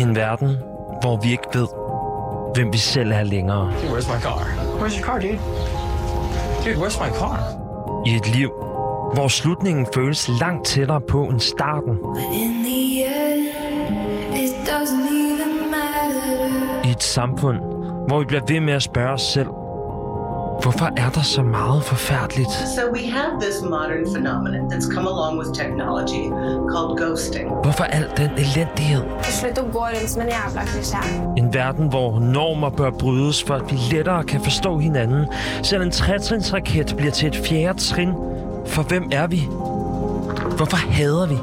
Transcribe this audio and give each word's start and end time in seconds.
en 0.00 0.16
verden, 0.16 0.56
hvor 1.00 1.16
vi 1.22 1.30
ikke 1.30 1.48
ved, 1.52 1.66
hvem 2.54 2.72
vi 2.72 2.78
selv 2.78 3.12
er 3.12 3.22
længere. 3.22 3.72
Dude, 3.82 3.92
where's 3.92 4.14
my 4.14 4.20
car? 4.20 4.38
Where's 4.80 4.96
your 4.98 5.06
car, 5.06 5.18
dude? 5.18 5.38
Dude, 6.64 6.76
where's 6.82 6.98
my 7.04 7.10
car? 7.18 7.38
I 8.06 8.16
et 8.16 8.36
liv, 8.36 8.50
hvor 9.14 9.28
slutningen 9.28 9.86
føles 9.94 10.30
langt 10.40 10.66
tættere 10.66 11.00
på 11.00 11.24
end 11.24 11.40
starten. 11.40 11.90
End, 12.32 12.66
it 14.36 14.54
doesn't 14.68 15.08
even 15.08 15.70
matter. 15.70 16.88
I 16.88 16.90
et 16.90 17.02
samfund, 17.02 17.58
hvor 18.08 18.18
vi 18.18 18.24
bliver 18.24 18.42
ved 18.48 18.60
med 18.60 18.72
at 18.72 18.82
spørge 18.82 19.12
os 19.12 19.22
selv, 19.22 19.48
hvorfor 20.62 20.88
er 20.96 21.10
der 21.10 21.22
så 21.22 21.42
meget 21.42 21.84
forfærdeligt? 21.84 22.50
So 22.50 22.82
we 22.92 23.10
have 23.10 23.30
this 23.40 23.62
modern 23.62 24.04
phenomenon 24.14 24.72
that's 24.72 24.94
come 24.94 25.06
along 25.08 25.38
with 25.38 25.50
technology 25.62 26.24
called 26.72 26.98
ghosting. 27.02 27.46
Hvorfor 27.62 27.84
al 27.84 28.06
den 28.16 28.30
elendighed? 28.30 29.02
Slutt 29.22 29.58
å 29.58 29.64
gå 29.72 29.84
rundt 29.94 30.10
som 30.10 30.22
en 30.22 30.28
jævla 30.28 30.62
klisjé. 30.72 31.02
En 31.36 31.54
verden, 31.54 31.88
hvor 31.88 32.18
normer 32.18 32.70
bør 32.70 32.90
brydes, 32.90 33.42
for 33.42 33.54
at 33.54 33.70
vi 33.70 33.76
lettere 33.92 34.24
kan 34.24 34.40
forstå 34.44 34.78
hinanden. 34.78 35.26
Selv 35.62 35.82
en 35.82 35.90
trætrinsraket 35.90 36.94
bliver 36.96 37.12
til 37.12 37.28
et 37.28 37.36
fjerde 37.36 37.78
trin. 37.78 38.12
For 38.66 38.82
hvem 38.82 39.08
er 39.12 39.26
vi? 39.26 39.48
Hvorfor 40.56 40.76
hader 40.76 41.26
vi? 41.26 41.38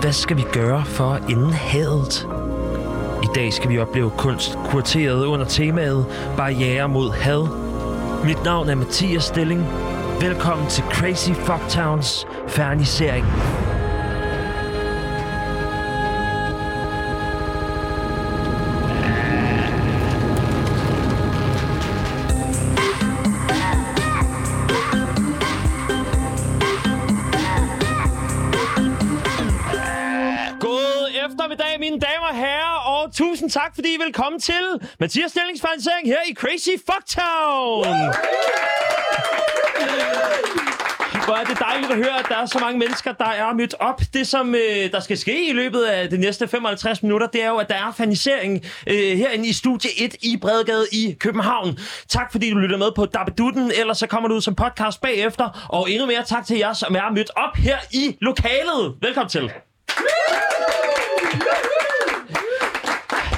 Hvad 0.00 0.12
skal 0.12 0.36
vi 0.36 0.44
gøre 0.52 0.84
for 0.84 1.04
at 1.04 1.22
ende 1.30 1.52
hadet? 1.52 2.41
Dag 3.34 3.52
skal 3.52 3.70
vi 3.70 3.78
opleve 3.78 4.10
kunst 4.10 4.58
kurteret 4.70 5.24
under 5.24 5.46
temaet 5.46 6.06
Barriere 6.36 6.88
mod 6.88 7.10
had. 7.10 7.48
Mit 8.24 8.44
navn 8.44 8.68
er 8.68 8.74
Mathias 8.74 9.24
Stilling. 9.24 9.66
Velkommen 10.20 10.66
til 10.66 10.84
Crazy 10.84 11.30
Fucktowns 11.30 12.26
fernisering. 12.48 13.24
Tusind 33.42 33.62
tak, 33.62 33.74
fordi 33.74 33.94
I 33.94 33.98
vil 34.04 34.12
komme 34.12 34.38
til 34.38 34.64
Mathias 35.00 35.30
Stillingsfinansering 35.30 36.08
her 36.08 36.18
i 36.28 36.34
Crazy 36.34 36.70
Fucktown. 36.90 37.86
Hvor 41.24 41.34
er 41.34 41.44
det 41.44 41.58
dejligt 41.58 41.92
at 41.92 41.96
høre, 41.96 42.18
at 42.18 42.26
der 42.28 42.36
er 42.36 42.46
så 42.46 42.58
mange 42.58 42.78
mennesker, 42.78 43.12
der 43.12 43.24
er 43.24 43.54
mødt 43.54 43.74
op. 43.80 44.00
Det, 44.14 44.26
som 44.26 44.54
øh, 44.54 44.92
der 44.92 45.00
skal 45.00 45.18
ske 45.18 45.48
i 45.48 45.52
løbet 45.52 45.82
af 45.82 46.10
de 46.10 46.18
næste 46.18 46.48
55 46.48 47.02
minutter, 47.02 47.26
det 47.26 47.42
er 47.42 47.48
jo, 47.48 47.56
at 47.56 47.68
der 47.68 47.74
er 47.74 47.92
fanisering 47.92 48.64
øh, 48.86 49.18
herinde 49.18 49.48
i 49.48 49.52
Studie 49.52 49.90
1 49.98 50.14
i 50.22 50.36
Bredegade 50.36 50.86
i 50.92 51.16
København. 51.20 51.78
Tak 52.08 52.32
fordi 52.32 52.50
du 52.50 52.56
lytter 52.56 52.76
med 52.76 52.92
på 52.96 53.06
Dabbedutten, 53.06 53.72
ellers 53.80 53.98
så 53.98 54.06
kommer 54.06 54.28
du 54.28 54.34
ud 54.34 54.40
som 54.40 54.54
podcast 54.54 55.00
bagefter. 55.00 55.66
Og 55.68 55.90
endnu 55.90 56.06
mere 56.06 56.24
tak 56.24 56.46
til 56.46 56.58
jer, 56.58 56.72
som 56.72 56.96
er 56.96 57.10
mødt 57.14 57.30
op 57.36 57.56
her 57.56 57.78
i 57.92 58.16
lokalet. 58.20 58.94
Velkommen 59.00 59.28
til. 59.28 59.50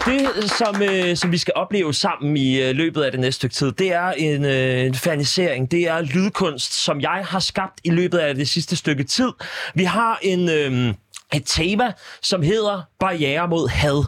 Det, 0.07 0.51
som, 0.51 0.83
øh, 0.83 1.17
som 1.17 1.33
vi 1.33 1.39
skal 1.39 1.53
opleve 1.57 1.95
sammen 1.95 2.37
i 2.37 2.63
øh, 2.63 2.77
løbet 2.77 3.03
af 3.03 3.11
det 3.11 3.21
næste 3.21 3.37
stykke 3.39 3.55
tid, 3.55 3.73
det 3.73 3.93
er 3.93 4.11
en, 4.11 4.45
øh, 4.45 4.81
en 4.81 4.95
fanisering. 4.95 5.71
Det 5.71 5.89
er 5.89 6.01
lydkunst, 6.01 6.75
som 6.85 7.01
jeg 7.01 7.25
har 7.29 7.41
skabt 7.41 7.81
i 7.85 7.91
løbet 7.91 8.19
af 8.19 8.35
det 8.35 8.49
sidste 8.49 8.77
stykke 8.77 9.05
tid. 9.05 9.33
Vi 9.75 9.85
har 9.85 10.19
en, 10.23 10.49
øh, 10.49 10.95
et 11.35 11.43
tema, 11.47 11.93
som 12.23 12.43
hedder 12.43 12.83
Barriere 13.01 13.49
mod 13.49 13.69
had. 13.69 14.05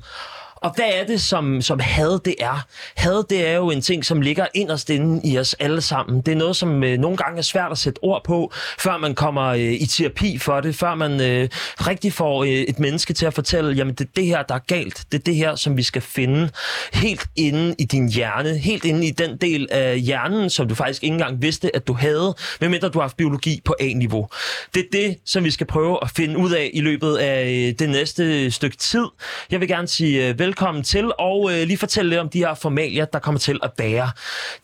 Og 0.57 0.73
hvad 0.77 0.91
er 0.95 1.07
det, 1.07 1.21
som, 1.21 1.63
som 1.63 1.79
had 1.81 2.19
det 2.25 2.35
er? 2.39 2.67
Had 2.97 3.25
det 3.31 3.49
er 3.49 3.57
jo 3.57 3.71
en 3.71 3.81
ting, 3.81 4.05
som 4.05 4.21
ligger 4.21 4.47
inderst 4.55 4.91
inde 4.91 5.21
i 5.29 5.39
os 5.39 5.55
alle 5.55 5.81
sammen. 5.81 6.21
Det 6.21 6.33
er 6.33 6.37
noget, 6.37 6.57
som 6.57 6.85
øh, 6.85 6.99
nogle 6.99 7.17
gange 7.17 7.39
er 7.39 7.43
svært 7.43 7.73
at 7.73 7.79
sætte 7.79 7.99
ord 8.03 8.25
på, 8.25 8.53
før 8.79 8.97
man 8.97 9.15
kommer 9.15 9.45
øh, 9.45 9.61
i 9.61 9.87
terapi 9.87 10.39
for 10.39 10.61
det, 10.61 10.75
før 10.75 10.95
man 10.95 11.21
øh, 11.21 11.49
rigtig 11.87 12.13
får 12.13 12.45
øh, 12.45 12.49
et 12.49 12.79
menneske 12.79 13.13
til 13.13 13.27
at 13.27 13.35
fortælle, 13.35 13.75
jamen 13.75 13.95
det 13.95 14.05
er 14.05 14.11
det 14.17 14.27
her, 14.27 14.43
der 14.43 14.55
er 14.55 14.59
galt. 14.59 15.05
Det 15.13 15.19
er 15.19 15.23
det 15.23 15.35
her, 15.35 15.57
som 15.57 15.77
vi 15.77 15.83
skal 15.83 16.03
finde 16.03 16.51
helt 16.93 17.27
inde 17.37 17.75
i 17.79 17.85
din 17.85 18.09
hjerne, 18.09 18.59
helt 18.59 18.85
inde 18.85 19.07
i 19.07 19.11
den 19.11 19.37
del 19.37 19.69
af 19.71 20.01
hjernen, 20.01 20.51
som 20.51 20.69
du 20.69 20.75
faktisk 20.75 21.03
ikke 21.03 21.15
engang 21.15 21.43
vidste, 21.43 21.77
at 21.77 21.87
du 21.87 21.93
havde, 21.93 22.35
medmindre 22.61 22.89
du 22.89 22.99
har 22.99 23.03
haft 23.03 23.17
biologi 23.17 23.61
på 23.65 23.75
A-niveau. 23.81 24.29
Det 24.75 24.81
er 24.81 24.89
det, 24.93 25.17
som 25.25 25.45
vi 25.45 25.51
skal 25.51 25.67
prøve 25.67 25.99
at 26.03 26.11
finde 26.11 26.39
ud 26.39 26.51
af 26.51 26.71
i 26.75 26.81
løbet 26.81 27.17
af 27.17 27.45
øh, 27.45 27.75
det 27.79 27.91
næste 27.91 28.51
stykke 28.51 28.77
tid. 28.77 29.05
Jeg 29.51 29.61
vil 29.61 29.69
gerne 29.69 29.89
sige 29.89 30.29
øh, 30.29 30.39
velkommen 30.47 30.85
til, 30.85 31.13
og 31.19 31.51
øh, 31.53 31.67
lige 31.67 31.79
fortælle 31.79 32.09
lidt 32.09 32.21
om 32.21 32.29
de 32.29 32.39
her 32.39 32.55
formalier, 32.55 33.05
der 33.05 33.19
kommer 33.19 33.39
til 33.39 33.61
at 33.63 33.71
være. 33.79 34.11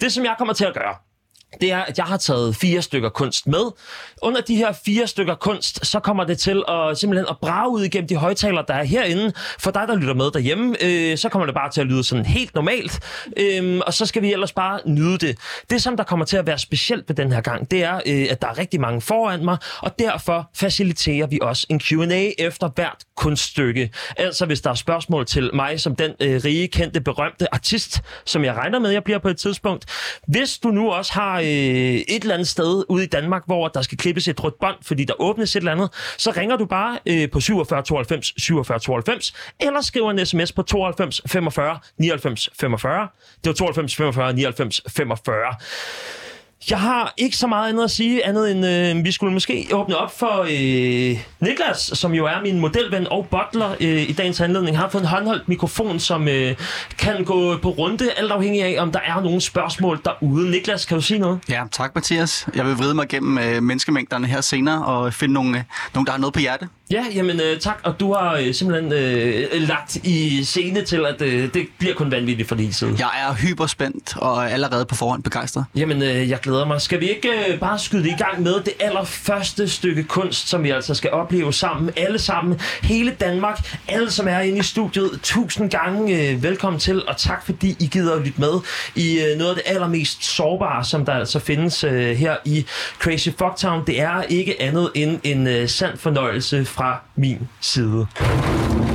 Det, 0.01 0.13
som 0.13 0.25
jeg 0.25 0.35
kommer 0.39 0.55
til 0.55 0.65
at 0.65 0.75
gøre, 0.75 0.95
det 1.61 1.73
er, 1.73 1.79
at 1.79 1.99
jeg 1.99 2.07
har 2.07 2.17
taget 2.17 2.57
fire 2.57 2.83
stykker 2.83 3.09
kunst 3.09 3.47
med. 3.47 3.71
Under 4.23 4.41
de 4.41 4.57
her 4.57 4.73
fire 4.85 5.07
stykker 5.07 5.35
kunst, 5.35 5.87
så 5.87 6.01
kommer 6.01 6.25
det 6.25 6.39
til 6.39 6.63
at 6.69 6.99
simpelthen 6.99 7.27
at 7.31 7.37
brage 7.39 7.71
ud 7.71 7.83
igennem 7.83 8.09
de 8.09 8.17
højtaler, 8.17 8.63
der 8.63 8.75
er 8.75 8.85
herinde. 8.85 9.33
For 9.59 9.71
dig, 9.71 9.89
der 9.89 9.97
lytter 9.97 10.15
med 10.15 10.31
derhjemme, 10.31 10.77
øh, 10.85 11.19
så 11.19 11.29
kommer 11.29 11.47
det 11.47 11.55
bare 11.55 11.71
til 11.71 11.81
at 11.81 11.87
lyde 11.87 12.05
sådan 12.05 12.27
helt 12.27 12.55
normalt. 12.55 13.01
Øh, 13.37 13.81
og 13.87 13.95
så 13.95 14.07
skal 14.07 14.23
vi 14.23 14.33
ellers 14.33 14.53
bare 14.53 14.81
nyde 14.87 15.19
det. 15.19 15.39
Det, 15.71 15.83
som 15.83 15.97
der 15.97 16.05
kommer 16.05 16.25
til 16.25 16.37
at 16.37 16.47
være 16.47 16.59
specielt 16.59 17.09
ved 17.09 17.17
den 17.17 17.33
her 17.33 17.41
gang, 17.41 17.71
det 17.71 17.85
er, 17.85 18.01
øh, 18.07 18.27
at 18.31 18.43
der 18.43 18.49
er 18.49 18.59
rigtig 18.59 18.81
mange 18.81 19.01
foran 19.01 19.45
mig, 19.45 19.57
og 19.79 19.99
derfor 19.99 20.51
faciliterer 20.55 21.27
vi 21.27 21.39
også 21.43 21.67
en 21.71 21.81
Q&A 21.81 22.31
efter 22.39 22.69
hvert 22.75 22.99
kunststykke. 23.17 23.91
Altså, 24.17 24.47
hvis 24.47 24.61
der 24.61 24.71
er 24.71 24.75
spørgsmål 24.75 25.27
til 25.27 25.51
mig 25.55 25.81
som 25.81 25.97
den 25.97 26.13
øh, 26.21 26.41
rige, 26.45 26.69
kendte, 26.69 27.01
berømte 27.01 27.55
artist, 27.55 28.03
som 28.25 28.45
jeg 28.45 28.55
regner 28.55 28.79
med, 28.79 28.91
jeg 28.91 29.05
bliver 29.05 29.19
på 29.19 29.29
et 29.29 29.37
tidspunkt. 29.37 29.85
Hvis 30.29 30.59
du 30.59 30.69
nu 30.69 30.91
også 30.91 31.13
har 31.13 31.42
øh, 31.43 32.15
et 32.15 32.23
eller 32.23 32.35
andet 32.35 32.49
sted 32.49 32.85
ude 32.89 33.05
i 33.05 33.07
Danmark, 33.07 33.43
hvor 33.47 33.69
der 33.69 33.83
skal 33.83 33.99
klippes 33.99 34.29
et 34.29 34.45
rødt 34.45 34.59
bånd, 34.61 34.77
fordi 34.83 35.05
der 35.05 35.15
åbnes 35.19 35.57
et 35.57 35.61
eller 35.61 35.73
andet, 35.73 35.91
så 36.19 36.31
ringer 36.31 36.57
du 36.57 36.65
bare 36.65 36.99
øh, 37.07 37.31
på 37.31 37.41
47 37.41 37.83
92 37.83 38.35
47 38.39 38.79
92, 38.79 39.35
eller 39.61 39.81
skriver 39.81 40.11
en 40.11 40.27
sms 40.27 40.53
på 40.53 40.63
92 40.63 41.21
45 41.27 41.79
99 41.99 42.49
45. 42.61 43.09
Det 43.45 43.49
var 43.49 43.53
92 43.53 43.97
45 43.97 44.33
99 44.33 44.83
45. 44.89 45.55
Jeg 46.71 46.81
har 46.81 47.15
ikke 47.17 47.37
så 47.37 47.47
meget 47.47 47.69
andet 47.69 47.85
at 47.85 47.91
sige, 47.91 48.27
andet 48.27 48.51
end 48.51 48.67
øh, 48.67 49.05
vi 49.05 49.13
skulle 49.13 49.33
måske 49.33 49.69
åbne 49.73 49.97
op 49.97 50.19
for 50.19 50.41
øh, 50.43 51.19
Niklas, 51.41 51.79
som 51.95 52.15
jo 52.15 52.27
er 52.27 52.43
min 52.43 52.61
modelven 52.61 53.07
og 53.11 53.27
butler 53.31 53.71
øh, 53.81 54.03
i 54.03 54.13
dagens 54.13 54.41
anledning. 54.41 54.79
har 54.79 54.89
fået 54.89 55.03
en 55.03 55.09
håndholdt 55.09 55.49
mikrofon, 55.49 55.99
som 56.01 56.29
øh, 56.29 56.57
kan 56.99 57.25
gå 57.25 57.57
på 57.57 57.71
runde, 57.71 58.11
alt 58.17 58.33
afhængig 58.33 58.63
af, 58.63 58.83
om 58.83 58.93
der 58.93 59.01
er 59.01 59.21
nogle 59.21 59.41
spørgsmål 59.41 60.01
derude. 60.05 60.51
Niklas, 60.51 60.85
kan 60.85 60.97
du 60.97 61.03
sige 61.03 61.19
noget? 61.19 61.41
Ja, 61.49 61.63
tak 61.73 61.95
Mathias. 61.95 62.47
Jeg 62.55 62.67
vil 62.67 62.75
vride 62.75 62.95
mig 62.95 63.09
gennem 63.09 63.39
øh, 63.39 63.63
menneskemængderne 63.63 64.27
her 64.27 64.41
senere 64.41 64.85
og 64.85 65.15
finde 65.15 65.35
nogle, 65.35 65.59
øh, 65.59 65.65
nogle, 65.95 66.07
der 66.07 66.13
har 66.13 66.19
noget 66.19 66.33
på 66.35 66.41
hjerte. 66.41 66.69
Ja, 66.93 67.05
jamen 67.15 67.41
øh, 67.41 67.61
tak, 67.61 67.81
og 67.83 68.01
du 68.01 68.13
har 68.13 68.37
øh, 68.37 68.55
simpelthen 68.55 68.93
øh, 68.93 69.69
lagt 69.69 69.97
i 69.97 70.45
scene 70.45 70.83
til, 70.83 71.07
at 71.07 71.23
øh, 71.23 71.55
det 71.55 71.67
bliver 71.79 71.95
kun 71.95 72.11
vanvittigt 72.11 72.49
for 72.49 72.57
din 72.57 72.73
side. 72.73 72.95
Jeg 72.99 73.11
er 73.29 73.35
hyperspændt 73.35 74.17
og 74.17 74.51
allerede 74.51 74.85
på 74.85 74.95
forhånd 74.95 75.23
begejstret. 75.23 75.65
Jamen, 75.77 76.03
øh, 76.03 76.31
jeg 76.31 76.41
glæder 76.41 76.65
mig. 76.65 76.81
Skal 76.81 77.01
vi 77.01 77.09
ikke 77.09 77.29
øh, 77.49 77.61
bare 77.61 77.79
skyde 77.79 78.09
i 78.09 78.15
gang 78.19 78.43
med 78.43 78.55
det 78.55 78.73
allerførste 78.81 79.69
stykke 79.69 80.05
kunst, 80.05 80.49
som 80.49 80.63
vi 80.63 80.71
altså 80.71 80.95
skal 80.95 81.11
opleve 81.11 81.53
sammen, 81.53 81.91
alle 81.97 82.19
sammen, 82.19 82.61
hele 82.83 83.11
Danmark, 83.11 83.77
alle 83.89 84.11
som 84.11 84.29
er 84.29 84.41
inde 84.41 84.59
i 84.59 84.63
studiet, 84.63 85.21
tusind 85.23 85.71
gange 85.71 86.31
øh, 86.31 86.43
velkommen 86.43 86.81
til, 86.81 87.09
og 87.09 87.17
tak 87.17 87.45
fordi 87.45 87.77
I 87.81 87.87
gider 87.87 88.15
at 88.15 88.23
lytte 88.23 88.41
med 88.41 88.53
i 88.95 89.21
øh, 89.21 89.39
noget 89.39 89.51
af 89.51 89.57
det 89.57 89.65
allermest 89.67 90.25
sårbare, 90.25 90.85
som 90.85 91.05
der 91.05 91.13
altså 91.13 91.39
findes 91.39 91.85
øh, 91.85 92.17
her 92.17 92.37
i 92.45 92.67
Crazy 92.99 93.29
Fucktown. 93.39 93.87
Det 93.87 94.01
er 94.01 94.23
ikke 94.23 94.63
andet 94.63 94.91
end 94.95 95.21
en 95.25 95.47
øh, 95.47 95.69
sand 95.69 95.99
fornøjelse 95.99 96.65
fra 96.65 96.82
min 97.17 97.49
side. 97.61 98.92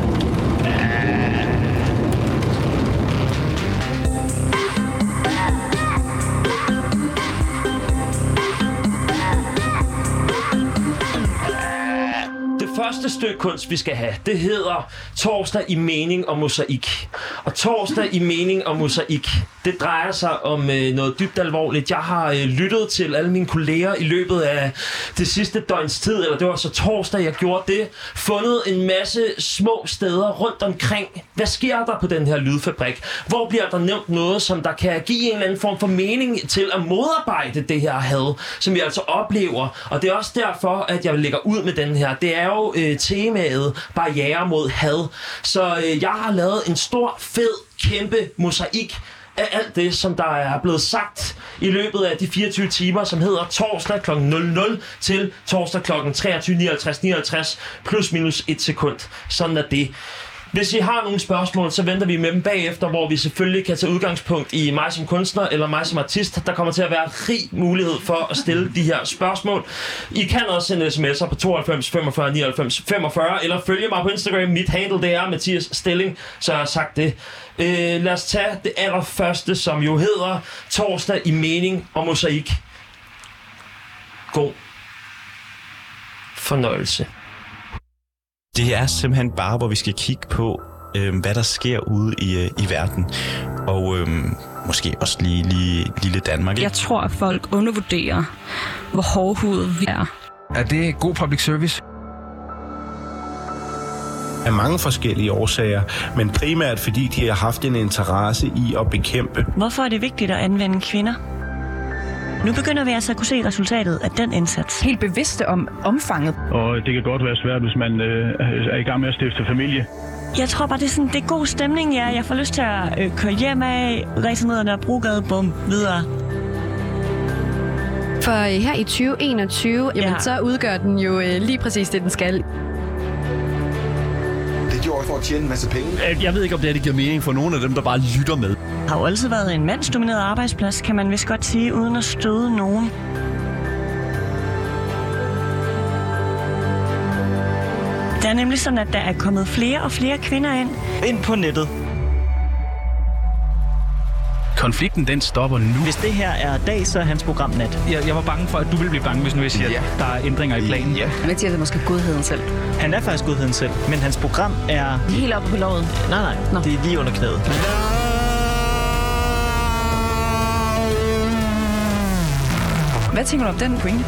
Stykke 13.18 13.40
kunst, 13.40 13.70
vi 13.70 13.78
skal 13.78 13.96
have, 13.96 14.14
det 14.26 14.40
hedder 14.40 14.92
Torsdag 15.18 15.66
i 15.68 15.76
mening 15.76 16.30
og 16.30 16.38
mosaik. 16.38 17.10
Og 17.44 17.56
Torsdag 17.56 18.10
i 18.12 18.20
mening 18.20 18.68
og 18.68 18.78
mosaik, 18.78 19.28
det 19.66 19.82
drejer 19.82 20.12
sig 20.12 20.46
om 20.46 20.70
øh, 20.70 20.94
noget 20.94 21.20
dybt 21.20 21.40
alvorligt. 21.40 21.90
Jeg 21.90 21.98
har 21.98 22.32
øh, 22.32 22.44
lyttet 22.44 22.90
til 22.90 23.16
alle 23.16 23.32
mine 23.32 23.46
kolleger 23.46 23.96
i 23.96 24.04
løbet 24.04 24.42
af 24.42 24.72
det 25.18 25.28
sidste 25.28 25.60
døgns 25.60 26.00
tid, 26.00 26.16
eller 26.16 26.38
det 26.38 26.48
var 26.48 26.56
så 26.56 26.70
torsdag, 26.70 27.24
jeg 27.24 27.34
gjorde 27.34 27.64
det. 27.74 27.88
Fundet 28.16 28.62
en 28.68 28.88
masse 28.88 29.26
små 29.40 29.84
steder 29.86 30.32
rundt 30.32 30.64
omkring. 30.64 31.08
Hvad 31.34 31.46
sker 31.46 31.86
der 31.86 32.00
på 32.02 32.08
den 32.08 32.28
her 32.28 32.38
lydfabrik? 32.38 33.02
Hvor 33.28 33.50
bliver 33.50 33.70
der 33.70 33.80
nævnt 33.80 34.10
noget, 34.10 34.42
som 34.42 34.62
der 34.62 34.74
kan 34.74 35.02
give 35.06 35.24
en 35.24 35.34
eller 35.34 35.46
anden 35.46 35.60
form 35.60 35.80
for 35.80 35.88
mening 35.88 36.50
til 36.50 36.72
at 36.74 36.86
modarbejde 36.88 37.62
det 37.62 37.82
her 37.82 37.94
had, 37.94 38.34
som 38.60 38.74
vi 38.74 38.80
altså 38.80 39.02
oplever. 39.02 39.88
Og 39.90 40.02
det 40.02 40.10
er 40.10 40.14
også 40.14 40.32
derfor, 40.36 40.86
at 40.90 41.06
jeg 41.06 41.20
lægger 41.20 41.48
ud 41.48 41.64
med 41.64 41.74
den 41.74 41.96
her. 41.96 42.16
Det 42.16 42.38
er 42.38 42.46
jo 42.46 42.74
øh, 42.78 42.98
temaet 43.08 43.90
barriere 43.96 44.48
mod 44.48 44.70
had. 44.70 45.08
Så 45.44 45.78
øh, 45.78 46.02
jeg 46.04 46.12
har 46.12 46.32
lavet 46.32 46.62
en 46.68 46.76
stor, 46.76 47.16
fed, 47.20 47.50
kæmpe 47.84 48.30
mosaik 48.38 49.00
af 49.38 49.48
alt 49.52 49.76
det, 49.76 49.96
som 49.96 50.16
der 50.16 50.32
er 50.36 50.60
blevet 50.62 50.82
sagt 50.82 51.38
i 51.62 51.72
løbet 51.72 52.04
af 52.04 52.18
de 52.18 52.28
24 52.28 52.68
timer, 52.68 53.04
som 53.04 53.20
hedder 53.20 53.46
torsdag 53.50 54.02
kl. 54.02 54.12
00 54.12 54.82
til 55.02 55.32
torsdag 55.46 55.84
kl. 55.84 55.92
23.59.59 55.92 57.58
plus 57.86 58.12
minus 58.12 58.44
et 58.48 58.62
sekund. 58.62 59.00
Sådan 59.30 59.58
er 59.58 59.64
det. 59.72 59.94
Hvis 60.52 60.74
I 60.74 60.80
har 60.80 61.04
nogle 61.04 61.20
spørgsmål, 61.20 61.72
så 61.72 61.84
venter 61.84 62.08
vi 62.08 62.18
med 62.18 62.32
dem 62.32 62.42
bagefter, 62.42 62.90
hvor 62.90 63.10
vi 63.10 63.18
selvfølgelig 63.18 63.66
kan 63.66 63.78
tage 63.78 63.92
udgangspunkt 63.92 64.54
i 64.54 64.72
mig 64.72 64.94
som 64.94 65.06
kunstner 65.06 65.48
eller 65.48 65.68
mig 65.68 65.86
som 65.86 65.98
artist. 65.98 66.42
Der 66.46 66.54
kommer 66.54 66.74
til 66.74 66.82
at 66.82 66.92
være 66.92 67.08
rig 67.08 67.40
mulighed 67.52 67.94
for 68.04 68.28
at 68.32 68.38
stille 68.38 68.72
de 68.76 68.82
her 68.82 69.04
spørgsmål. 69.04 69.66
I 70.12 70.24
kan 70.24 70.48
også 70.48 70.68
sende 70.68 70.88
sms'er 70.88 71.30
på 71.30 71.36
92 71.36 71.90
45 71.90 72.34
99 72.34 72.82
45, 72.82 73.44
eller 73.44 73.62
følge 73.66 73.88
mig 73.88 74.04
på 74.04 74.10
Instagram. 74.10 74.50
Mit 74.50 74.70
handle 74.70 75.02
det 75.02 75.14
er 75.14 75.30
Mathias 75.30 75.70
Stilling, 75.72 76.18
så 76.40 76.52
jeg 76.52 76.60
har 76.60 76.66
sagt 76.66 76.96
det. 76.96 77.14
Øh, 77.60 78.04
lad 78.04 78.14
os 78.14 78.26
tage 78.26 78.60
det 78.64 78.74
allerførste, 78.78 79.56
som 79.56 79.84
jo 79.84 79.98
hedder 79.98 80.40
Torsdag 80.70 81.22
i 81.26 81.32
mening 81.32 81.90
og 81.94 82.06
mosaik. 82.06 82.52
God 84.34 84.52
fornøjelse. 86.36 87.08
Det 88.58 88.76
er 88.76 88.86
simpelthen 88.86 89.32
bare, 89.32 89.58
hvor 89.58 89.68
vi 89.68 89.76
skal 89.76 89.94
kigge 89.94 90.28
på, 90.30 90.62
øh, 90.96 91.20
hvad 91.22 91.34
der 91.36 91.42
sker 91.42 91.80
ude 91.80 92.16
i, 92.22 92.38
øh, 92.38 92.50
i 92.58 92.70
verden. 92.70 93.06
Og 93.68 93.98
øh, 93.98 94.08
måske 94.68 94.96
også 95.02 95.18
lige, 95.20 95.44
lige 95.44 95.92
lille 96.04 96.20
Danmark. 96.20 96.62
Jeg 96.62 96.72
tror, 96.72 97.02
at 97.02 97.12
folk 97.12 97.48
undervurderer, 97.52 98.24
hvor 98.94 99.02
hårdhudet 99.02 99.82
vi 99.82 99.86
er. 99.88 100.06
Er 100.56 100.64
det 100.64 101.00
god 101.00 101.14
public 101.14 101.44
service? 101.44 101.82
af 104.46 104.54
mange 104.54 104.80
forskellige 104.80 105.32
årsager, 105.32 105.82
men 106.18 106.30
primært 106.30 106.80
fordi 106.80 107.08
de 107.08 107.28
har 107.28 107.34
haft 107.34 107.66
en 107.66 107.76
interesse 107.76 108.48
i 108.48 108.76
at 108.80 108.90
bekæmpe. 108.90 109.46
Hvorfor 109.58 109.84
er 109.84 109.90
det 109.90 110.02
vigtigt 110.02 110.32
at 110.32 110.38
anvende 110.38 110.82
kvinder? 110.82 111.14
Nu 112.48 112.54
begynder 112.54 112.84
vi 112.84 112.92
altså 112.92 113.12
at 113.12 113.18
kunne 113.18 113.26
se 113.26 113.46
resultatet 113.46 114.00
af 114.04 114.10
den 114.12 114.34
indsats. 114.34 114.82
Helt 114.82 115.00
bevidste 115.00 115.48
om 115.50 115.68
omfanget. 115.86 116.36
Og 116.52 116.76
det 116.86 116.94
kan 116.94 117.04
godt 117.04 117.24
være 117.24 117.36
svært, 117.36 117.62
hvis 117.62 117.76
man 117.76 118.02
øh, 118.02 118.30
er 118.74 118.78
i 118.78 118.84
gang 118.84 119.00
med 119.00 119.08
at 119.10 119.16
stifte 119.16 119.46
familie. 119.48 119.86
Jeg 120.40 120.50
tror 120.50 120.66
bare, 120.68 120.80
det 120.80 120.86
er, 120.86 120.90
sådan, 120.90 121.08
det 121.14 121.24
er 121.24 121.28
god 121.28 121.46
stemning, 121.46 121.94
ja. 121.94 122.06
Jeg 122.06 122.26
får 122.26 122.36
lyst 122.36 122.54
til 122.54 122.62
at 122.62 123.00
øh, 123.00 123.16
køre 123.18 123.32
hjem 123.32 123.62
af, 123.62 124.06
ræse 124.26 124.48
ned 124.48 124.58
ad 124.60 124.64
Nørrebrogade, 124.64 125.24
bum, 125.30 125.54
videre. 125.68 126.02
For 128.24 128.32
øh, 128.46 128.62
her 128.62 128.74
i 128.74 128.84
2021, 128.84 129.92
jamen, 129.96 130.10
Ja. 130.10 130.20
så 130.20 130.40
udgør 130.40 130.78
den 130.78 131.00
jo 131.00 131.20
øh, 131.20 131.42
lige 131.42 131.58
præcis 131.58 131.90
det, 131.90 132.02
den 132.02 132.10
skal. 132.10 132.44
Det 134.78 134.86
gjorde 134.86 135.00
jeg 135.00 135.08
for 135.08 135.18
at 135.18 135.24
tjene 135.24 135.44
en 135.44 135.50
masse 135.50 135.70
penge. 135.70 135.88
Jeg 136.22 136.34
ved 136.34 136.44
ikke, 136.44 136.56
om 136.56 136.62
det, 136.62 136.68
her, 136.68 136.74
det 136.74 136.84
giver 136.84 136.96
mening 136.96 137.24
for 137.24 137.34
nogen 137.34 137.54
af 137.54 137.60
dem, 137.60 137.74
der 137.74 137.82
bare 137.82 138.00
lytter 138.18 138.36
med. 138.36 138.56
har 138.88 139.00
jo 139.00 139.06
altid 139.06 139.30
været 139.30 139.56
en 139.56 139.66
mandsdomineret 139.66 140.20
arbejdsplads, 140.20 140.82
kan 140.82 140.96
man 140.96 141.12
vist 141.12 141.26
godt 141.26 141.46
sige, 141.46 141.74
uden 141.74 141.96
at 141.96 142.04
støde 142.04 142.56
nogen. 142.56 142.92
Det 148.22 148.30
er 148.30 148.34
nemlig 148.34 148.60
sådan, 148.60 148.80
at 148.80 148.88
der 148.94 149.00
er 149.00 149.14
kommet 149.14 149.48
flere 149.48 149.82
og 149.82 149.92
flere 149.92 150.18
kvinder 150.18 150.54
ind. 150.54 150.70
Ind 151.08 151.24
på 151.24 151.36
nettet. 151.36 151.87
Konflikten, 154.58 155.08
den 155.08 155.22
stopper 155.22 155.58
nu. 155.58 155.66
Hvis 155.84 155.96
det 155.96 156.14
her 156.14 156.30
er 156.30 156.58
dag, 156.58 156.88
så 156.88 157.00
er 157.00 157.04
hans 157.04 157.24
program 157.24 157.50
nat. 157.52 157.80
Jeg, 157.92 158.08
jeg 158.08 158.16
var 158.16 158.22
bange 158.22 158.48
for, 158.48 158.58
at 158.58 158.68
du 158.72 158.78
ville 158.78 158.90
blive 158.90 159.04
bange, 159.04 159.22
hvis 159.22 159.36
nu 159.36 159.42
jeg 159.42 159.52
siger, 159.52 159.70
Ja. 159.70 159.76
at 159.78 159.84
der 160.00 160.06
er 160.06 160.20
ændringer 160.26 160.56
i 160.58 160.62
planen. 160.68 160.96
Ja. 160.96 161.10
Mathias 161.28 161.54
er 161.54 161.58
måske 161.58 161.80
godheden 161.86 162.24
selv. 162.24 162.42
Han 162.80 162.94
er 162.94 163.00
faktisk 163.02 163.26
godheden 163.26 163.54
selv, 163.54 163.72
men 163.90 164.00
hans 164.00 164.18
program 164.18 164.54
er... 164.70 164.98
Helt 165.10 165.34
oppe 165.34 165.50
på 165.50 165.56
lovet. 165.56 165.88
Nej, 166.10 166.22
nej, 166.22 166.36
Nå. 166.54 166.60
det 166.60 166.74
er 166.74 166.84
lige 166.84 167.00
under 167.00 167.12
knæet. 167.14 167.42
Hvad 173.14 173.26
tænker 173.26 173.46
du 173.46 173.52
om 173.54 173.60
den 173.60 173.78
pointe? 173.80 174.06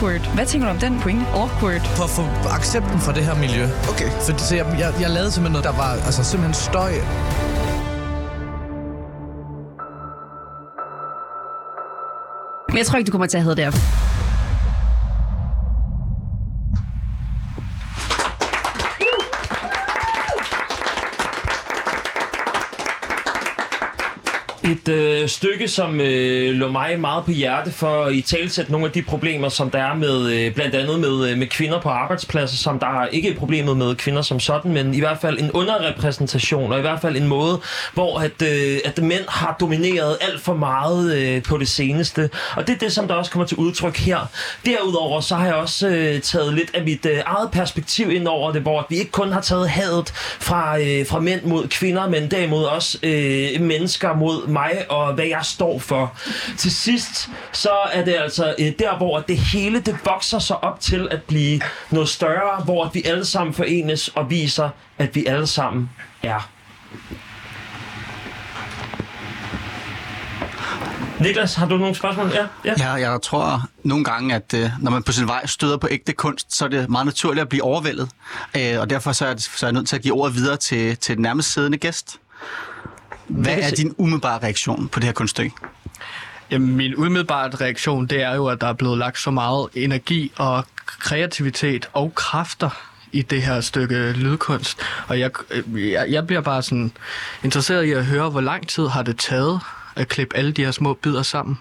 Awkward. 0.00 0.34
Hvad 0.34 0.46
tænker 0.46 0.66
du 0.66 0.72
om 0.74 0.78
den 0.78 1.00
pointe? 1.00 1.26
Awkward. 1.26 1.80
For 1.80 2.04
at 2.04 2.10
få 2.10 2.48
accepten 2.48 3.00
for 3.00 3.12
det 3.12 3.24
her 3.24 3.34
miljø. 3.34 3.64
Okay. 3.90 4.10
Fordi, 4.26 4.38
så 4.38 4.56
jeg, 4.56 4.66
jeg, 4.78 4.94
jeg 5.00 5.10
lavede 5.10 5.30
simpelthen 5.30 5.52
noget, 5.52 5.64
der 5.64 5.76
var 5.82 5.90
altså, 6.08 6.24
simpelthen 6.24 6.54
støj. 6.54 6.92
Men 12.68 12.78
jeg 12.78 12.86
tror 12.86 12.98
ikke, 12.98 13.08
du 13.08 13.12
kommer 13.12 13.26
til 13.26 13.36
at 13.36 13.42
have 13.42 13.54
det 13.54 13.64
øh, 25.22 25.28
stykke, 25.28 25.68
som 25.68 26.00
øh, 26.00 26.54
lå 26.54 26.68
mig 26.68 27.00
meget 27.00 27.24
på 27.24 27.30
hjerte 27.30 27.72
for 27.72 28.04
at 28.04 28.14
i 28.14 28.20
talsætte 28.20 28.72
nogle 28.72 28.86
af 28.86 28.92
de 28.92 29.02
problemer, 29.02 29.48
som 29.48 29.70
der 29.70 29.78
er 29.78 29.94
med 29.94 30.32
øh, 30.32 30.54
blandt 30.54 30.74
andet 30.74 31.00
med, 31.00 31.30
øh, 31.30 31.38
med 31.38 31.46
kvinder 31.46 31.80
på 31.80 31.88
arbejdspladser, 31.88 32.56
som 32.56 32.78
der 32.78 32.86
er 32.86 33.06
ikke 33.06 33.30
er 33.30 33.34
problemet 33.34 33.76
med 33.76 33.94
kvinder 33.94 34.22
som 34.22 34.40
sådan, 34.40 34.72
men 34.72 34.94
i 34.94 34.98
hvert 35.00 35.18
fald 35.20 35.38
en 35.38 35.50
underrepræsentation, 35.52 36.72
og 36.72 36.78
i 36.78 36.80
hvert 36.80 37.00
fald 37.00 37.16
en 37.16 37.26
måde, 37.26 37.60
hvor 37.94 38.18
at, 38.18 38.42
øh, 38.42 38.78
at 38.84 39.02
mænd 39.02 39.24
har 39.28 39.56
domineret 39.60 40.16
alt 40.20 40.40
for 40.40 40.54
meget 40.54 41.16
øh, 41.16 41.42
på 41.42 41.58
det 41.58 41.68
seneste. 41.68 42.30
Og 42.56 42.66
det 42.66 42.74
er 42.74 42.78
det, 42.78 42.92
som 42.92 43.08
der 43.08 43.14
også 43.14 43.30
kommer 43.30 43.46
til 43.46 43.56
udtryk 43.56 43.96
her. 43.96 44.18
Derudover 44.66 45.20
så 45.20 45.34
har 45.34 45.46
jeg 45.46 45.54
også 45.54 45.88
øh, 45.88 46.20
taget 46.20 46.54
lidt 46.54 46.70
af 46.74 46.84
mit 46.84 47.06
øh, 47.06 47.18
eget 47.26 47.50
perspektiv 47.50 48.10
ind 48.10 48.28
over 48.28 48.52
det, 48.52 48.62
hvor 48.62 48.86
vi 48.90 48.96
ikke 48.96 49.10
kun 49.10 49.32
har 49.32 49.40
taget 49.40 49.68
hadet 49.68 50.08
fra, 50.40 50.80
øh, 50.80 51.06
fra 51.06 51.20
mænd 51.20 51.42
mod 51.42 51.68
kvinder, 51.68 52.08
men 52.08 52.30
derimod 52.30 52.64
også 52.64 52.98
øh, 53.02 53.60
mennesker 53.60 54.14
mod 54.14 54.46
mig 54.48 54.84
og 54.88 55.18
hvad 55.20 55.28
jeg 55.28 55.44
står 55.44 55.78
for. 55.78 56.12
Til 56.58 56.70
sidst, 56.70 57.30
så 57.52 57.70
er 57.92 58.04
det 58.04 58.14
altså 58.14 58.54
øh, 58.58 58.72
der, 58.78 58.96
hvor 58.96 59.20
det 59.20 59.38
hele 59.38 59.80
det 59.80 59.96
vokser 60.04 60.38
sig 60.38 60.64
op 60.64 60.80
til 60.80 61.08
at 61.10 61.22
blive 61.22 61.60
noget 61.90 62.08
større, 62.08 62.64
hvor 62.64 62.90
vi 62.94 63.02
alle 63.04 63.24
sammen 63.24 63.54
forenes 63.54 64.08
og 64.08 64.30
viser, 64.30 64.70
at 64.98 65.14
vi 65.14 65.26
alle 65.26 65.46
sammen 65.46 65.90
er. 66.22 66.50
Niklas, 71.20 71.54
har 71.54 71.66
du 71.66 71.76
nogle 71.76 71.94
spørgsmål? 71.94 72.30
Ja, 72.34 72.46
ja. 72.64 72.74
Ja, 72.78 73.10
jeg 73.10 73.22
tror 73.22 73.62
nogle 73.84 74.04
gange, 74.04 74.34
at 74.34 74.54
øh, 74.54 74.70
når 74.78 74.90
man 74.90 75.02
på 75.02 75.12
sin 75.12 75.26
vej 75.28 75.46
støder 75.46 75.76
på 75.76 75.88
ægte 75.90 76.12
kunst, 76.12 76.56
så 76.56 76.64
er 76.64 76.68
det 76.68 76.90
meget 76.90 77.06
naturligt 77.06 77.42
at 77.42 77.48
blive 77.48 77.62
overvældet. 77.62 78.08
Øh, 78.56 78.80
og 78.80 78.90
derfor 78.90 79.12
så 79.12 79.26
er, 79.26 79.34
det, 79.34 79.42
så 79.42 79.66
er 79.66 79.68
jeg 79.68 79.72
nødt 79.72 79.88
til 79.88 79.96
at 79.96 80.02
give 80.02 80.14
ordet 80.14 80.34
videre 80.34 80.56
til, 80.56 80.96
til 80.96 81.14
den 81.14 81.22
nærmest 81.22 81.52
siddende 81.52 81.78
gæst. 81.78 82.20
Hvad 83.30 83.58
er 83.58 83.70
din 83.70 83.94
umiddelbare 83.98 84.42
reaktion 84.42 84.88
på 84.88 85.00
det 85.00 85.06
her 85.06 85.12
kunststykke? 85.12 85.56
Jamen, 86.50 86.76
min 86.76 86.94
umiddelbare 86.94 87.48
reaktion, 87.48 88.06
det 88.06 88.22
er 88.22 88.34
jo, 88.34 88.46
at 88.46 88.60
der 88.60 88.66
er 88.66 88.72
blevet 88.72 88.98
lagt 88.98 89.18
så 89.18 89.30
meget 89.30 89.68
energi 89.74 90.32
og 90.36 90.64
kreativitet 90.86 91.88
og 91.92 92.14
kræfter 92.14 92.70
i 93.12 93.22
det 93.22 93.42
her 93.42 93.60
stykke 93.60 94.12
lydkunst. 94.12 94.78
Og 95.08 95.20
jeg, 95.20 95.30
øh, 95.50 95.90
jeg, 95.90 96.06
jeg 96.10 96.26
bliver 96.26 96.40
bare 96.40 96.62
sådan 96.62 96.92
interesseret 97.44 97.84
i 97.84 97.92
at 97.92 98.06
høre, 98.06 98.30
hvor 98.30 98.40
lang 98.40 98.68
tid 98.68 98.86
har 98.86 99.02
det 99.02 99.18
taget 99.18 99.60
at 99.96 100.08
klippe 100.08 100.36
alle 100.36 100.52
de 100.52 100.64
her 100.64 100.70
små 100.70 100.94
bidder 100.94 101.22
sammen? 101.22 101.58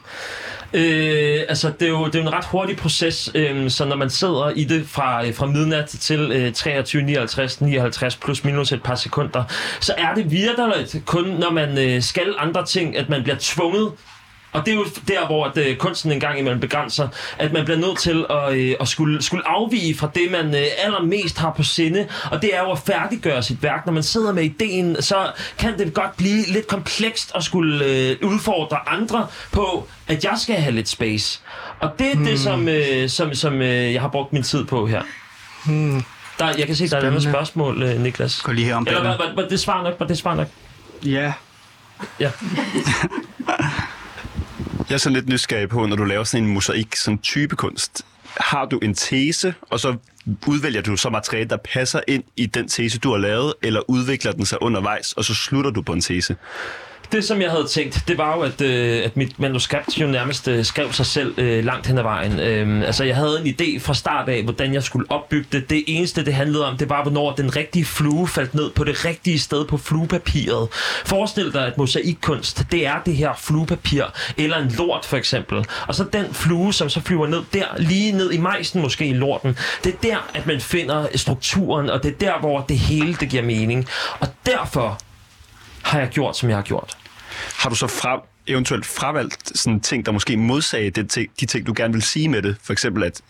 Øh, 0.74 1.40
altså, 1.50 1.72
det 1.80 1.86
er, 1.86 1.90
jo, 1.90 2.06
det 2.06 2.16
er 2.16 2.20
jo 2.20 2.28
en 2.28 2.34
ret 2.34 2.46
hurtig 2.46 2.78
proces, 2.78 3.32
øh, 3.36 3.70
så 3.70 3.86
når 3.86 3.96
man 3.96 4.10
sidder 4.10 4.50
i 4.50 4.64
det 4.64 4.88
fra, 4.88 5.26
øh, 5.26 5.34
fra 5.34 5.46
midnat 5.46 5.88
til 5.88 6.32
øh, 6.32 6.54
23, 6.54 7.02
59, 7.02 7.62
59 7.62 8.16
plus 8.16 8.44
minus 8.44 8.72
et 8.72 8.84
par 8.84 8.96
sekunder, 8.96 9.44
så 9.80 9.94
er 9.98 10.14
det 10.14 10.32
videre 10.32 10.86
kun, 11.06 11.26
når 11.26 11.52
man 11.52 11.78
øh, 11.78 12.02
skal 12.02 12.36
andre 12.38 12.66
ting, 12.66 12.98
at 12.98 13.10
man 13.10 13.24
bliver 13.24 13.38
tvunget 13.40 13.92
og 14.52 14.66
det 14.66 14.72
er 14.72 14.76
jo 14.76 14.86
der, 15.08 15.26
hvor 15.26 15.46
at, 15.46 15.58
øh, 15.58 15.78
kunsten 15.78 16.12
engang 16.12 16.40
imellem 16.40 16.60
begrænser, 16.60 17.08
at 17.38 17.54
man 17.54 17.66
bliver 17.66 17.78
nødt 17.78 18.00
til 18.00 18.26
at, 18.30 18.54
øh, 18.54 18.76
at 18.80 18.88
skulle, 18.88 19.22
skulle 19.22 19.48
afvige 19.48 19.98
fra 19.98 20.10
det, 20.16 20.32
man 20.32 20.56
øh, 20.56 20.66
allermest 20.78 21.38
har 21.38 21.52
på 21.52 21.64
sinde. 21.64 22.08
Og 22.32 22.42
det 22.42 22.56
er 22.56 22.60
jo 22.60 22.72
at 22.72 22.80
færdiggøre 22.80 23.44
sit 23.44 23.64
værk. 23.64 23.86
Når 23.86 23.94
man 23.94 24.04
sidder 24.04 24.34
med 24.34 24.44
ideen, 24.44 25.02
så 25.02 25.32
kan 25.58 25.80
det 25.80 25.94
godt 25.94 26.18
blive 26.18 26.46
lidt 26.48 26.68
komplekst 26.68 27.32
at 27.36 27.44
skulle 27.44 27.86
øh, 27.86 28.18
udfordre 28.24 28.90
andre 28.90 29.28
på, 29.52 29.88
at 30.08 30.24
jeg 30.24 30.34
skal 30.38 30.56
have 30.56 30.76
lidt 30.76 30.90
space. 30.90 31.42
Og 31.80 31.90
det 32.00 32.12
er 32.12 32.16
hmm. 32.16 32.26
det, 32.26 32.40
som, 32.40 32.68
øh, 32.68 33.10
som, 33.10 33.34
som 33.34 33.62
øh, 33.62 33.94
jeg 33.94 34.02
har 34.02 34.10
brugt 34.10 34.34
min 34.34 34.44
tid 34.44 34.66
på 34.66 34.88
her. 34.88 35.02
Hmm. 35.66 36.04
Der, 36.40 36.54
jeg 36.58 36.68
kan 36.68 36.76
se, 36.76 36.90
der 36.90 36.98
er 36.98 37.02
et 37.02 37.06
andet 37.06 37.24
spørgsmål, 37.24 37.84
øh, 37.84 38.02
Niklas. 38.02 38.42
Gå 38.42 38.52
lige 38.52 38.66
her 38.66 38.76
om 38.76 38.88
Eller 38.88 39.02
var, 39.02 39.18
var, 39.18 39.42
var 39.42 39.48
det 39.50 39.60
svar 39.60 39.84
nok? 39.84 40.00
Var 40.00 40.08
det 40.08 40.18
svar 40.18 40.36
nok? 40.36 40.48
Ja. 41.06 41.34
Ja. 42.20 42.32
Jeg 44.90 44.96
er 44.96 45.00
sådan 45.00 45.14
lidt 45.14 45.30
nysgerrig 45.30 45.70
på, 45.70 45.86
når 45.86 45.96
du 45.96 46.04
laver 46.04 46.24
sådan 46.24 46.44
en 46.44 46.54
mosaik, 46.54 46.96
sådan 46.96 47.18
type 47.18 47.56
kunst. 47.56 48.02
Har 48.38 48.66
du 48.66 48.80
en 48.80 48.94
tese, 48.94 49.54
og 49.62 49.80
så 49.80 49.96
udvælger 50.48 50.82
du 50.82 50.98
så 50.98 51.10
materiale, 51.10 51.50
der 51.50 51.58
passer 51.58 52.02
ind 52.08 52.24
i 52.36 52.46
den 52.46 52.68
tese, 52.68 53.00
du 53.00 53.12
har 53.12 53.18
lavet, 53.18 53.54
eller 53.64 53.90
udvikler 53.90 54.32
den 54.32 54.46
sig 54.46 54.62
undervejs, 54.62 55.14
og 55.14 55.26
så 55.26 55.34
slutter 55.34 55.72
du 55.72 55.82
på 55.82 55.94
en 55.94 56.02
tese? 56.02 56.36
Det, 57.12 57.24
som 57.24 57.42
jeg 57.42 57.52
havde 57.52 57.66
tænkt, 57.66 58.04
det 58.08 58.18
var 58.18 58.36
jo, 58.36 58.42
at, 58.42 58.62
øh, 58.62 59.06
at 59.06 59.18
mit 59.18 59.40
manuskript 59.40 59.98
jo 60.02 60.08
nærmest 60.08 60.48
øh, 60.48 60.66
skrev 60.66 60.94
sig 60.94 61.06
selv 61.06 61.40
øh, 61.40 61.66
langt 61.66 61.88
hen 61.88 61.98
ad 61.98 62.04
vejen. 62.04 62.40
Øh, 62.40 62.86
altså, 62.86 63.04
jeg 63.04 63.16
havde 63.16 63.42
en 63.46 63.56
idé 63.56 63.80
fra 63.80 63.94
start 63.94 64.30
af, 64.30 64.44
hvordan 64.44 64.74
jeg 64.74 64.84
skulle 64.84 65.12
opbygge 65.12 65.48
det. 65.52 65.70
Det 65.70 65.84
eneste, 65.88 66.26
det 66.26 66.34
handlede 66.34 66.68
om, 66.68 66.78
det 66.78 66.90
var, 66.90 67.02
hvornår 67.02 67.36
den 67.36 67.56
rigtige 67.56 67.86
flue 67.86 68.28
faldt 68.28 68.56
ned 68.56 68.70
på 68.70 68.84
det 68.84 69.06
rigtige 69.06 69.40
sted 69.40 69.66
på 69.66 69.78
fluepapiret. 69.78 70.68
Forestil 71.06 71.54
dig, 71.54 71.68
at 71.68 71.78
mosaikkunst, 71.78 72.64
det 72.72 72.86
er 72.86 73.02
det 73.06 73.16
her 73.16 73.34
fluepapir, 73.38 74.04
eller 74.38 74.58
en 74.58 74.72
lort 74.78 75.06
for 75.06 75.18
eksempel. 75.18 75.66
Og 75.88 75.96
så 75.96 76.04
den 76.14 76.34
flue, 76.34 76.74
som 76.74 76.90
så 76.90 77.02
flyver 77.02 77.28
ned 77.28 77.42
der, 77.54 77.66
lige 77.78 78.12
ned 78.12 78.32
i 78.32 78.38
majsen 78.38 78.82
måske 78.82 79.06
i 79.06 79.14
lorten. 79.14 79.58
Det 79.84 79.94
er 79.94 79.98
der, 80.04 80.18
at 80.34 80.48
man 80.48 80.62
finder 80.62 81.08
strukturen, 81.16 81.90
og 81.90 82.04
det 82.04 82.12
er 82.12 82.18
der, 82.18 82.40
hvor 82.40 82.62
det 82.62 82.80
hele 82.80 83.14
det 83.20 83.30
giver 83.30 83.44
mening. 83.44 83.88
Og 84.20 84.28
derfor 84.46 85.00
har 85.84 86.00
jeg 86.00 86.10
gjort, 86.10 86.38
som 86.38 86.50
jeg 86.50 86.58
har 86.58 86.64
gjort. 86.64 86.99
Har 87.56 87.70
du 87.70 87.76
så 87.76 87.88
fra, 87.88 88.24
eventuelt 88.48 88.86
fravalgt 88.86 89.58
sådan 89.58 89.80
ting, 89.80 90.06
der 90.06 90.12
måske 90.12 90.38
modsagde 90.38 90.90
det, 90.90 91.28
de 91.40 91.46
ting, 91.46 91.68
du 91.68 91.74
gerne 91.76 91.94
vil 91.94 92.02
sige 92.02 92.30
med 92.30 92.42
det? 92.42 92.56
For 92.64 92.74
eksempel, 92.74 93.04
at 93.04 93.22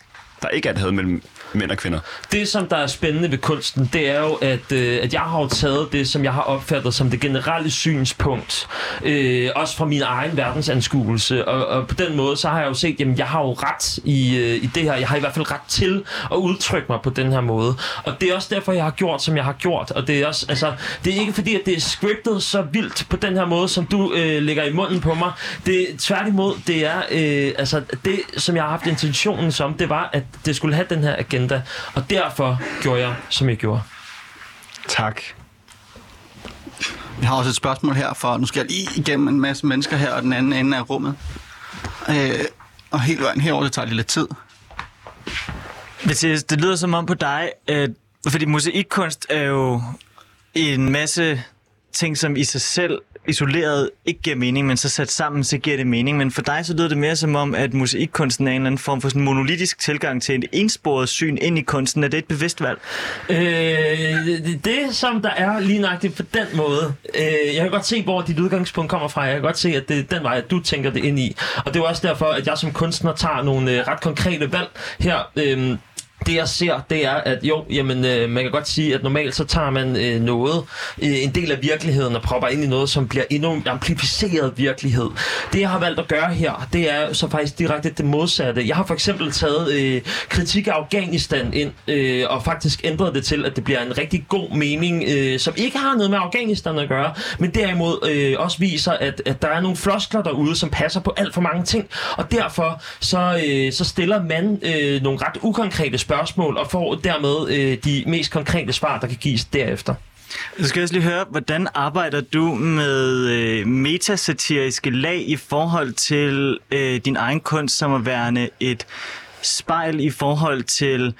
der 0.42 0.48
ikke 0.48 0.68
er 0.68 0.72
et 0.72 0.78
had 0.78 0.92
mellem 0.92 1.22
mænd 1.52 1.70
og 1.70 1.76
kvinder. 1.76 1.98
Det, 2.32 2.48
som 2.48 2.66
der 2.66 2.76
er 2.76 2.86
spændende 2.86 3.30
ved 3.30 3.38
kunsten, 3.38 3.90
det 3.92 4.10
er 4.10 4.20
jo, 4.20 4.34
at, 4.34 4.72
øh, 4.72 4.98
at 5.02 5.12
jeg 5.12 5.20
har 5.20 5.40
jo 5.40 5.48
taget 5.48 5.92
det, 5.92 6.08
som 6.08 6.24
jeg 6.24 6.32
har 6.32 6.42
opfattet 6.42 6.94
som 6.94 7.10
det 7.10 7.20
generelle 7.20 7.70
synspunkt, 7.70 8.68
øh, 9.02 9.50
også 9.56 9.76
fra 9.76 9.84
min 9.84 10.02
egen 10.02 10.36
verdensanskuelse, 10.36 11.48
og, 11.48 11.66
og 11.66 11.88
på 11.88 11.94
den 11.94 12.16
måde, 12.16 12.36
så 12.36 12.48
har 12.48 12.60
jeg 12.60 12.68
jo 12.68 12.74
set, 12.74 13.00
jamen 13.00 13.18
jeg 13.18 13.26
har 13.26 13.40
jo 13.40 13.52
ret 13.52 13.98
i, 14.04 14.36
øh, 14.36 14.64
i 14.64 14.70
det 14.74 14.82
her, 14.82 14.94
jeg 14.94 15.08
har 15.08 15.16
i 15.16 15.20
hvert 15.20 15.34
fald 15.34 15.50
ret 15.50 15.60
til 15.68 16.04
at 16.32 16.36
udtrykke 16.36 16.86
mig 16.88 16.98
på 17.02 17.10
den 17.10 17.32
her 17.32 17.40
måde, 17.40 17.76
og 18.04 18.20
det 18.20 18.30
er 18.30 18.34
også 18.34 18.54
derfor, 18.54 18.72
jeg 18.72 18.84
har 18.84 18.90
gjort, 18.90 19.22
som 19.22 19.36
jeg 19.36 19.44
har 19.44 19.52
gjort, 19.52 19.90
og 19.90 20.06
det 20.06 20.20
er 20.20 20.26
også, 20.26 20.46
altså, 20.48 20.72
det 21.04 21.16
er 21.16 21.20
ikke 21.20 21.32
fordi, 21.32 21.54
at 21.54 21.60
det 21.66 21.76
er 21.76 21.80
scriptet 21.80 22.42
så 22.42 22.62
vildt 22.72 23.06
på 23.08 23.16
den 23.16 23.36
her 23.36 23.44
måde, 23.44 23.68
som 23.68 23.86
du 23.86 24.12
øh, 24.12 24.42
lægger 24.42 24.64
i 24.64 24.72
munden 24.72 25.00
på 25.00 25.14
mig, 25.14 25.32
det 25.66 25.86
tværtimod, 25.98 26.54
det 26.66 26.86
er, 26.86 27.02
øh, 27.10 27.52
altså, 27.58 27.82
det, 28.04 28.20
som 28.36 28.56
jeg 28.56 28.64
har 28.64 28.70
haft 28.70 28.86
intentionen 28.86 29.52
som, 29.52 29.74
det 29.74 29.88
var, 29.88 30.10
at 30.12 30.24
det 30.44 30.56
skulle 30.56 30.74
have 30.74 30.86
den 30.90 31.02
her 31.02 31.16
agenda, 31.18 31.62
og 31.94 32.10
derfor 32.10 32.60
gjorde 32.82 33.00
jeg, 33.00 33.14
som 33.28 33.48
jeg 33.48 33.56
gjorde. 33.56 33.82
Tak. 34.88 35.22
Vi 37.20 37.26
har 37.26 37.36
også 37.36 37.48
et 37.48 37.56
spørgsmål 37.56 37.94
her, 37.94 38.14
for 38.14 38.36
nu 38.36 38.46
skal 38.46 38.60
jeg 38.60 38.70
lige 38.70 38.88
igennem 38.96 39.28
en 39.28 39.40
masse 39.40 39.66
mennesker 39.66 39.96
her, 39.96 40.12
og 40.12 40.22
den 40.22 40.32
anden 40.32 40.52
ende 40.52 40.76
af 40.76 40.90
rummet. 40.90 41.16
Øh, 42.08 42.44
og 42.90 43.00
helt 43.00 43.20
vejen 43.22 43.40
herover, 43.40 43.62
det 43.62 43.72
tager 43.72 43.88
lidt 43.88 44.06
tid. 44.06 44.28
Mathias, 46.04 46.44
det 46.44 46.60
lyder 46.60 46.76
som 46.76 46.94
om 46.94 47.06
på 47.06 47.14
dig, 47.14 47.52
at, 47.68 47.90
fordi 48.28 48.44
mosaikkunst 48.44 49.26
er 49.28 49.42
jo 49.42 49.82
en 50.54 50.90
masse 50.90 51.42
ting, 51.92 52.18
som 52.18 52.36
i 52.36 52.44
sig 52.44 52.60
selv 52.60 53.00
isoleret 53.28 53.90
ikke 54.06 54.20
giver 54.22 54.36
mening, 54.36 54.66
men 54.66 54.76
så 54.76 54.88
sat 54.88 55.10
sammen, 55.10 55.44
så 55.44 55.58
giver 55.58 55.76
det 55.76 55.86
mening. 55.86 56.18
Men 56.18 56.30
for 56.30 56.42
dig 56.42 56.66
så 56.66 56.74
lyder 56.74 56.88
det 56.88 56.98
mere 56.98 57.16
som 57.16 57.34
om, 57.36 57.54
at 57.54 57.74
musikkunsten 57.74 58.46
er 58.46 58.50
en 58.50 58.56
eller 58.56 58.66
anden 58.66 58.78
form 58.78 59.00
for 59.00 59.08
sådan 59.08 59.22
monolitisk 59.22 59.78
tilgang 59.78 60.22
til 60.22 60.34
en 60.34 60.42
ensporet 60.52 61.08
syn 61.08 61.38
ind 61.40 61.58
i 61.58 61.62
kunsten. 61.62 62.04
Er 62.04 62.08
det 62.08 62.18
et 62.18 62.24
bevidst 62.24 62.62
valg? 62.62 62.80
Øh, 63.28 63.38
det, 64.64 64.78
som 64.90 65.22
der 65.22 65.30
er 65.30 65.60
lige 65.60 65.78
nøjagtigt 65.78 66.16
på 66.16 66.22
den 66.22 66.46
måde, 66.54 66.94
øh, 67.14 67.54
jeg 67.54 67.62
kan 67.62 67.70
godt 67.70 67.86
se, 67.86 68.02
hvor 68.02 68.22
dit 68.22 68.38
udgangspunkt 68.38 68.90
kommer 68.90 69.08
fra. 69.08 69.22
Jeg 69.22 69.32
kan 69.32 69.42
godt 69.42 69.58
se, 69.58 69.68
at 69.76 69.88
det 69.88 69.98
er 69.98 70.16
den 70.16 70.22
vej, 70.22 70.36
at 70.36 70.50
du 70.50 70.60
tænker 70.60 70.90
det 70.90 71.04
ind 71.04 71.18
i. 71.18 71.36
Og 71.56 71.74
det 71.74 71.80
er 71.80 71.84
også 71.84 72.08
derfor, 72.08 72.26
at 72.26 72.46
jeg 72.46 72.58
som 72.58 72.72
kunstner 72.72 73.14
tager 73.14 73.42
nogle 73.42 73.72
øh, 73.72 73.86
ret 73.88 74.00
konkrete 74.00 74.52
valg 74.52 74.68
her. 75.00 75.30
Øh, 75.36 75.76
det 76.26 76.34
jeg 76.34 76.48
ser, 76.48 76.80
det 76.90 77.06
er, 77.06 77.14
at 77.14 77.38
jo, 77.42 77.64
jamen, 77.70 78.04
øh, 78.04 78.30
man 78.30 78.42
kan 78.42 78.52
godt 78.52 78.68
sige, 78.68 78.94
at 78.94 79.02
normalt 79.02 79.34
så 79.34 79.44
tager 79.44 79.70
man 79.70 79.96
øh, 79.96 80.20
noget, 80.20 80.64
øh, 81.02 81.22
en 81.22 81.34
del 81.34 81.52
af 81.52 81.62
virkeligheden 81.62 82.16
og 82.16 82.22
propper 82.22 82.48
ind 82.48 82.64
i 82.64 82.66
noget, 82.66 82.88
som 82.88 83.08
bliver 83.08 83.24
endnu 83.30 83.62
amplificeret 83.66 84.52
virkelighed. 84.56 85.06
Det 85.52 85.60
jeg 85.60 85.70
har 85.70 85.78
valgt 85.78 86.00
at 86.00 86.08
gøre 86.08 86.34
her, 86.34 86.68
det 86.72 86.92
er 86.92 87.12
så 87.12 87.28
faktisk 87.28 87.58
direkte 87.58 87.90
det 87.90 88.04
modsatte. 88.04 88.68
Jeg 88.68 88.76
har 88.76 88.86
for 88.86 88.94
eksempel 88.94 89.32
taget 89.32 89.72
øh, 89.72 90.02
kritik 90.28 90.66
af 90.66 90.72
Afghanistan 90.72 91.54
ind, 91.54 91.72
øh, 91.88 92.24
og 92.30 92.44
faktisk 92.44 92.80
ændret 92.84 93.14
det 93.14 93.24
til, 93.24 93.44
at 93.44 93.56
det 93.56 93.64
bliver 93.64 93.82
en 93.82 93.98
rigtig 93.98 94.24
god 94.28 94.50
mening, 94.56 95.04
øh, 95.08 95.38
som 95.38 95.54
ikke 95.56 95.78
har 95.78 95.94
noget 95.94 96.10
med 96.10 96.18
Afghanistan 96.18 96.78
at 96.78 96.88
gøre, 96.88 97.14
men 97.38 97.50
derimod 97.50 98.08
øh, 98.10 98.34
også 98.38 98.58
viser, 98.58 98.92
at, 98.92 99.22
at 99.26 99.42
der 99.42 99.48
er 99.48 99.60
nogle 99.60 99.76
floskler 99.76 100.22
derude, 100.22 100.56
som 100.56 100.70
passer 100.70 101.00
på 101.00 101.14
alt 101.16 101.34
for 101.34 101.40
mange 101.40 101.64
ting, 101.64 101.88
og 102.16 102.30
derfor 102.30 102.82
så, 103.00 103.42
øh, 103.46 103.72
så 103.72 103.84
stiller 103.84 104.22
man 104.22 104.58
øh, 104.62 105.02
nogle 105.02 105.18
ret 105.22 105.38
ukonkrete 105.42 105.98
spørgsmål, 105.98 106.09
spørgsmål 106.10 106.56
og 106.56 106.70
får 106.70 106.94
dermed 106.94 107.54
øh, 107.54 107.78
de 107.84 108.04
mest 108.06 108.32
konkrete 108.32 108.72
svar, 108.72 109.00
der 109.00 109.06
kan 109.06 109.16
gives 109.20 109.44
derefter. 109.44 109.94
Så 110.58 110.68
skal 110.68 110.80
jeg 110.80 110.82
også 110.82 110.94
lige 110.94 111.04
høre, 111.04 111.24
hvordan 111.30 111.68
arbejder 111.74 112.20
du 112.20 112.54
med 112.54 113.28
øh, 113.28 113.66
metasatiriske 113.66 114.90
lag 114.90 115.28
i 115.28 115.36
forhold 115.36 115.92
til 115.92 116.58
øh, 116.70 117.00
din 117.04 117.16
egen 117.16 117.40
kunst 117.40 117.78
som 117.78 117.94
at 117.94 118.06
værende 118.06 118.48
et 118.60 118.86
spejl 119.42 120.00
i 120.00 120.10
forhold 120.10 120.62
til 120.62 121.14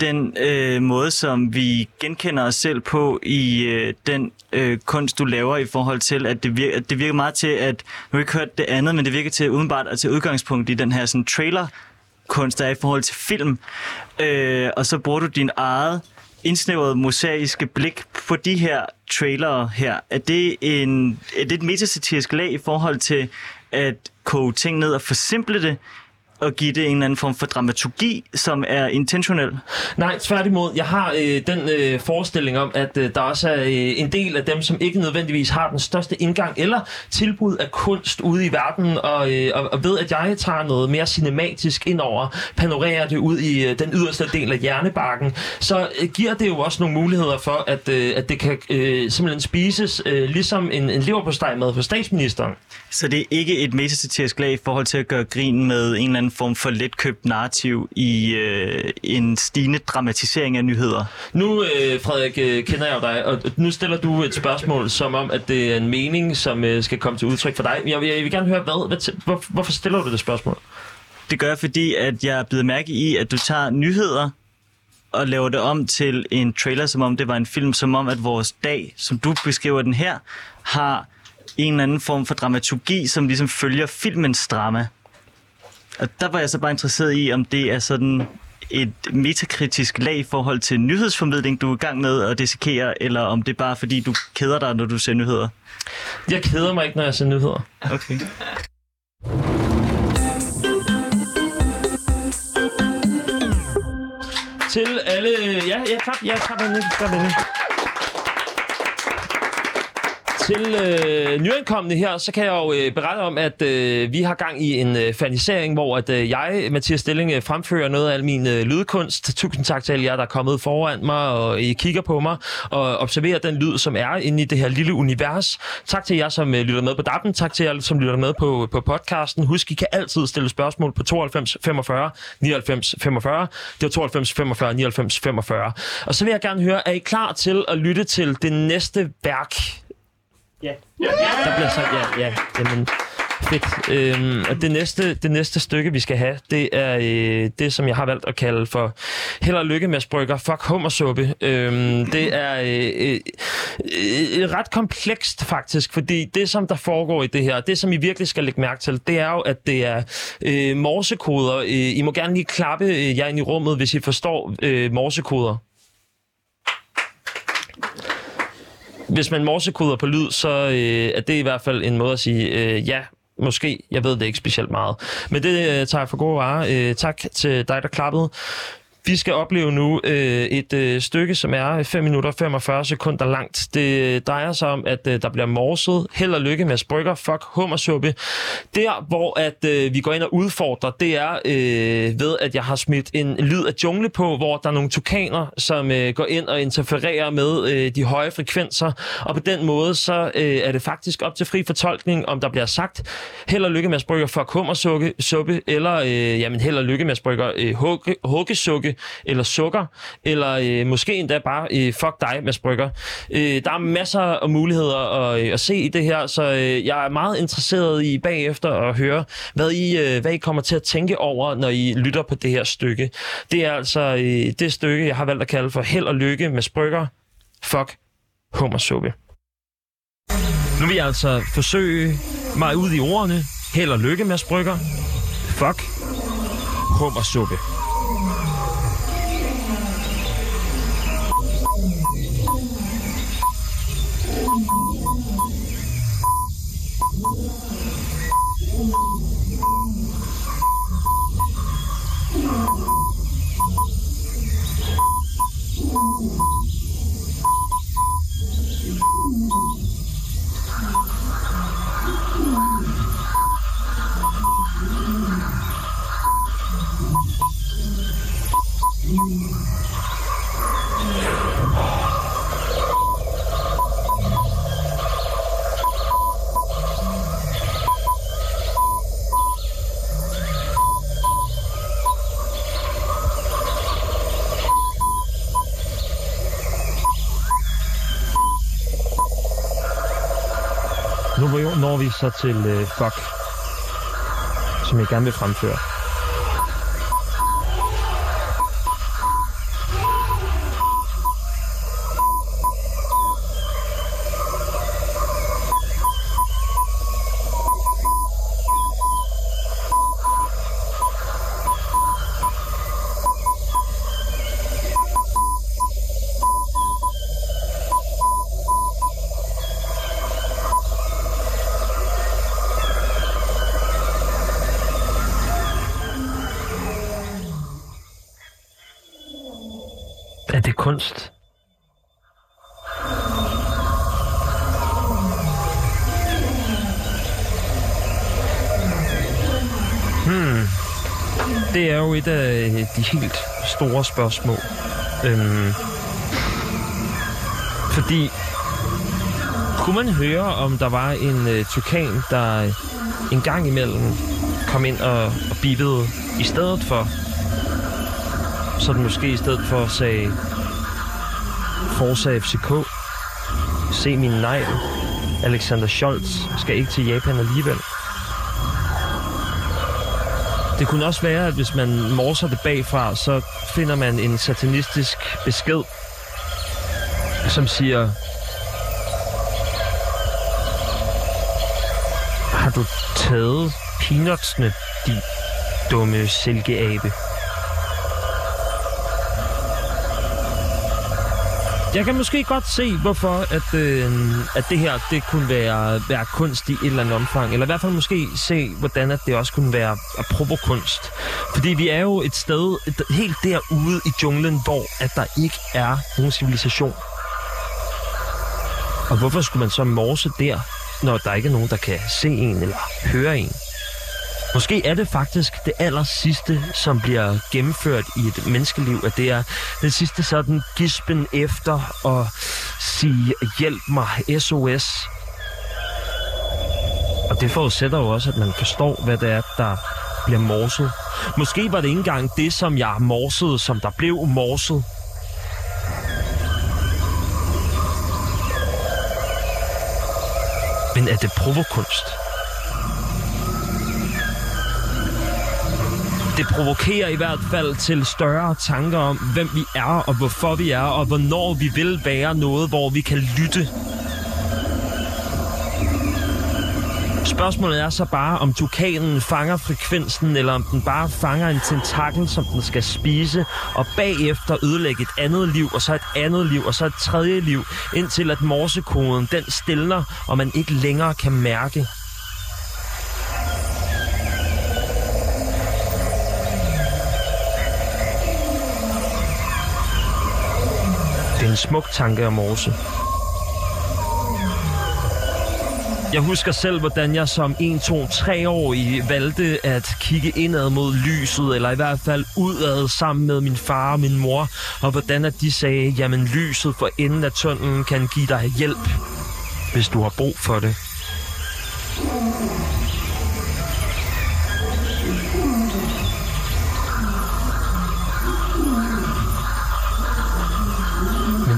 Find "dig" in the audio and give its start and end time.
63.00-63.24, 67.62-67.82, 94.58-94.74, 177.68-177.82, 212.20-212.40, 498.26-498.52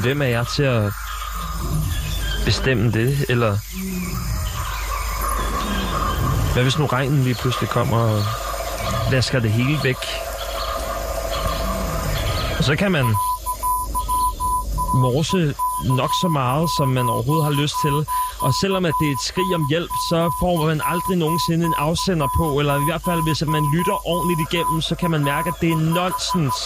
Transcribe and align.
Hvem 0.07 0.23
er 0.23 0.27
jeg 0.27 0.47
til 0.47 0.63
at 0.63 0.93
bestemme 2.45 2.93
det, 2.93 3.27
eller 3.29 3.57
hvad 6.53 6.63
hvis 6.63 6.79
nu 6.79 6.87
regnen 6.87 7.23
lige 7.23 7.35
pludselig 7.35 7.69
kommer 7.69 7.99
og 7.99 8.23
vasker 9.11 9.41
det 9.41 9.51
hele 9.51 9.79
væk? 9.83 9.97
Og 12.59 12.65
så 12.65 12.77
kan 12.77 12.93
man 12.93 13.05
morse 14.95 15.55
nok 15.85 16.11
så 16.21 16.29
meget, 16.29 16.69
som 16.77 16.89
man 16.89 17.09
overhovedet 17.09 17.45
har 17.45 17.63
lyst 17.63 17.75
til. 17.85 17.97
Og 18.41 18.53
selvom 18.61 18.85
at 18.85 18.93
det 19.01 19.09
er 19.09 19.13
et 19.13 19.27
skrig 19.29 19.55
om 19.55 19.67
hjælp, 19.71 19.91
så 20.11 20.19
får 20.41 20.67
man 20.67 20.81
aldrig 20.85 21.17
nogensinde 21.17 21.67
en 21.67 21.75
afsender 21.79 22.29
på, 22.39 22.59
eller 22.61 22.75
i 22.75 22.85
hvert 22.89 23.03
fald 23.09 23.21
hvis 23.27 23.49
man 23.49 23.65
lytter 23.75 24.09
ordentligt 24.13 24.41
igennem, 24.47 24.81
så 24.81 24.95
kan 24.95 25.11
man 25.11 25.25
mærke, 25.25 25.49
at 25.49 25.55
det 25.61 25.71
er 25.71 25.77
nonsens. 25.77 26.59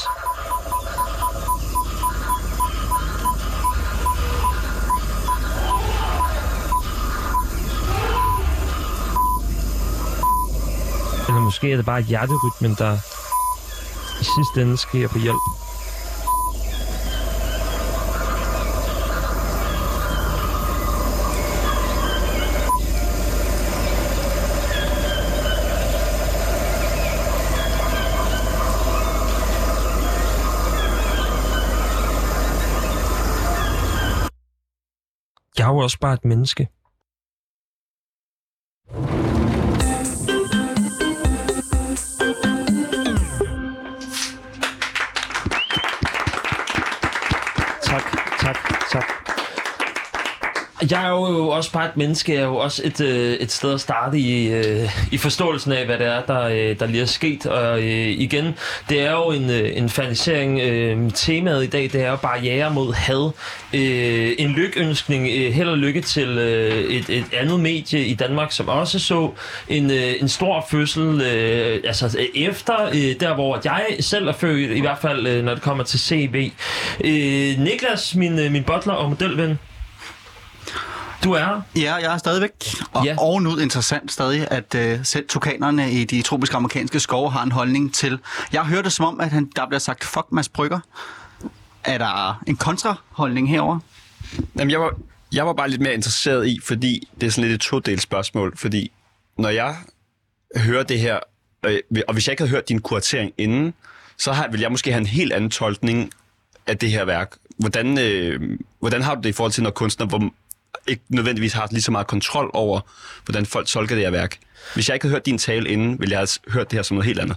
Måske 11.61 11.73
er 11.73 11.77
det 11.77 11.87
bare 11.87 12.03
hjerterytmen, 12.03 12.75
der 12.79 12.97
i 14.21 14.25
sidste 14.25 14.63
ende 14.63 14.77
skriger 14.77 15.09
på 15.09 15.19
hjælp. 15.19 15.37
Jeg 35.59 35.65
er 35.65 35.73
jo 35.73 35.79
også 35.79 35.99
bare 36.01 36.15
et 36.15 36.25
menneske. 36.25 36.69
Jeg 50.91 51.05
er 51.05 51.09
jo 51.09 51.49
også 51.49 51.73
bare 51.73 51.89
et 51.89 51.97
menneske. 51.97 52.33
Jeg 52.35 52.41
er 52.43 52.47
jo 52.47 52.57
også 52.57 52.83
et, 52.85 53.01
øh, 53.01 53.33
et 53.33 53.53
sted 53.53 53.75
at 53.75 53.81
starte 53.81 54.19
i, 54.19 54.49
øh, 54.49 54.91
i 55.13 55.19
forståelsen 55.19 55.73
af, 55.73 55.87
hvad 55.87 55.99
det 55.99 56.07
er, 56.07 56.23
der, 56.23 56.43
øh, 56.43 56.81
der 56.81 56.87
lige 56.87 57.03
er 57.03 57.07
sket. 57.07 57.47
Og 57.47 57.79
øh, 57.79 58.09
igen, 58.09 58.55
det 58.89 59.01
er 59.01 59.13
jo 59.13 59.31
en, 59.31 59.51
øh, 59.51 59.71
en 59.77 59.89
fanisering. 59.89 60.61
Øh, 60.61 61.11
temaet 61.15 61.65
i 61.65 61.67
dag, 61.67 61.83
det 61.83 61.95
er 61.95 62.11
jo 62.11 62.17
barriere 62.17 62.71
mod 62.71 62.95
had. 62.95 63.31
Øh, 63.75 64.35
en 64.39 64.51
lykønskning. 64.51 65.29
Øh, 65.29 65.53
held 65.53 65.69
og 65.69 65.79
lykke 65.79 66.01
til 66.01 66.29
øh, 66.29 66.85
et, 66.85 67.11
et 67.11 67.25
andet 67.33 67.61
medie 67.61 68.07
i 68.07 68.15
Danmark, 68.15 68.53
som 68.53 68.69
også 68.69 68.99
så 68.99 69.31
en, 69.69 69.91
øh, 69.91 70.13
en 70.21 70.29
stor 70.29 70.67
fødsel. 70.71 71.21
Øh, 71.21 71.81
altså 71.85 72.19
øh, 72.19 72.43
efter 72.43 72.75
øh, 72.89 73.21
der, 73.21 73.35
hvor 73.35 73.61
jeg 73.65 73.87
selv 74.01 74.29
er 74.29 74.33
født, 74.33 74.71
i 74.71 74.81
hvert 74.81 74.99
fald 75.03 75.27
øh, 75.27 75.45
når 75.45 75.55
det 75.55 75.63
kommer 75.63 75.85
til 75.85 76.01
CV. 76.01 76.51
Øh, 77.05 77.59
Niklas, 77.59 78.15
min, 78.15 78.39
øh, 78.39 78.53
min 78.53 78.65
butler 78.65 78.95
og 78.95 79.09
modelven, 79.09 79.59
du 81.25 81.33
er 81.33 81.39
her? 81.39 81.63
Ja, 81.77 81.95
jeg 81.95 82.15
er 82.15 82.19
stadigvæk. 82.19 82.53
Og 82.93 83.05
ja. 83.05 83.15
ovenud 83.19 83.61
interessant 83.61 84.13
stadig, 84.13 84.49
at 84.51 84.75
uh, 84.75 85.05
selv 85.05 85.29
tukanerne 85.29 85.93
i 85.93 86.05
de 86.05 86.23
tropiske 86.23 86.57
amerikanske 86.57 87.01
skove 87.01 87.31
har 87.31 87.43
en 87.43 87.53
holdning 87.53 87.95
til... 87.95 88.19
Jeg 88.53 88.65
hørte 88.65 88.83
det 88.83 88.93
som 88.93 89.05
om, 89.05 89.21
at 89.21 89.33
han, 89.33 89.51
der 89.57 89.67
bliver 89.67 89.79
sagt, 89.79 90.05
fuck 90.05 90.27
Mads 90.33 90.49
Brygger. 90.49 90.81
Er 91.85 91.99
der 91.99 92.43
en 92.47 92.57
kontraholdning 92.57 93.51
herover? 93.51 93.79
Jamen, 94.59 94.71
jeg 94.71 94.81
var, 94.81 94.95
jeg 95.33 95.47
var 95.47 95.53
bare 95.53 95.71
lidt 95.71 95.81
mere 95.81 95.95
interesseret 95.95 96.47
i, 96.47 96.59
fordi 96.65 97.09
det 97.21 97.27
er 97.27 97.31
sådan 97.31 97.49
lidt 97.49 97.55
et 97.55 97.61
todelt 97.61 98.03
spørgsmål, 98.03 98.57
fordi 98.57 98.93
når 99.39 99.49
jeg 99.49 99.77
hører 100.57 100.83
det 100.83 101.01
her, 101.01 101.19
og 102.09 102.13
hvis 102.13 102.27
jeg 102.27 102.33
ikke 102.33 102.41
havde 102.41 102.51
hørt 102.51 102.69
din 102.69 102.81
kuratering 102.81 103.33
inden, 103.39 103.75
så 104.17 104.33
har, 104.33 104.49
vil 104.49 104.61
jeg 104.61 104.71
måske 104.71 104.93
have 104.93 105.01
en 105.01 105.07
helt 105.07 105.33
anden 105.33 105.51
tolkning 105.51 106.11
af 106.67 106.79
det 106.79 106.91
her 106.91 107.05
værk. 107.05 107.37
Hvordan, 107.59 107.99
øh, 107.99 108.59
hvordan 108.79 109.03
har 109.03 109.15
du 109.15 109.21
det 109.21 109.29
i 109.29 109.33
forhold 109.33 109.53
til, 109.53 109.63
når 109.63 109.71
kunstner 109.71 110.07
hvor 110.07 110.31
ikke 110.87 111.03
nødvendigvis 111.09 111.53
har 111.53 111.69
lige 111.71 111.83
så 111.83 111.93
meget 111.93 112.07
kontrol 112.07 112.51
over, 112.55 112.81
hvordan 113.25 113.47
folk 113.47 113.67
tolker 113.67 113.95
det 113.95 114.05
her 114.05 114.11
værk? 114.11 114.39
Hvis 114.75 114.89
jeg 114.89 114.95
ikke 114.95 115.05
havde 115.05 115.13
hørt 115.15 115.27
din 115.27 115.39
tale 115.39 115.69
inden, 115.69 116.01
ville 116.01 116.13
jeg 116.13 116.19
have 116.19 116.53
hørt 116.53 116.71
det 116.71 116.77
her 116.77 116.83
som 116.83 116.95
noget 116.95 117.07
helt 117.07 117.21
andet. 117.21 117.37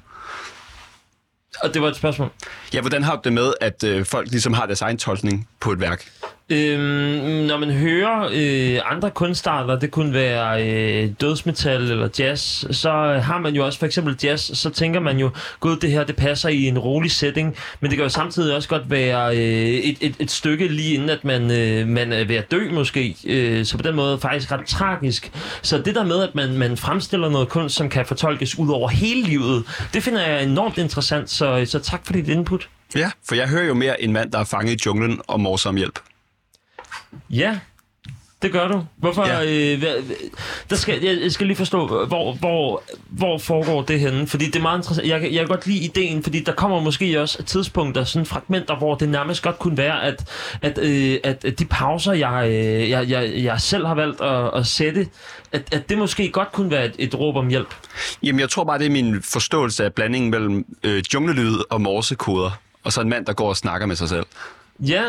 Og 1.63 1.73
det 1.73 1.81
var 1.81 1.87
et 1.87 1.95
spørgsmål? 1.95 2.29
Ja, 2.73 2.81
hvordan 2.81 3.03
har 3.03 3.15
du 3.15 3.21
det 3.23 3.33
med, 3.33 3.53
at 3.61 3.83
øh, 3.83 4.05
folk 4.05 4.31
ligesom 4.31 4.53
har 4.53 4.65
deres 4.65 4.81
egen 4.81 4.97
tolkning 4.97 5.49
på 5.59 5.71
et 5.71 5.79
værk? 5.79 6.11
Øhm, 6.53 7.45
når 7.47 7.57
man 7.57 7.71
hører 7.71 8.29
øh, 8.33 8.91
andre 8.91 9.11
kunstarter, 9.11 9.79
det 9.79 9.91
kunne 9.91 10.13
være 10.13 10.67
øh, 10.67 11.09
dødsmetal 11.21 11.81
eller 11.81 12.09
jazz, 12.19 12.65
så 12.71 12.91
har 13.23 13.39
man 13.39 13.55
jo 13.55 13.65
også 13.65 13.79
for 13.79 13.85
eksempel 13.85 14.15
jazz, 14.23 14.57
så 14.57 14.69
tænker 14.69 14.99
man 14.99 15.17
jo, 15.17 15.29
gud, 15.59 15.77
det 15.77 15.91
her 15.91 16.03
det 16.03 16.15
passer 16.15 16.49
i 16.49 16.63
en 16.67 16.79
rolig 16.79 17.11
setting, 17.11 17.55
men 17.79 17.89
det 17.89 17.97
kan 17.97 18.03
jo 18.05 18.09
samtidig 18.09 18.55
også 18.55 18.69
godt 18.69 18.91
være 18.91 19.37
øh, 19.37 19.41
et, 19.63 19.97
et, 20.01 20.15
et 20.19 20.31
stykke 20.31 20.67
lige 20.67 20.93
inden, 20.93 21.09
at 21.09 21.23
man, 21.23 21.51
øh, 21.51 21.87
man 21.87 22.13
er 22.13 22.25
ved 22.25 22.35
at 22.35 22.51
dø 22.51 22.71
måske, 22.71 23.15
øh, 23.25 23.65
så 23.65 23.77
på 23.77 23.83
den 23.83 23.95
måde 23.95 24.19
faktisk 24.19 24.51
ret 24.51 24.65
tragisk. 24.65 25.31
Så 25.61 25.77
det 25.77 25.95
der 25.95 26.03
med, 26.03 26.23
at 26.23 26.35
man, 26.35 26.57
man 26.57 26.77
fremstiller 26.77 27.29
noget 27.29 27.49
kunst, 27.49 27.75
som 27.75 27.89
kan 27.89 28.05
fortolkes 28.05 28.59
ud 28.59 28.69
over 28.69 28.89
hele 28.89 29.23
livet, 29.23 29.63
det 29.93 30.03
finder 30.03 30.27
jeg 30.27 30.43
enormt 30.43 30.77
interessant, 30.77 31.29
så, 31.29 31.65
så 31.65 31.79
tak 31.79 32.05
for 32.05 32.13
dit 32.13 32.27
input. 32.27 32.69
Ja, 32.95 33.11
for 33.27 33.35
jeg 33.35 33.49
hører 33.49 33.65
jo 33.65 33.73
mere 33.73 34.03
en 34.03 34.13
mand, 34.13 34.31
der 34.31 34.39
er 34.39 34.43
fanget 34.43 34.73
i 34.73 34.83
junglen 34.85 35.21
og 35.27 35.39
morser 35.39 35.69
om 35.69 35.75
hjælp. 35.75 35.99
Ja, 37.29 37.59
det 38.43 38.51
gør 38.51 38.67
du. 38.67 38.85
Hvorfor? 38.95 39.27
Ja. 39.27 39.73
Øh, 39.73 39.83
der 40.69 40.75
skal, 40.75 41.03
jeg, 41.03 41.21
jeg 41.21 41.31
skal 41.31 41.47
lige 41.47 41.57
forstå, 41.57 42.05
hvor, 42.05 42.33
hvor, 42.33 42.83
hvor 43.09 43.37
foregår 43.37 43.81
det 43.81 43.99
henne? 43.99 44.27
Fordi 44.27 44.45
det 44.45 44.55
er 44.55 44.61
meget 44.61 44.77
interessant. 44.77 45.07
Jeg, 45.07 45.21
jeg 45.21 45.39
kan 45.39 45.47
godt 45.47 45.67
lide 45.67 45.79
ideen, 45.79 46.23
fordi 46.23 46.39
der 46.39 46.51
kommer 46.53 46.79
måske 46.81 47.21
også 47.21 47.43
tidspunkter, 47.43 48.03
sådan 48.03 48.25
fragmenter, 48.25 48.75
hvor 48.75 48.95
det 48.95 49.09
nærmest 49.09 49.43
godt 49.43 49.59
kunne 49.59 49.77
være, 49.77 50.03
at, 50.03 50.29
at, 50.61 50.77
øh, 50.77 51.19
at 51.23 51.59
de 51.59 51.65
pauser, 51.65 52.13
jeg, 52.13 52.49
øh, 52.49 52.89
jeg, 52.89 53.09
jeg, 53.09 53.43
jeg 53.43 53.61
selv 53.61 53.85
har 53.85 53.95
valgt 53.95 54.21
at, 54.21 54.51
at 54.55 54.67
sætte, 54.67 55.07
at, 55.51 55.73
at 55.73 55.89
det 55.89 55.97
måske 55.97 56.29
godt 56.29 56.51
kunne 56.51 56.71
være 56.71 56.85
et, 56.85 56.95
et 56.97 57.19
råb 57.19 57.35
om 57.35 57.47
hjælp. 57.47 57.73
Jamen, 58.23 58.39
jeg 58.39 58.49
tror 58.49 58.63
bare, 58.63 58.79
det 58.79 58.85
er 58.85 58.91
min 58.91 59.21
forståelse 59.21 59.85
af 59.85 59.93
blandingen 59.93 60.31
mellem 60.31 60.65
øh, 60.83 61.03
junglelyd 61.13 61.55
og 61.69 61.81
morsekoder, 61.81 62.59
og 62.83 62.93
så 62.93 63.01
en 63.01 63.09
mand, 63.09 63.25
der 63.25 63.33
går 63.33 63.49
og 63.49 63.57
snakker 63.57 63.87
med 63.87 63.95
sig 63.95 64.09
selv. 64.09 64.25
Ja, 64.79 65.03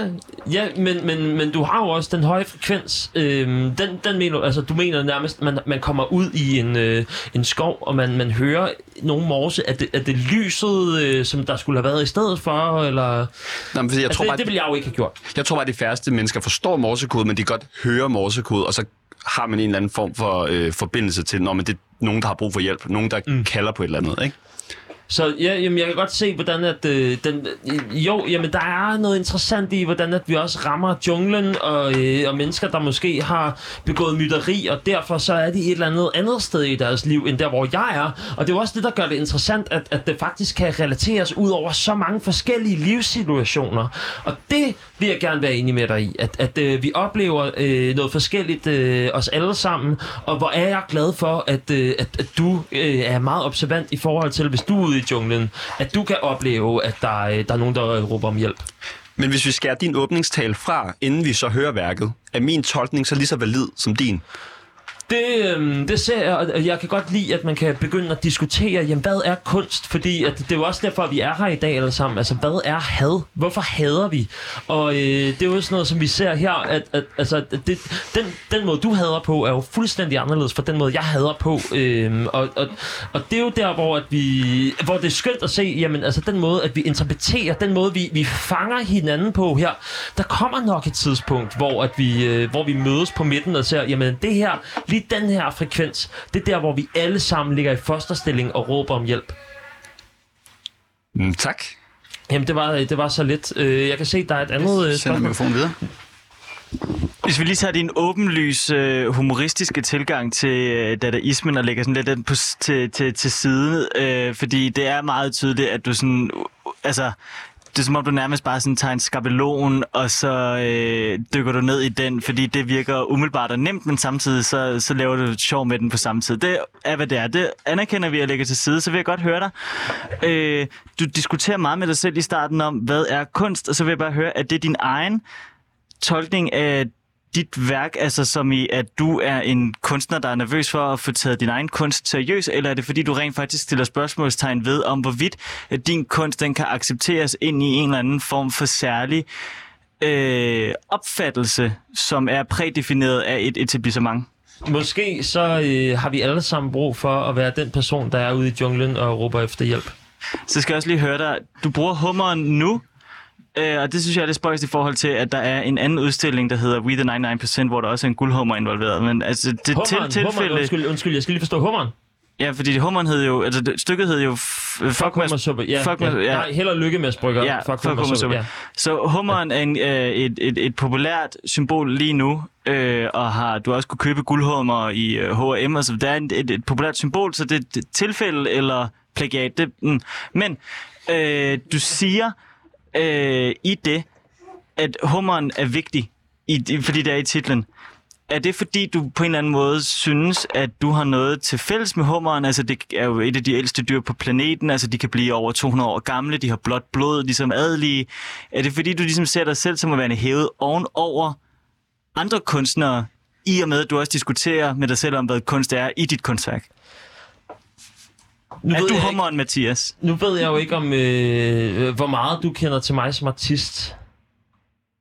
ja 0.52 0.68
men, 0.76 1.06
men, 1.06 1.36
men 1.36 1.50
du 1.50 1.62
har 1.62 1.78
jo 1.78 1.88
også 1.88 2.16
den 2.16 2.24
høje 2.24 2.44
frekvens. 2.44 3.10
Øhm, 3.14 3.76
den, 3.76 4.00
den 4.04 4.18
mener, 4.18 4.40
altså, 4.40 4.60
du 4.60 4.74
mener 4.74 5.02
nærmest, 5.02 5.42
man, 5.42 5.58
man 5.66 5.80
kommer 5.80 6.12
ud 6.12 6.30
i 6.30 6.58
en, 6.58 6.76
øh, 6.76 7.04
en 7.34 7.44
skov, 7.44 7.78
og 7.80 7.96
man, 7.96 8.16
man 8.16 8.30
hører 8.30 8.68
nogen 9.02 9.28
morse. 9.28 9.62
Er 9.66 9.72
det, 9.72 9.88
er 9.92 9.98
det 9.98 10.16
lyset, 10.16 11.00
øh, 11.02 11.24
som 11.24 11.46
der 11.46 11.56
skulle 11.56 11.78
have 11.78 11.84
været 11.84 12.02
i 12.02 12.06
stedet 12.06 12.40
for? 12.40 12.82
Eller? 12.82 13.26
Nå, 13.74 13.82
men 13.82 13.90
jeg 13.90 14.04
altså, 14.04 14.16
tror 14.16 14.24
det, 14.24 14.30
bare, 14.30 14.36
det 14.36 14.46
vil 14.46 14.54
jeg 14.54 14.64
jo 14.68 14.74
ikke 14.74 14.86
have 14.86 14.94
gjort. 14.94 15.12
Jeg 15.36 15.46
tror 15.46 15.56
bare, 15.56 15.62
at 15.62 15.68
de 15.68 15.74
færreste 15.74 16.10
mennesker 16.10 16.40
forstår 16.40 16.76
morsekode, 16.76 17.24
men 17.24 17.36
de 17.36 17.44
godt 17.44 17.62
høre 17.84 18.08
morsekode, 18.08 18.66
og 18.66 18.74
så 18.74 18.84
har 19.26 19.46
man 19.46 19.58
en 19.58 19.64
eller 19.64 19.76
anden 19.76 19.90
form 19.90 20.14
for 20.14 20.46
øh, 20.50 20.72
forbindelse 20.72 21.22
til, 21.22 21.42
når 21.42 21.52
man 21.52 21.64
det 21.64 21.72
er 21.74 21.78
nogen, 22.00 22.22
der 22.22 22.28
har 22.28 22.34
brug 22.34 22.52
for 22.52 22.60
hjælp. 22.60 22.88
Nogen, 22.88 23.10
der 23.10 23.20
mm. 23.26 23.44
kalder 23.44 23.72
på 23.72 23.82
et 23.82 23.86
eller 23.86 23.98
andet, 23.98 24.18
ikke? 24.24 24.36
Så 25.08 25.34
ja, 25.40 25.58
jamen, 25.60 25.78
jeg 25.78 25.86
kan 25.86 25.96
godt 25.96 26.12
se, 26.12 26.34
hvordan 26.34 26.64
at, 26.64 26.84
øh, 26.84 27.18
den, 27.24 27.46
øh, 27.72 28.06
jo, 28.06 28.26
jamen, 28.28 28.52
der 28.52 28.58
er 28.58 28.98
noget 28.98 29.16
interessant 29.18 29.72
i, 29.72 29.84
hvordan 29.84 30.14
at 30.14 30.22
vi 30.26 30.34
også 30.34 30.58
rammer 30.66 30.94
junglen 31.06 31.56
og, 31.60 31.94
øh, 31.94 32.28
og 32.28 32.36
mennesker, 32.36 32.68
der 32.68 32.78
måske 32.78 33.22
har 33.22 33.60
begået 33.84 34.18
mytteri, 34.18 34.66
og 34.66 34.86
derfor 34.86 35.18
så 35.18 35.34
er 35.34 35.50
de 35.50 35.58
et 35.58 35.72
eller 35.72 35.86
andet 35.86 36.10
andet 36.14 36.42
sted 36.42 36.62
i 36.62 36.76
deres 36.76 37.06
liv, 37.06 37.26
end 37.28 37.38
der, 37.38 37.48
hvor 37.48 37.68
jeg 37.72 37.96
er. 37.96 38.34
Og 38.36 38.46
det 38.46 38.52
er 38.52 38.58
også 38.58 38.72
det, 38.76 38.84
der 38.84 38.90
gør 38.90 39.06
det 39.06 39.16
interessant, 39.16 39.68
at, 39.70 39.82
at 39.90 40.06
det 40.06 40.16
faktisk 40.18 40.56
kan 40.56 40.80
relateres 40.80 41.36
ud 41.36 41.50
over 41.50 41.72
så 41.72 41.94
mange 41.94 42.20
forskellige 42.20 42.76
livssituationer. 42.76 43.88
Og 44.24 44.34
det 44.50 44.74
vil 44.98 45.08
jeg 45.08 45.20
gerne 45.20 45.42
være 45.42 45.54
enig 45.54 45.74
med 45.74 45.88
dig 45.88 46.02
i, 46.02 46.16
at, 46.18 46.36
at 46.38 46.58
øh, 46.58 46.82
vi 46.82 46.92
oplever 46.94 47.50
øh, 47.56 47.96
noget 47.96 48.12
forskelligt 48.12 48.66
øh, 48.66 49.10
os 49.14 49.28
alle 49.28 49.54
sammen, 49.54 49.96
og 50.26 50.38
hvor 50.38 50.50
er 50.50 50.68
jeg 50.68 50.82
glad 50.88 51.12
for, 51.12 51.44
at, 51.46 51.70
øh, 51.70 51.94
at, 51.98 52.08
at 52.18 52.26
du 52.38 52.62
øh, 52.72 52.98
er 52.98 53.18
meget 53.18 53.44
observant 53.44 53.92
i 53.92 53.96
forhold 53.96 54.30
til, 54.30 54.48
hvis 54.48 54.62
du 54.62 54.84
er 54.84 54.93
ude 54.94 55.00
i 55.00 55.04
junglen, 55.10 55.50
at 55.78 55.94
du 55.94 56.04
kan 56.04 56.16
opleve, 56.22 56.84
at 56.84 56.96
der, 57.00 57.20
øh, 57.20 57.44
der 57.48 57.54
er 57.54 57.58
nogen, 57.58 57.74
der 57.74 58.02
råber 58.02 58.28
om 58.28 58.36
hjælp. 58.36 58.62
Men 59.16 59.30
hvis 59.30 59.46
vi 59.46 59.50
skærer 59.50 59.74
din 59.74 59.96
åbningstale 59.96 60.54
fra, 60.54 60.94
inden 61.00 61.24
vi 61.24 61.32
så 61.32 61.48
hører 61.48 61.72
værket, 61.72 62.12
er 62.32 62.40
min 62.40 62.62
tolkning 62.62 63.06
så 63.06 63.14
lige 63.14 63.26
så 63.26 63.36
valid 63.36 63.66
som 63.76 63.96
din? 63.96 64.22
Det, 65.10 65.54
øhm, 65.54 65.86
det 65.86 66.00
ser 66.00 66.24
jeg, 66.24 66.36
og 66.36 66.66
jeg 66.66 66.80
kan 66.80 66.88
godt 66.88 67.12
lide, 67.12 67.34
at 67.34 67.44
man 67.44 67.54
kan 67.54 67.76
begynde 67.80 68.10
at 68.10 68.22
diskutere, 68.22 68.84
jamen 68.84 69.02
hvad 69.02 69.20
er 69.24 69.34
kunst? 69.34 69.86
Fordi 69.86 70.24
at 70.24 70.38
det 70.38 70.52
er 70.52 70.56
jo 70.56 70.62
også 70.62 70.80
derfor, 70.84 71.02
at 71.02 71.10
vi 71.10 71.20
er 71.20 71.34
her 71.34 71.46
i 71.46 71.56
dag 71.56 71.76
alle 71.76 71.92
sammen. 71.92 72.18
Altså, 72.18 72.34
hvad 72.34 72.60
er 72.64 72.78
had? 72.80 73.22
Hvorfor 73.34 73.60
hader 73.60 74.08
vi? 74.08 74.28
Og 74.68 74.94
øh, 74.94 75.00
det 75.00 75.42
er 75.42 75.46
jo 75.46 75.60
sådan 75.60 75.74
noget, 75.74 75.86
som 75.86 76.00
vi 76.00 76.06
ser 76.06 76.34
her, 76.34 76.52
at, 76.52 76.82
at 76.92 77.04
altså, 77.18 77.44
det, 77.66 77.78
den, 78.14 78.24
den 78.50 78.66
måde, 78.66 78.80
du 78.80 78.94
hader 78.94 79.20
på, 79.24 79.44
er 79.44 79.50
jo 79.50 79.64
fuldstændig 79.70 80.18
anderledes 80.18 80.54
fra 80.54 80.62
den 80.66 80.78
måde, 80.78 80.94
jeg 80.94 81.02
hader 81.02 81.36
på. 81.40 81.60
Øhm, 81.74 82.26
og, 82.26 82.48
og, 82.56 82.68
og 83.12 83.20
det 83.30 83.36
er 83.36 83.42
jo 83.42 83.52
der, 83.56 83.74
hvor, 83.74 83.96
at 83.96 84.04
vi, 84.10 84.74
hvor 84.84 84.96
det 84.96 85.04
er 85.04 85.10
skønt 85.10 85.42
at 85.42 85.50
se, 85.50 85.76
jamen, 85.78 86.04
altså 86.04 86.20
den 86.20 86.38
måde, 86.38 86.62
at 86.62 86.76
vi 86.76 86.80
interpreterer, 86.80 87.54
den 87.54 87.72
måde, 87.72 87.94
vi, 87.94 88.10
vi 88.12 88.24
fanger 88.24 88.84
hinanden 88.84 89.32
på 89.32 89.54
her. 89.54 89.70
Der 90.16 90.22
kommer 90.22 90.60
nok 90.66 90.86
et 90.86 90.92
tidspunkt, 90.92 91.56
hvor, 91.56 91.82
at 91.82 91.90
vi, 91.96 92.24
øh, 92.24 92.50
hvor 92.50 92.64
vi 92.64 92.72
mødes 92.72 93.12
på 93.12 93.24
midten 93.24 93.56
og 93.56 93.64
ser, 93.64 93.82
jamen 93.82 94.18
det 94.22 94.34
her, 94.34 94.50
lige 94.94 95.06
den 95.20 95.28
her 95.30 95.50
frekvens, 95.50 96.10
det 96.34 96.40
er 96.40 96.44
der, 96.44 96.58
hvor 96.58 96.72
vi 96.74 96.88
alle 96.94 97.20
sammen 97.20 97.56
ligger 97.56 97.72
i 97.72 97.76
fosterstilling 97.76 98.54
og 98.54 98.68
råber 98.68 98.94
om 98.94 99.04
hjælp. 99.04 99.32
Mm, 101.14 101.34
tak. 101.34 101.62
Jamen, 102.30 102.46
det 102.46 102.54
var, 102.54 102.72
det 102.72 102.96
var 102.98 103.08
så 103.08 103.22
lidt. 103.22 103.52
Øh, 103.56 103.88
Jeg 103.88 103.96
kan 103.96 104.06
se, 104.06 104.24
der 104.24 104.34
er 104.34 104.42
et 104.42 104.50
andet 104.50 104.88
øh, 104.88 104.94
Sender 104.94 105.18
mikrofonen 105.18 105.54
videre. 105.54 105.72
Hvis 107.24 107.38
vi 107.38 107.44
lige 107.44 107.56
tager 107.56 107.72
din 107.72 107.90
åbenlys 107.96 108.70
øh, 108.70 109.06
humoristiske 109.06 109.80
tilgang 109.82 110.32
til 110.32 110.70
øh, 110.70 110.96
dadaismen 111.02 111.56
og 111.56 111.64
lægger 111.64 111.82
sådan 111.82 111.94
lidt 111.94 112.06
den 112.06 112.24
på, 112.24 112.34
til, 112.60 112.90
til, 112.90 113.14
til 113.14 113.32
side, 113.32 113.88
øh, 113.96 114.34
fordi 114.34 114.68
det 114.68 114.86
er 114.86 115.02
meget 115.02 115.34
tydeligt, 115.34 115.68
at 115.68 115.86
du 115.86 115.94
sådan, 115.94 116.30
altså, 116.84 117.12
det 117.76 117.82
er 117.82 117.84
som 117.84 117.96
om 117.96 118.04
du 118.04 118.10
nærmest 118.10 118.44
bare 118.44 118.60
sådan 118.60 118.76
tager 118.76 118.92
en 118.92 119.00
skabelon, 119.00 119.84
og 119.92 120.10
så 120.10 120.32
øh, 120.66 121.18
dykker 121.34 121.52
du 121.52 121.60
ned 121.60 121.80
i 121.80 121.88
den, 121.88 122.22
fordi 122.22 122.46
det 122.46 122.68
virker 122.68 123.10
umiddelbart 123.12 123.50
og 123.50 123.58
nemt, 123.58 123.86
men 123.86 123.98
samtidig 123.98 124.44
så, 124.44 124.80
så 124.80 124.94
laver 124.94 125.16
du 125.16 125.38
sjov 125.38 125.66
med 125.66 125.78
den 125.78 125.90
på 125.90 125.96
samme 125.96 126.20
tid. 126.22 126.36
Det 126.36 126.58
er, 126.84 126.96
hvad 126.96 127.06
det 127.06 127.18
er. 127.18 127.26
Det 127.26 127.50
anerkender 127.66 128.08
vi 128.08 128.20
at 128.20 128.28
lægge 128.28 128.44
til 128.44 128.56
side, 128.56 128.80
så 128.80 128.90
vil 128.90 128.98
jeg 128.98 129.04
godt 129.04 129.20
høre 129.20 129.40
dig. 129.40 129.50
Øh, 130.22 130.66
du 131.00 131.04
diskuterer 131.04 131.56
meget 131.56 131.78
med 131.78 131.86
dig 131.86 131.96
selv 131.96 132.16
i 132.16 132.22
starten 132.22 132.60
om, 132.60 132.74
hvad 132.74 133.06
er 133.08 133.24
kunst, 133.24 133.68
og 133.68 133.74
så 133.74 133.84
vil 133.84 133.90
jeg 133.90 133.98
bare 133.98 134.12
høre, 134.12 134.36
at 134.36 134.50
det 134.50 134.56
er 134.56 134.60
din 134.60 134.76
egen 134.78 135.22
tolkning 136.02 136.52
af 136.52 136.86
dit 137.34 137.68
værk, 137.68 137.96
altså 137.98 138.24
som 138.24 138.52
i, 138.52 138.68
at 138.72 138.98
du 138.98 139.18
er 139.18 139.40
en 139.40 139.74
kunstner, 139.80 140.18
der 140.18 140.28
er 140.28 140.34
nervøs 140.34 140.70
for 140.70 140.92
at 140.92 141.00
få 141.00 141.12
taget 141.12 141.40
din 141.40 141.48
egen 141.48 141.68
kunst 141.68 142.08
seriøst, 142.08 142.50
eller 142.52 142.70
er 142.70 142.74
det 142.74 142.84
fordi, 142.84 143.02
du 143.02 143.12
rent 143.12 143.36
faktisk 143.36 143.62
stiller 143.62 143.84
spørgsmålstegn 143.84 144.64
ved, 144.64 144.82
om 144.82 145.00
hvorvidt 145.00 145.36
at 145.70 145.86
din 145.86 146.04
kunst 146.04 146.40
den 146.40 146.54
kan 146.54 146.66
accepteres 146.68 147.36
ind 147.40 147.62
i 147.62 147.66
en 147.66 147.84
eller 147.84 147.98
anden 147.98 148.20
form 148.20 148.50
for 148.50 148.64
særlig 148.64 149.24
øh, 150.02 150.74
opfattelse, 150.88 151.74
som 151.94 152.28
er 152.28 152.42
prædefineret 152.42 153.20
af 153.20 153.38
et 153.40 153.56
etablissement? 153.56 154.24
Måske 154.68 155.22
så 155.22 155.60
øh, 155.64 155.98
har 155.98 156.10
vi 156.10 156.20
alle 156.20 156.42
sammen 156.42 156.72
brug 156.72 156.96
for 156.96 157.20
at 157.20 157.36
være 157.36 157.52
den 157.56 157.70
person, 157.70 158.12
der 158.12 158.18
er 158.18 158.32
ude 158.32 158.48
i 158.48 158.52
junglen 158.60 158.96
og 158.96 159.18
råber 159.18 159.40
efter 159.40 159.64
hjælp. 159.64 159.92
Så 160.46 160.60
skal 160.60 160.72
jeg 160.72 160.76
også 160.76 160.88
lige 160.88 161.00
høre 161.00 161.18
dig. 161.18 161.38
Du 161.64 161.70
bruger 161.70 161.94
hummeren 161.94 162.38
nu, 162.38 162.80
øh, 163.58 163.80
og 163.82 163.92
det 163.92 164.02
synes 164.02 164.16
jeg 164.16 164.22
er 164.22 164.26
lidt 164.26 164.36
spøjst 164.36 164.62
i 164.62 164.66
forhold 164.66 164.94
til, 164.94 165.08
at 165.08 165.32
der 165.32 165.38
er 165.38 165.62
en 165.62 165.78
anden 165.78 165.98
udstilling, 165.98 166.50
der 166.50 166.56
hedder 166.56 166.80
We 166.80 166.92
the 166.96 167.34
99%, 167.64 167.66
hvor 167.66 167.80
der 167.80 167.88
også 167.88 168.06
er 168.06 168.08
en 168.08 168.14
guldhummer 168.14 168.56
involveret. 168.56 169.02
Men 169.02 169.22
altså, 169.22 169.50
det 169.66 169.74
Hummeren, 169.74 170.10
til, 170.10 170.22
hummeren, 170.22 170.32
tilfælde... 170.38 170.54
undskyld, 170.60 170.86
undskyld, 170.86 171.12
jeg 171.14 171.22
skal 171.22 171.32
lige 171.32 171.40
forstå 171.40 171.60
hummeren. 171.60 171.88
Ja, 172.40 172.50
fordi 172.50 172.78
hummeren 172.78 173.06
hed 173.06 173.26
jo... 173.26 173.42
Altså, 173.42 173.60
det- 173.60 173.80
stykket 173.80 174.08
hed 174.08 174.20
jo... 174.22 174.32
f- 174.32 174.88
Fuck, 174.90 175.14
hummersuppe, 175.14 175.62
ja, 175.62 175.82
Fuck 175.82 176.00
ja. 176.00 176.10
med, 176.10 176.22
ja. 176.22 176.32
Nej, 176.32 176.52
held 176.52 176.68
og 176.68 176.76
lykke 176.76 176.98
med 176.98 177.12
Brygger. 177.20 177.44
Ja, 177.44 177.56
Fuck 177.58 177.66
fuck, 177.66 177.80
fuck 177.82 177.98
hummersuppe. 178.00 178.36
ja. 178.36 178.44
Så 178.76 179.06
hummeren 179.06 179.50
er 179.50 179.56
en, 179.60 179.78
øh, 179.78 180.08
et, 180.08 180.38
et, 180.42 180.58
et 180.58 180.76
populært 180.76 181.36
symbol 181.44 181.94
lige 181.96 182.12
nu, 182.12 182.42
øh, 182.66 183.06
og 183.14 183.32
har 183.32 183.58
du 183.58 183.70
har 183.70 183.76
også 183.76 183.88
kunne 183.88 183.98
købe 183.98 184.22
guldhummer 184.22 184.88
i 184.88 185.14
øh, 185.14 185.30
H&M, 185.36 185.74
og 185.76 185.84
så 185.84 185.92
det 185.92 186.02
er 186.08 186.14
et, 186.14 186.32
et, 186.32 186.50
et 186.50 186.64
populært 186.64 186.96
symbol, 186.96 187.34
så 187.34 187.44
det 187.44 187.54
er 187.74 187.78
et 187.78 187.84
tilfælde 187.92 188.50
eller 188.50 188.88
plagiat. 189.16 189.58
Det, 189.58 189.70
mm. 189.82 190.00
Men 190.34 190.56
øh, 191.10 191.58
du 191.72 191.78
siger 191.78 192.30
øh, 192.96 193.54
i 193.64 193.74
det, 193.84 194.04
at 194.76 194.96
hummeren 195.02 195.50
er 195.56 195.64
vigtig, 195.64 196.10
i, 196.46 196.80
fordi 196.82 197.02
det 197.02 197.12
er 197.12 197.16
i 197.16 197.22
titlen. 197.22 197.64
Er 198.28 198.38
det 198.38 198.54
fordi, 198.54 198.86
du 198.86 199.10
på 199.14 199.22
en 199.22 199.24
eller 199.24 199.38
anden 199.38 199.52
måde 199.52 199.84
synes, 199.84 200.46
at 200.54 200.70
du 200.82 200.90
har 200.90 201.04
noget 201.04 201.42
til 201.42 201.58
fælles 201.58 201.96
med 201.96 202.04
hummeren? 202.04 202.44
Altså, 202.44 202.62
det 202.62 202.84
er 202.96 203.04
jo 203.04 203.20
et 203.20 203.36
af 203.36 203.44
de 203.44 203.52
ældste 203.52 203.82
dyr 203.82 204.00
på 204.00 204.12
planeten. 204.12 204.70
Altså, 204.70 204.86
de 204.86 204.98
kan 204.98 205.08
blive 205.10 205.34
over 205.34 205.52
200 205.52 205.90
år 205.90 205.98
gamle. 206.00 206.38
De 206.38 206.48
har 206.48 206.56
blåt 206.56 206.84
blod, 206.92 207.24
ligesom 207.24 207.52
adelige. 207.52 208.06
Er 208.52 208.62
det 208.62 208.72
fordi, 208.72 208.92
du 208.92 209.02
ligesom 209.02 209.26
ser 209.26 209.44
dig 209.44 209.56
selv 209.56 209.76
som 209.76 209.92
at 209.92 209.98
være 209.98 210.14
hævet 210.14 210.48
ovenover 210.58 211.32
andre 212.16 212.40
kunstnere, 212.40 213.06
i 213.46 213.60
og 213.60 213.68
med, 213.68 213.80
at 213.80 213.90
du 213.90 213.98
også 213.98 214.10
diskuterer 214.12 214.74
med 214.74 214.88
dig 214.88 214.98
selv 214.98 215.16
om, 215.16 215.26
hvad 215.26 215.40
kunst 215.40 215.72
er 215.72 215.90
i 215.96 216.06
dit 216.06 216.22
kunstværk? 216.22 216.68
Nu 218.64 218.74
er 218.74 218.80
du 218.80 218.98
hummeren, 218.98 219.36
Mathias? 219.36 219.96
Nu 220.00 220.14
ved 220.14 220.38
jeg 220.38 220.46
jo 220.46 220.56
ikke 220.56 220.76
om, 220.76 220.92
øh, 220.92 221.94
hvor 221.94 222.06
meget 222.06 222.42
du 222.42 222.52
kender 222.52 222.80
til 222.80 222.94
mig 222.94 223.14
som 223.14 223.28
artist. 223.28 223.96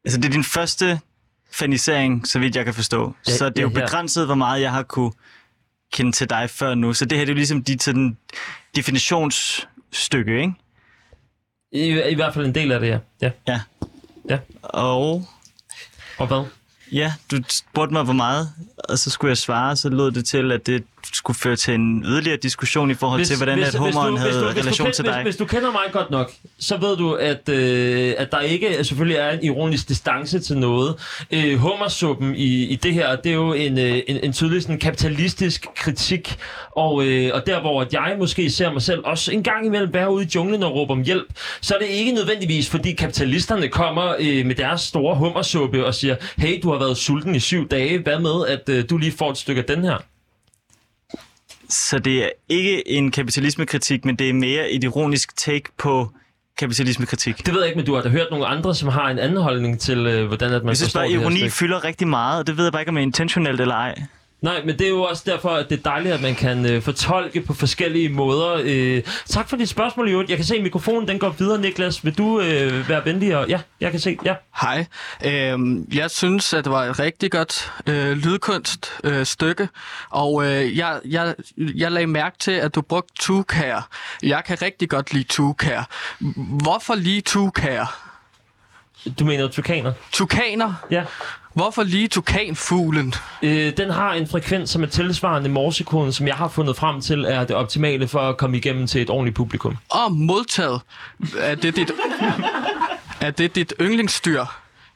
Altså, 0.05 0.19
det 0.19 0.25
er 0.25 0.29
din 0.29 0.43
første 0.43 0.99
fanisering, 1.51 2.27
så 2.27 2.39
vidt 2.39 2.55
jeg 2.55 2.65
kan 2.65 2.73
forstå. 2.73 3.15
Ja, 3.27 3.31
så 3.31 3.49
det 3.49 3.57
er 3.57 3.61
jo 3.61 3.69
ja, 3.69 3.79
her. 3.79 3.85
begrænset, 3.85 4.25
hvor 4.25 4.35
meget 4.35 4.61
jeg 4.61 4.71
har 4.71 4.83
kunne 4.83 5.11
kende 5.93 6.11
til 6.11 6.29
dig 6.29 6.49
før 6.49 6.75
nu. 6.75 6.93
Så 6.93 7.05
det 7.05 7.17
her 7.17 7.25
det 7.25 7.31
er 7.31 7.33
jo 7.33 7.37
ligesom 7.37 7.63
dit 7.63 7.83
sådan, 7.83 8.17
definitionsstykke, 8.75 10.41
ikke? 10.41 10.53
I, 11.71 12.11
I 12.11 12.15
hvert 12.15 12.33
fald 12.33 12.45
en 12.45 12.55
del 12.55 12.71
af 12.71 12.79
det, 12.79 12.87
ja. 12.87 12.99
Ja. 13.21 13.31
Ja. 13.47 13.59
ja. 14.29 14.39
Og... 14.61 15.27
Og 16.17 16.27
hvad? 16.27 16.45
Ja, 16.91 17.13
du 17.31 17.41
spurgte 17.49 17.93
mig, 17.93 18.03
hvor 18.03 18.13
meget, 18.13 18.49
og 18.89 18.99
så 18.99 19.09
skulle 19.09 19.29
jeg 19.29 19.37
svare, 19.37 19.75
så 19.75 19.89
lød 19.89 20.11
det 20.11 20.25
til, 20.25 20.51
at 20.51 20.67
det 20.67 20.83
skulle 21.13 21.37
føre 21.37 21.55
til 21.55 21.73
en 21.73 22.03
yderligere 22.05 22.37
diskussion 22.37 22.91
i 22.91 22.93
forhold 22.93 23.25
til, 23.25 23.37
hvordan 23.37 23.59
at 23.59 23.75
hummeren 23.75 24.17
havde 24.17 24.49
relation 24.49 24.87
hvis, 24.87 24.95
til 24.95 25.03
hvis, 25.03 25.13
dig. 25.13 25.23
Hvis, 25.23 25.23
hvis 25.23 25.35
du 25.35 25.45
kender 25.45 25.71
mig 25.71 25.81
godt 25.91 26.11
nok, 26.11 26.31
så 26.59 26.77
ved 26.77 26.97
du, 26.97 27.13
at, 27.13 27.49
øh, 27.49 28.13
at 28.17 28.31
der 28.31 28.39
ikke 28.39 28.83
selvfølgelig 28.83 29.17
er 29.17 29.29
en 29.29 29.43
ironisk 29.43 29.89
distance 29.89 30.39
til 30.39 30.57
noget. 30.57 30.95
Øh, 31.31 31.57
hummersuppen 31.57 32.35
i, 32.35 32.65
i 32.65 32.75
det 32.75 32.93
her, 32.93 33.15
det 33.15 33.29
er 33.29 33.35
jo 33.35 33.53
en, 33.53 33.77
øh, 33.77 34.01
en, 34.07 34.19
en 34.23 34.33
tydelig 34.33 34.61
sådan, 34.61 34.79
kapitalistisk 34.79 35.67
kritik, 35.75 36.37
og, 36.71 37.05
øh, 37.05 37.31
og 37.33 37.45
der 37.45 37.61
hvor 37.61 37.81
at 37.81 37.93
jeg 37.93 38.15
måske 38.19 38.49
ser 38.49 38.71
mig 38.71 38.81
selv 38.81 39.01
også 39.05 39.31
en 39.31 39.43
gang 39.43 39.65
imellem 39.65 39.93
være 39.93 40.11
ude 40.11 40.23
i 40.23 40.27
junglen 40.35 40.63
og 40.63 40.75
råbe 40.75 40.91
om 40.91 41.03
hjælp, 41.03 41.27
så 41.61 41.75
er 41.75 41.79
det 41.79 41.87
ikke 41.87 42.11
nødvendigvis, 42.11 42.69
fordi 42.69 42.93
kapitalisterne 42.93 43.67
kommer 43.67 44.15
øh, 44.19 44.45
med 44.45 44.55
deres 44.55 44.81
store 44.81 45.15
hummersuppe 45.15 45.85
og 45.85 45.95
siger, 45.95 46.15
hey, 46.37 46.59
du 46.63 46.71
har 46.71 46.79
været 46.79 46.97
sulten 46.97 47.35
i 47.35 47.39
syv 47.39 47.67
dage, 47.67 47.99
hvad 47.99 48.19
med, 48.19 48.47
at 48.47 48.69
øh, 48.69 48.89
du 48.89 48.97
lige 48.97 49.11
får 49.11 49.31
et 49.31 49.37
stykke 49.37 49.61
af 49.61 49.75
den 49.75 49.83
her? 49.83 49.97
Så 51.73 51.99
det 51.99 52.23
er 52.23 52.29
ikke 52.49 52.87
en 52.87 53.11
kapitalismekritik, 53.11 54.05
men 54.05 54.15
det 54.15 54.29
er 54.29 54.33
mere 54.33 54.69
et 54.69 54.83
ironisk 54.83 55.37
take 55.37 55.63
på 55.77 56.11
kapitalismekritik. 56.57 57.45
Det 57.45 57.53
ved 57.53 57.61
jeg 57.61 57.67
ikke, 57.67 57.77
men 57.77 57.85
du 57.85 57.95
har 57.95 58.01
da 58.01 58.09
hørt 58.09 58.27
nogle 58.31 58.45
andre, 58.45 58.75
som 58.75 58.89
har 58.89 59.09
en 59.09 59.19
anden 59.19 59.37
holdning 59.37 59.79
til, 59.79 59.97
øh, 59.97 60.27
hvordan 60.27 60.53
at 60.53 60.63
man 60.63 60.69
Jeg 60.69 60.77
synes 60.77 60.93
bare, 60.93 61.11
ironi 61.11 61.49
fylder 61.49 61.83
rigtig 61.83 62.07
meget, 62.07 62.39
og 62.39 62.47
det 62.47 62.57
ved 62.57 62.63
jeg 62.65 62.71
bare 62.71 62.81
ikke, 62.81 62.89
om 62.89 62.95
det 62.95 63.01
er 63.01 63.05
intentionelt 63.05 63.61
eller 63.61 63.75
ej. 63.75 64.01
Nej, 64.43 64.61
men 64.65 64.79
det 64.79 64.85
er 64.85 64.89
jo 64.89 65.01
også 65.01 65.23
derfor, 65.25 65.49
at 65.49 65.69
det 65.69 65.79
er 65.79 65.83
dejligt, 65.83 66.13
at 66.13 66.21
man 66.21 66.35
kan 66.35 66.65
øh, 66.65 66.81
fortolke 66.81 67.41
på 67.41 67.53
forskellige 67.53 68.09
måder. 68.09 68.61
Øh, 68.63 69.03
tak 69.25 69.49
for 69.49 69.57
dit 69.57 69.69
spørgsmål, 69.69 70.09
Jørgen. 70.09 70.29
Jeg 70.29 70.37
kan 70.37 70.45
se, 70.45 70.55
at 70.55 70.63
mikrofonen 70.63 71.07
den 71.07 71.19
går 71.19 71.29
videre, 71.29 71.61
Niklas. 71.61 72.05
Vil 72.05 72.17
du 72.17 72.39
øh, 72.41 72.89
være 72.89 73.05
venlig? 73.05 73.37
Og... 73.37 73.49
Ja, 73.49 73.61
jeg 73.81 73.91
kan 73.91 73.99
se. 73.99 74.17
Ja. 74.25 74.35
Hej. 74.61 74.85
Øhm, 75.25 75.87
jeg 75.93 76.11
synes, 76.11 76.53
at 76.53 76.63
det 76.63 76.71
var 76.71 76.85
et 76.85 76.99
rigtig 76.99 77.31
godt 77.31 77.71
øh, 77.87 78.11
lydkunst 78.11 78.91
øh, 79.03 79.25
stykke, 79.25 79.69
og 80.09 80.45
øh, 80.45 80.77
jeg, 80.77 80.99
jeg, 81.05 81.35
jeg 81.57 81.91
lagde 81.91 82.07
mærke 82.07 82.37
til, 82.39 82.51
at 82.51 82.75
du 82.75 82.81
brugte 82.81 83.13
tukær. 83.19 83.87
Jeg 84.23 84.43
kan 84.45 84.61
rigtig 84.61 84.89
godt 84.89 85.13
lide 85.13 85.23
tukær. 85.23 85.89
Hvorfor 86.63 86.95
lige 86.95 87.21
tukær? 87.21 88.02
Du 89.19 89.25
mener 89.25 89.47
tukaner? 89.47 89.93
Tukaner? 90.11 90.73
Ja. 90.91 91.03
Hvorfor 91.53 91.83
lige 91.83 92.07
tukanfuglen? 92.07 93.13
Øh, 93.41 93.77
den 93.77 93.89
har 93.89 94.13
en 94.13 94.27
frekvens, 94.27 94.69
som 94.69 94.83
er 94.83 94.87
tilsvarende 94.87 95.49
morsekoden, 95.49 96.11
som 96.13 96.27
jeg 96.27 96.35
har 96.35 96.47
fundet 96.47 96.75
frem 96.77 97.01
til, 97.01 97.25
er 97.25 97.43
det 97.43 97.55
optimale 97.55 98.07
for 98.07 98.19
at 98.19 98.37
komme 98.37 98.57
igennem 98.57 98.87
til 98.87 99.01
et 99.01 99.09
ordentligt 99.09 99.35
publikum. 99.35 99.77
Åh, 99.95 100.11
modtaget. 100.11 100.81
Er 101.39 101.55
det 101.55 101.75
dit, 101.75 101.91
er 103.21 103.31
det 103.31 103.55
dit 103.55 103.73
yndlingsdyr? 103.81 104.45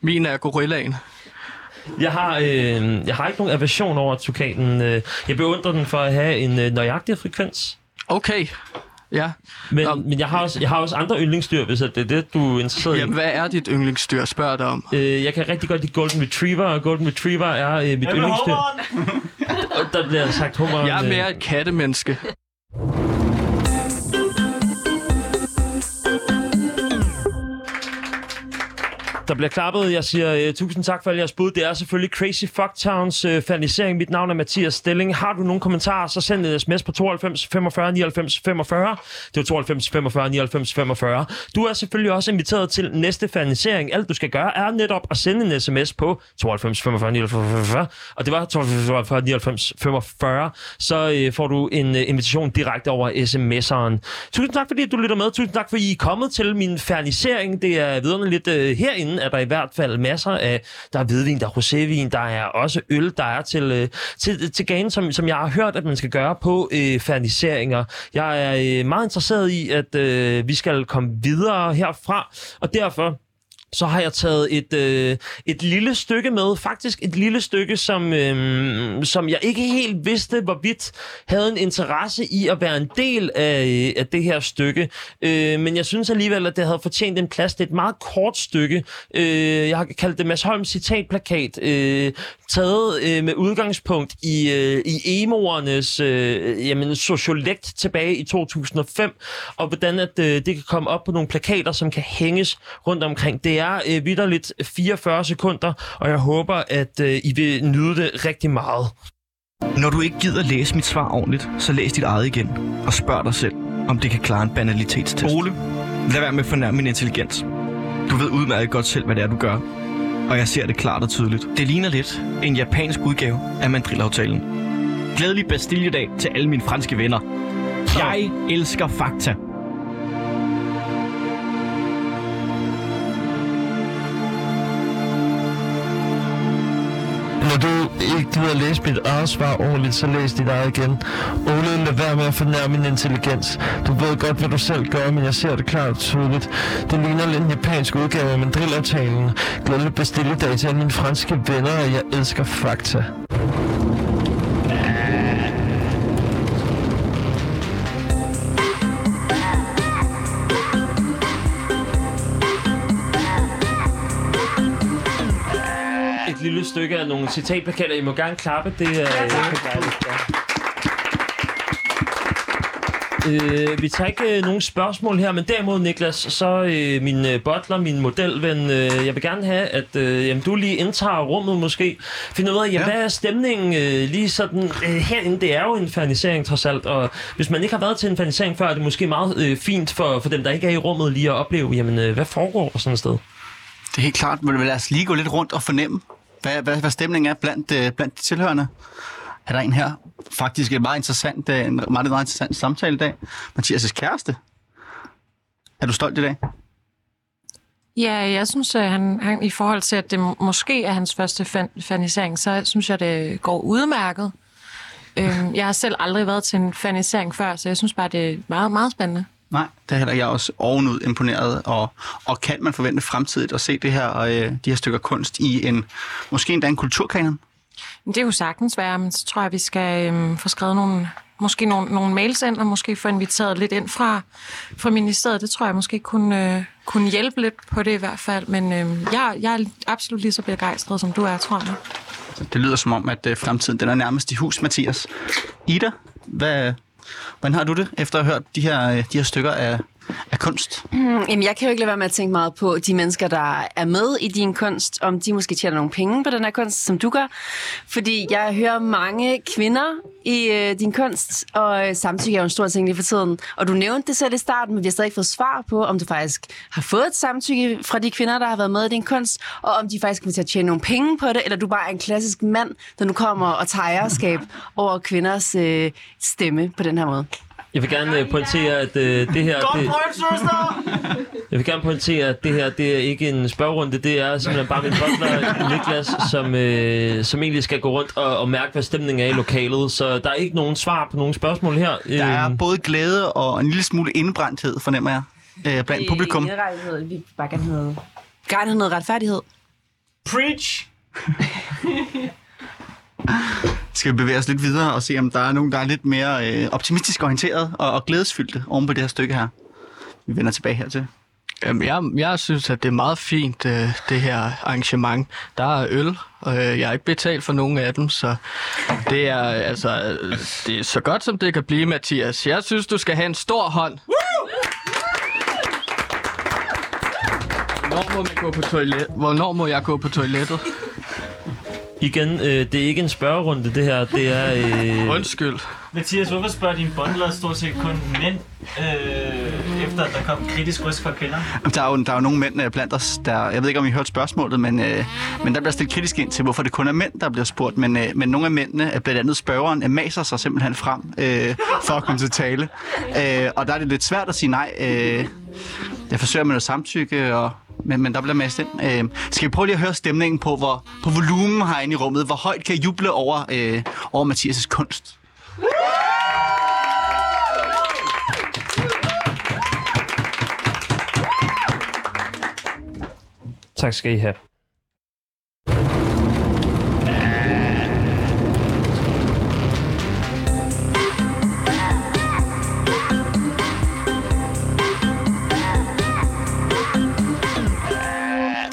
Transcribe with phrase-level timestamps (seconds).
[0.02, 0.96] Min er gorillaen.
[2.00, 4.82] Jeg har, øh, jeg har ikke nogen aversion over tukanen.
[4.82, 7.78] Øh, Jeg beundrer den for at have en øh, nøjagtig frekvens.
[8.08, 8.48] Okay.
[9.12, 9.32] Ja.
[9.72, 12.56] Men, men jeg, har også, jeg har også andre yndlingsdyr, hvis det er det, du
[12.58, 13.16] er interesseret Jamen, i.
[13.16, 14.88] hvad er dit yndlingsdyr, spørger dig om?
[14.94, 18.54] Øh, jeg kan rigtig godt lide Golden Retriever, og Golden Retriever er øh, mit yndlingsdyr.
[19.80, 20.86] Og der bliver sagt hummer.
[20.86, 22.18] Jeg er mere et kattemenneske.
[29.28, 29.94] Der bliver klappet.
[29.94, 31.52] Jeg siger uh, tusind tak for alle jeres bud.
[31.52, 33.98] Det er selvfølgelig Crazy Fucktowns uh, øh, fanisering.
[33.98, 35.16] Mit navn er Mathias Stilling.
[35.16, 38.96] Har du nogle kommentarer, så send en sms på 92 45 99 45.
[39.36, 41.26] Det er 92 45 99 45.
[41.56, 43.94] Du er selvfølgelig også inviteret til næste fanisering.
[43.94, 47.88] Alt du skal gøre er netop at sende en sms på 92 45 99 45.
[48.16, 50.52] Og det var 92 45 99 45.
[50.80, 54.00] Så uh, får du en uh, invitation direkte over sms'eren.
[54.32, 55.32] Tusind tak fordi du lytter med.
[55.32, 57.62] Tusind tak fordi I er kommet til min fernisering.
[57.62, 60.62] Det er vidunderligt uh, herinde er der i hvert fald masser af,
[60.94, 63.88] der er hvidvin, der er rosévin, der er også øl, der er til, øh,
[64.20, 67.84] til, til gane, som, som jeg har hørt, at man skal gøre på øh, ferniseringer.
[68.14, 73.20] Jeg er øh, meget interesseret i, at øh, vi skal komme videre herfra, og derfor
[73.74, 78.14] så har jeg taget et, øh, et lille stykke med, faktisk et lille stykke, som,
[78.14, 80.92] øh, som jeg ikke helt vidste, hvorvidt
[81.28, 84.90] havde en interesse i at være en del af, øh, af det her stykke.
[85.22, 87.56] Øh, men jeg synes alligevel, at det havde fortjent en plads.
[87.56, 88.84] Det er et meget kort stykke.
[89.16, 92.14] Øh, jeg har kaldt det Mads Holm citatplakat, øh,
[92.50, 99.16] taget øh, med udgangspunkt i, øh, i emoernes øh, jamen, sociolekt tilbage i 2005,
[99.58, 103.04] og hvordan at, øh, det kan komme op på nogle plakater, som kan hænges rundt
[103.04, 103.44] omkring.
[103.44, 108.26] Det er øh, vidderligt 44 sekunder, og jeg håber, at øh, I vil nyde det
[108.26, 108.88] rigtig meget.
[109.78, 112.50] Når du ikke gider læse mit svar ordentligt, så læs dit eget igen
[112.86, 113.54] og spørg dig selv,
[113.90, 115.36] om det kan klare en banalitetstest.
[115.36, 115.52] Ole,
[116.12, 117.46] lad være med at fornærme min intelligens.
[118.10, 119.60] Du ved udmærket godt selv, hvad det er, du gør.
[120.30, 121.48] Og jeg ser det klart og tydeligt.
[121.58, 124.42] Det ligner lidt en japansk udgave af mandrillaftalen.
[125.18, 127.20] Glædelig Bastilledag til alle mine franske venner.
[127.98, 129.36] Jeg elsker fakta.
[138.18, 141.02] Ikke gider læse mit eget svar ordentligt, så læs dit eget igen.
[141.48, 143.60] Ole, lad være med at fornærme min intelligens.
[143.88, 146.50] Du ved godt, hvad du selv gør, men jeg ser det klart og tydeligt.
[146.92, 149.30] Det ligner lidt en japansk udgave af mandrillaftalen.
[149.66, 153.04] Glædelig bestilledag til alle mine franske venner, og jeg elsker fakta.
[166.78, 167.96] Stykke af nogle citatplakater.
[167.96, 168.74] I må gerne klappe.
[168.80, 169.28] Det er ja,
[173.28, 177.44] Øh, vi tager ikke øh, nogen spørgsmål her, men derimod, Niklas, så øh, min øh,
[177.44, 181.58] butler, min modelven, øh, jeg vil gerne have, at øh, jamen, du lige indtager rummet
[181.58, 181.98] måske.
[182.34, 182.84] Finder ud af, ja, ja.
[182.84, 185.42] hvad er stemningen øh, lige sådan øh, herinde?
[185.42, 188.18] Det er jo en fernisering trods alt, og hvis man ikke har været til en
[188.18, 190.78] fernisering før, er det måske meget øh, fint for, for dem, der ikke er i
[190.78, 193.12] rummet, lige at opleve, jamen, øh, hvad foregår sådan et sted?
[193.12, 196.00] Det er helt klart, men lad os lige gå lidt rundt og fornemme,
[196.42, 198.68] hvad, hvad, hvad stemningen er blandt, øh, blandt de tilhørende.
[199.48, 199.92] Er der en her?
[200.32, 203.14] Faktisk en meget interessant, øh, en meget, meget interessant samtale i dag.
[203.60, 204.36] Mathias' kæreste.
[205.82, 206.36] Er du stolt i dag?
[207.98, 211.46] Ja, jeg synes, at han, han, i forhold til, at det måske er hans første
[211.46, 214.32] fan, fanisering, så synes jeg, det går udmærket.
[215.18, 218.34] Øhm, jeg har selv aldrig været til en fanisering før, så jeg synes bare, det
[218.34, 219.26] er meget, meget spændende.
[219.50, 221.62] Nej, det er heller jeg også ovenud imponeret.
[221.66, 221.94] Og,
[222.26, 225.68] og kan man forvente fremtidigt at se det her, øh, de her stykker kunst i
[225.68, 225.86] en,
[226.32, 227.40] måske endda en kulturkanon?
[228.06, 231.10] Det er jo sagtens være, men så tror jeg, vi skal øhm, få skrevet nogle,
[231.40, 234.22] måske nogle, nogle mails ind, og måske få inviteret lidt ind fra,
[234.78, 235.42] fra ministeriet.
[235.42, 238.48] Det tror jeg måske kunne, øh, kunne hjælpe lidt på det i hvert fald.
[238.48, 241.76] Men øh, jeg, jeg er absolut lige så begejstret, som du er, tror jeg.
[242.54, 245.08] Det lyder som om, at øh, fremtiden den er nærmest i hus, Mathias.
[245.68, 245.92] Ida,
[246.26, 246.74] hvad,
[247.40, 249.80] hvordan har du det, efter at have hørt de her, øh, de her stykker af,
[250.32, 250.86] af kunst?
[250.92, 253.28] Mm, jamen, jeg kan jo ikke lade være med at tænke meget på de mennesker,
[253.28, 256.52] der er med i din kunst, om de måske tjener nogle penge på den her
[256.52, 257.28] kunst, som du gør.
[257.88, 259.86] Fordi jeg hører mange kvinder
[260.26, 263.40] i øh, din kunst, og øh, samtykke er jo en stor ting lige for tiden.
[263.56, 265.84] Og du nævnte det selv i starten, men vi har stadig ikke fået svar på,
[265.84, 268.90] om du faktisk har fået et samtykke fra de kvinder, der har været med i
[268.90, 271.58] din kunst, og om de faktisk kommer til at tjene nogle penge på det, eller
[271.58, 274.40] du bare er en klassisk mand, der nu kommer og tager ejerskab
[274.76, 277.26] over kvinders øh, stemme på den her måde.
[277.78, 279.62] Jeg vil gerne øh, pointere, at øh, det her...
[279.62, 280.84] Godt Det, søster!
[281.52, 283.98] jeg vil gerne pointere, at det her det er ikke en spørgerunde.
[283.98, 288.38] Det er simpelthen bare min butler, Niklas, som, øh, som egentlig skal gå rundt og,
[288.38, 289.92] og mærke, hvad stemningen er i lokalet.
[289.92, 291.92] Så der er ikke nogen svar på nogen spørgsmål her.
[292.08, 295.22] Der er Øhm, både glæde og en lille smule indbrændthed, fornemmer jeg,
[295.68, 296.44] øh, blandt publikum.
[296.46, 297.98] Vi vil bare gerne have noget,
[298.50, 299.42] gerne have noget retfærdighed.
[300.26, 300.88] Preach!
[303.94, 306.06] Skal vi bevæge os lidt videre og se, om der er nogen, der er lidt
[306.06, 309.48] mere øh, optimistisk orienteret og, og glædesfyldte oven på det her stykke her.
[310.28, 311.08] Vi vender tilbage hertil.
[311.66, 315.28] Jamen, jeg, jeg synes, at det er meget fint, øh, det her arrangement.
[315.58, 318.36] Der er øl, og øh, jeg har ikke betalt for nogen af dem, så
[319.10, 322.48] det er, altså, øh, det er så godt, som det kan blive, Mathias.
[322.48, 323.98] Jeg synes, du skal have en stor hånd.
[327.88, 329.08] Hvornår må, man gå på toilet?
[329.16, 330.60] Hvornår må jeg gå på toilettet?
[332.02, 334.06] Igen, øh, det er ikke en spørgerunde, det her.
[334.06, 334.54] Det er...
[335.04, 335.60] Øh, Undskyld.
[335.92, 338.36] Mathias, hvorfor spørger dine bundler stort set kun mænd,
[338.80, 341.38] øh, efter at der kom kritisk røst fra kvinder?
[341.54, 343.50] Jamen, Der er, jo, der er jo nogle mænd øh, blandt os, der...
[343.50, 345.06] Jeg ved ikke, om I har hørt spørgsmålet, men, øh,
[345.44, 347.78] men der bliver stillet kritisk ind til, hvorfor det kun er mænd, der bliver spurgt.
[347.78, 351.02] Men, øh, men nogle af mændene, øh, blandt andet spørgeren, øh, maser sig simpelthen frem
[351.18, 352.68] øh, for at komme til tale.
[353.08, 354.72] Øh, og der er det lidt svært at sige nej.
[354.80, 355.26] Øh,
[356.12, 357.52] jeg forsøger med noget samtykke, og,
[357.88, 358.68] men, men der bliver mast ind.
[358.84, 362.26] Øh, skal vi prøve lige at høre stemningen på, hvor, på volumen herinde i rummet?
[362.26, 363.84] Hvor højt kan I juble over, øh,
[364.14, 365.20] over Mathias' kunst?
[373.76, 374.34] tak skal I have.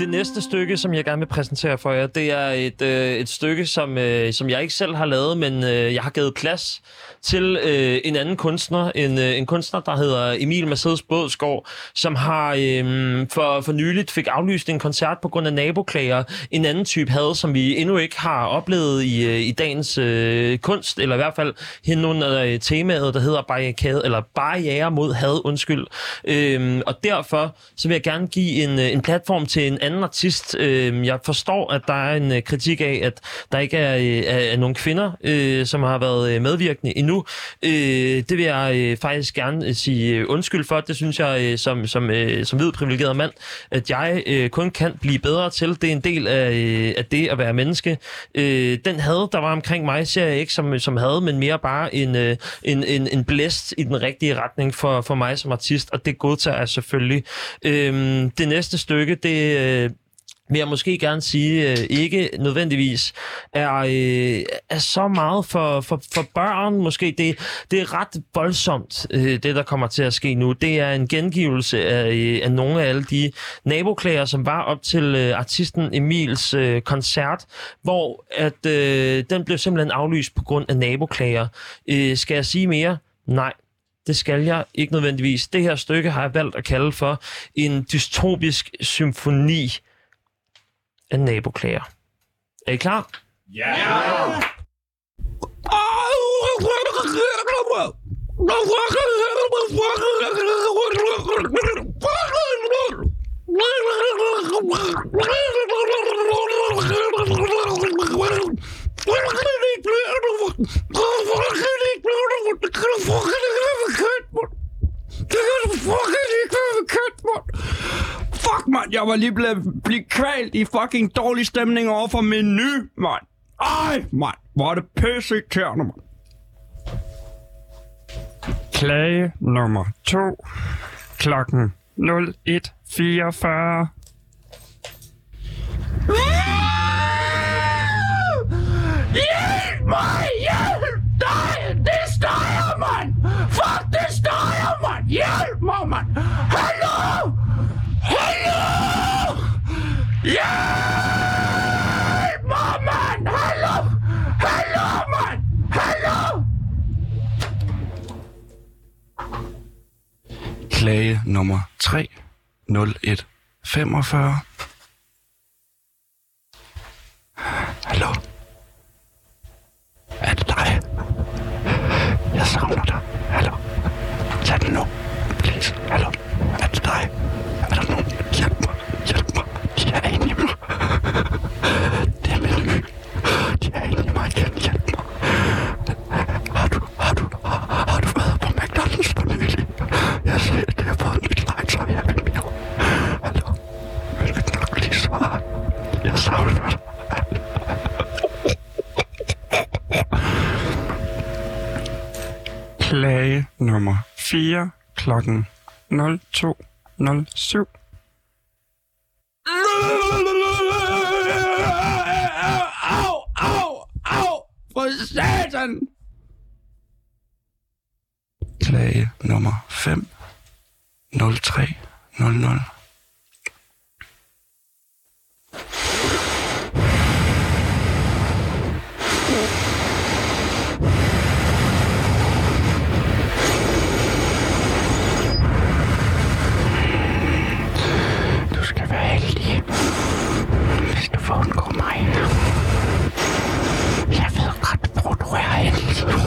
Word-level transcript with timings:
Det 0.05 0.11
næste 0.11 0.43
stykke, 0.43 0.77
som 0.77 0.95
jeg 0.95 1.05
gerne 1.05 1.19
vil 1.19 1.27
præsentere 1.27 1.79
for 1.79 1.93
jer, 1.93 2.07
det 2.07 2.33
er 2.33 2.49
et, 2.49 2.83
øh, 2.83 3.15
et 3.15 3.29
stykke, 3.29 3.67
som, 3.67 3.99
øh, 3.99 4.33
som 4.33 4.51
jeg 4.51 4.63
ikke 4.63 4.75
selv 4.75 4.95
har 4.95 5.05
lavet, 5.05 5.39
men 5.39 5.65
øh, 5.65 5.95
jeg 5.95 6.03
har 6.03 6.11
givet 6.11 6.35
plads 6.35 6.83
til 7.23 7.59
øh, 7.65 8.01
en 8.05 8.17
anden 8.17 8.37
kunstner, 8.37 8.91
en, 8.95 9.19
øh, 9.19 9.39
en 9.39 9.47
kunstner, 9.47 9.81
der 9.81 9.97
hedder 9.97 10.37
Emil 10.39 10.67
Mercedes 10.67 11.03
Bådsgaard, 11.03 11.67
som 11.95 12.15
har 12.15 12.55
øh, 12.59 13.27
for, 13.33 13.61
for 13.61 13.73
nyligt 13.73 14.11
fik 14.11 14.27
aflyst 14.31 14.69
en 14.69 14.79
koncert 14.79 15.19
på 15.23 15.29
grund 15.29 15.47
af 15.47 15.53
naboklager. 15.53 16.25
En 16.51 16.65
anden 16.65 16.85
type 16.85 17.11
had, 17.11 17.35
som 17.35 17.55
vi 17.55 17.77
endnu 17.77 17.97
ikke 17.97 18.21
har 18.21 18.47
oplevet 18.47 19.03
i, 19.03 19.27
øh, 19.27 19.41
i 19.41 19.53
dagens 19.53 19.99
øh, 19.99 20.59
kunst, 20.59 20.99
eller 20.99 21.15
i 21.15 21.19
hvert 21.19 21.35
fald 21.37 21.55
hen 21.85 22.05
under 22.05 22.43
øh, 22.43 22.61
temaet, 22.61 23.15
der 23.15 23.21
hedder 23.21 23.43
barrikade, 23.43 24.03
eller 24.05 24.23
barriere 24.35 24.91
mod 24.91 25.13
had, 25.13 25.41
undskyld. 25.45 25.87
Øh, 26.25 26.83
og 26.87 27.05
derfor 27.05 27.57
så 27.77 27.89
vil 27.89 27.95
jeg 27.95 28.03
gerne 28.03 28.27
give 28.27 28.65
en, 28.65 28.79
øh, 28.79 28.93
en 28.93 29.03
platform 29.03 29.47
til 29.47 29.67
en 29.67 29.79
anden 29.81 29.94
artist. 30.03 30.57
Øh, 30.59 31.07
jeg 31.07 31.19
forstår, 31.25 31.73
at 31.73 31.83
der 31.87 31.95
er 31.95 32.17
en 32.17 32.33
øh, 32.33 32.43
kritik 32.43 32.81
af, 32.81 33.01
at 33.03 33.21
der 33.53 33.59
ikke 33.59 33.77
er, 33.77 33.97
øh, 33.97 34.53
er, 34.53 34.57
nogen 34.57 34.75
kvinder, 34.75 35.13
øh, 35.25 35.67
som 35.67 35.83
har 35.83 35.99
været 35.99 36.33
øh, 36.33 36.43
medvirkende 36.43 36.99
endnu. 36.99 37.25
Øh, 37.63 37.71
det 38.29 38.37
vil 38.37 38.45
jeg 38.45 38.73
øh, 38.77 38.97
faktisk 38.97 39.35
gerne 39.35 39.67
øh, 39.67 39.75
sige 39.75 40.17
øh, 40.17 40.27
undskyld 40.29 40.65
for. 40.65 40.81
Det 40.81 40.97
synes 40.97 41.21
jeg 41.21 41.41
øh, 41.43 41.59
som, 41.59 41.87
som, 41.87 42.11
øh, 42.11 42.45
som 42.45 42.59
hvid 42.59 42.73
privilegeret 42.73 43.17
mand, 43.17 43.31
at 43.71 43.91
jeg 43.91 44.23
øh, 44.27 44.51
kun 44.51 44.71
kan 44.71 44.93
blive 45.01 45.19
bedre 45.19 45.51
til. 45.51 45.69
Det 45.69 45.85
er 45.85 45.93
en 45.93 46.01
del 46.01 46.27
af, 46.27 46.53
øh, 46.53 46.95
af 46.97 47.05
det 47.05 47.29
at 47.29 47.39
være 47.39 47.53
menneske. 47.53 47.99
Øh, 48.35 48.79
den 48.85 49.01
had, 49.01 49.31
der 49.33 49.39
var 49.39 49.53
omkring 49.53 49.85
mig, 49.85 50.09
ser 50.09 50.27
jeg 50.27 50.37
ikke 50.37 50.53
som, 50.53 50.73
øh, 50.73 50.81
som 50.81 50.97
had, 50.97 51.21
men 51.21 51.39
mere 51.39 51.59
bare 51.59 51.95
en, 51.95 52.17
øh, 52.17 52.37
en, 52.63 52.85
en, 52.85 53.09
en 53.09 53.25
blæst 53.25 53.75
i 53.79 53.83
den 53.83 54.03
rigtige 54.03 54.35
retning 54.43 54.75
for, 54.75 55.01
for 55.01 55.15
mig 55.15 55.39
som 55.39 55.53
artist, 55.53 55.91
og 55.93 56.07
det 56.07 56.19
godtager 56.19 56.59
jeg 56.59 56.69
selvfølgelig. 56.69 57.25
Øh, 57.65 57.95
det 58.39 58.49
næste 58.49 58.79
stykke, 58.79 59.15
det 59.15 59.59
øh, 59.59 59.84
vil 60.51 60.59
jeg 60.59 60.69
måske 60.69 60.99
gerne 60.99 61.21
sige, 61.21 61.71
øh, 61.71 61.77
ikke 61.91 62.31
nødvendigvis 62.39 63.13
er, 63.53 63.75
øh, 63.75 64.45
er 64.69 64.79
så 64.79 65.09
meget 65.09 65.47
for, 65.47 65.81
for, 65.81 66.03
for 66.15 66.27
børn. 66.35 66.75
Måske 66.75 67.15
det, 67.19 67.39
det 67.71 67.81
er 67.81 67.95
ret 67.95 68.23
voldsomt, 68.35 69.07
øh, 69.11 69.33
det 69.43 69.55
der 69.55 69.63
kommer 69.63 69.87
til 69.87 70.03
at 70.03 70.15
ske 70.15 70.35
nu. 70.35 70.53
Det 70.53 70.81
er 70.81 70.93
en 70.93 71.09
gengivelse 71.09 71.85
af, 71.87 72.13
øh, 72.13 72.41
af 72.43 72.53
nogle 72.53 72.83
af 72.83 72.89
alle 72.89 73.05
de 73.05 73.33
naboklager, 73.65 74.25
som 74.25 74.47
var 74.47 74.63
op 74.63 74.83
til 74.83 75.03
øh, 75.05 75.39
artisten 75.39 75.95
Emils 75.95 76.55
øh, 76.55 76.83
koncert, 76.83 77.47
hvor 77.83 78.25
at 78.31 78.67
øh, 78.67 79.25
den 79.31 79.45
blev 79.45 79.59
simpelthen 79.59 79.91
aflyst 79.91 80.35
på 80.35 80.43
grund 80.43 80.65
af 80.69 80.77
naboklager. 80.77 81.47
Øh, 81.91 82.17
skal 82.17 82.35
jeg 82.35 82.47
sige 82.47 82.67
mere? 82.67 82.99
Nej. 83.27 83.53
Det 84.07 84.17
skal 84.17 84.43
jeg 84.43 84.65
ikke 84.75 84.93
nødvendigvis. 84.93 85.49
Det 85.49 85.63
her 85.63 85.77
stykke 85.77 86.11
har 86.11 86.23
jeg 86.23 86.35
valgt 86.35 86.57
at 86.57 86.65
kalde 86.65 86.93
for 86.93 87.23
en 87.55 87.87
dystopisk 87.93 88.71
symfoni 88.81 89.69
af 91.11 91.21
naboklager. 91.21 91.91
Er 92.67 92.73
I 92.73 92.77
klar? 92.77 93.09
Ja! 93.55 93.75
Fuck, 118.45 118.69
mand, 118.69 118.93
jeg 118.93 119.03
var 119.07 119.17
lige 119.17 119.33
blevet 119.33 119.83
blive 119.85 120.05
kvalt 120.05 120.55
i 120.55 120.65
fucking 120.65 121.17
dårlig 121.17 121.47
stemning 121.47 121.91
over 121.91 122.09
for 122.09 122.21
menu, 122.21 122.89
mand. 122.99 123.27
Ej, 123.61 124.05
mand, 124.13 124.37
hvor 124.55 124.71
er 124.71 124.75
det 124.75 124.85
pisse 124.97 125.35
irriterende, 125.35 125.85
mand. 125.85 126.01
Klage 128.73 129.33
nummer 129.41 129.85
2. 130.05 130.19
Klokken 131.19 131.73
01.44. 131.99 132.05
Hjælp 139.15 139.89
mig! 139.89 140.29
Hjælp! 140.41 141.03
dig! 141.21 141.85
det 141.87 142.27
er 142.27 142.79
mand! 142.79 143.15
Fuck, 143.51 143.93
det 143.93 144.27
er 144.27 144.89
mand! 144.89 145.09
Hjælp 145.09 145.63
mig, 145.63 145.89
mand! 145.89 146.07
Hallo! 146.51 146.84
Hjælp 150.25 150.43
mig, 152.45 152.83
mand! 152.85 153.29
Hallo! 153.29 153.89
Hallo, 154.41 154.87
mand! 155.15 155.43
Hallo! 155.73 156.43
Klage 160.71 161.21
nummer 161.27 161.61
3. 161.79 162.09
01 162.69 163.27
45. 163.65 164.39
4 204.35 204.71
klokken 204.95 205.47
02.07. 205.91 207.67
Au, 212.83 213.25
au, 213.37 213.87
au, 214.05 214.47
for 214.73 214.91
satan! 215.07 215.81
Klage 218.59 219.09
nummer 219.23 219.55
5 219.69 220.05
03 221.13 221.77
undgå 241.41 241.73
mig. 241.75 241.97
Jeg 244.09 244.31
ved 244.37 244.53
godt, 244.61 245.03
hvor 245.03 245.13
du 245.13 245.27
er 245.35 245.39
heldig. 245.39 246.24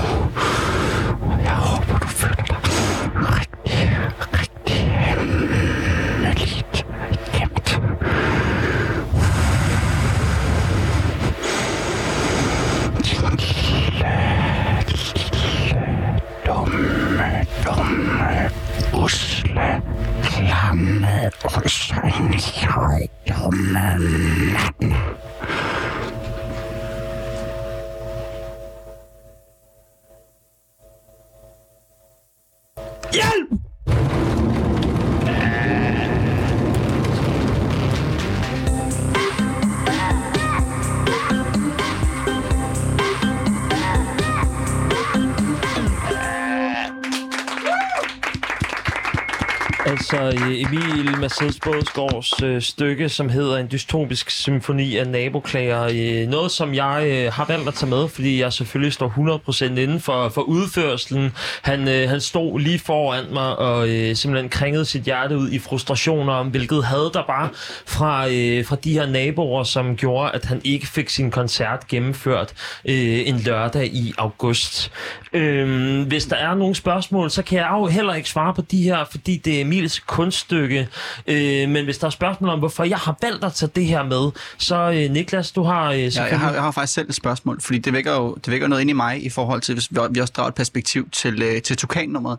Mercedes 51.28 51.60
Bådsgaards 51.60 52.44
øh, 52.44 52.62
stykke, 52.62 53.10
som 53.10 53.30
hedder 53.30 53.58
En 53.58 53.68
dystopisk 53.72 54.30
symfoni 54.30 54.98
af 54.98 55.08
naboklager. 55.08 55.84
Øh, 55.84 56.30
noget, 56.30 56.52
som 56.52 56.74
jeg 56.74 57.04
øh, 57.08 57.34
har 57.34 57.46
valgt 57.46 57.68
at 57.68 57.74
tage 57.74 57.90
med, 57.90 58.08
fordi 58.08 58.42
jeg 58.42 58.54
selvfølgelig 58.54 58.94
står 58.94 59.40
100% 59.50 59.64
inden 59.66 60.00
for, 60.00 60.30
for 60.30 60.42
udførselen. 60.42 61.34
Han, 61.62 61.88
øh, 61.88 62.10
han 62.10 62.22
stod 62.22 62.60
lige 62.60 62.80
foran 62.80 63.26
mig 63.34 63.60
og 63.60 63.90
øh, 63.90 64.16
simpelthen 64.16 64.50
kringede 64.50 64.86
sit 64.86 65.04
hjerte 65.04 65.38
ud 65.38 65.52
i 65.52 65.60
frustrationer 65.60 66.34
om, 66.34 66.48
hvilket 66.48 66.86
had 66.86 67.14
der 67.14 67.24
var 67.28 67.52
fra, 67.86 68.28
øh, 68.30 68.66
fra 68.66 68.76
de 68.76 68.94
her 68.94 69.06
naboer, 69.06 69.64
som 69.64 69.96
gjorde, 69.96 70.32
at 70.32 70.46
han 70.46 70.62
ikke 70.64 70.88
fik 70.88 71.10
sin 71.10 71.32
koncert 71.32 71.88
gennemført 71.88 72.54
øh, 72.86 73.28
en 73.28 73.40
lørdag 73.40 73.86
i 73.86 74.14
august. 74.18 74.92
Øh, 75.34 76.08
hvis 76.08 76.26
der 76.26 76.36
er 76.36 76.56
nogle 76.56 76.76
spørgsmål, 76.76 77.32
så 77.32 77.44
kan 77.44 77.60
jeg 77.60 77.70
jo 77.72 77.86
heller 77.86 78.14
ikke 78.14 78.30
svare 78.30 78.54
på 78.54 78.62
de 78.62 78.84
her, 78.84 79.06
fordi 79.12 79.38
det 79.38 79.58
er 79.58 79.62
Emils 79.62 80.00
kunststykke. 80.00 80.88
Øh, 81.28 81.70
men 81.70 81.86
hvis 81.86 81.98
der 81.98 82.08
er 82.08 82.12
spørgsmål 82.12 82.50
om, 82.50 82.60
hvorfor 82.60 82.84
jeg 82.84 82.98
har 82.98 83.18
valgt 83.22 83.44
at 83.44 83.54
tage 83.54 83.72
det 83.76 83.86
her 83.86 84.04
med, 84.04 84.32
så 84.58 84.76
øh, 84.76 85.12
Niklas, 85.12 85.52
du 85.52 85.64
har 85.64 85.92
øh, 85.92 86.00
Ja, 86.00 86.10
selvfølgelig... 86.10 86.32
jeg, 86.32 86.40
har, 86.40 86.54
jeg 86.54 86.62
har 86.62 86.72
faktisk 86.72 86.94
selv 86.94 87.10
et 87.10 87.16
spørgsmål, 87.16 87.62
fordi 87.62 87.80
det 87.80 87.94
vækker 87.94 88.16
jo 88.16 88.36
det 88.36 88.52
vækker 88.52 88.68
noget 88.68 88.82
ind 88.82 88.90
i 88.90 88.94
mig 88.94 89.26
i 89.26 89.30
forhold 89.30 89.62
til, 89.62 89.74
hvis 89.74 89.92
vi, 89.92 90.00
vi 90.10 90.20
også 90.20 90.34
drager 90.38 90.48
et 90.48 90.56
perspektiv 90.56 91.10
til, 91.10 91.42
øh, 91.42 91.62
til 91.62 91.78
Tukan-nummeret, 91.78 92.38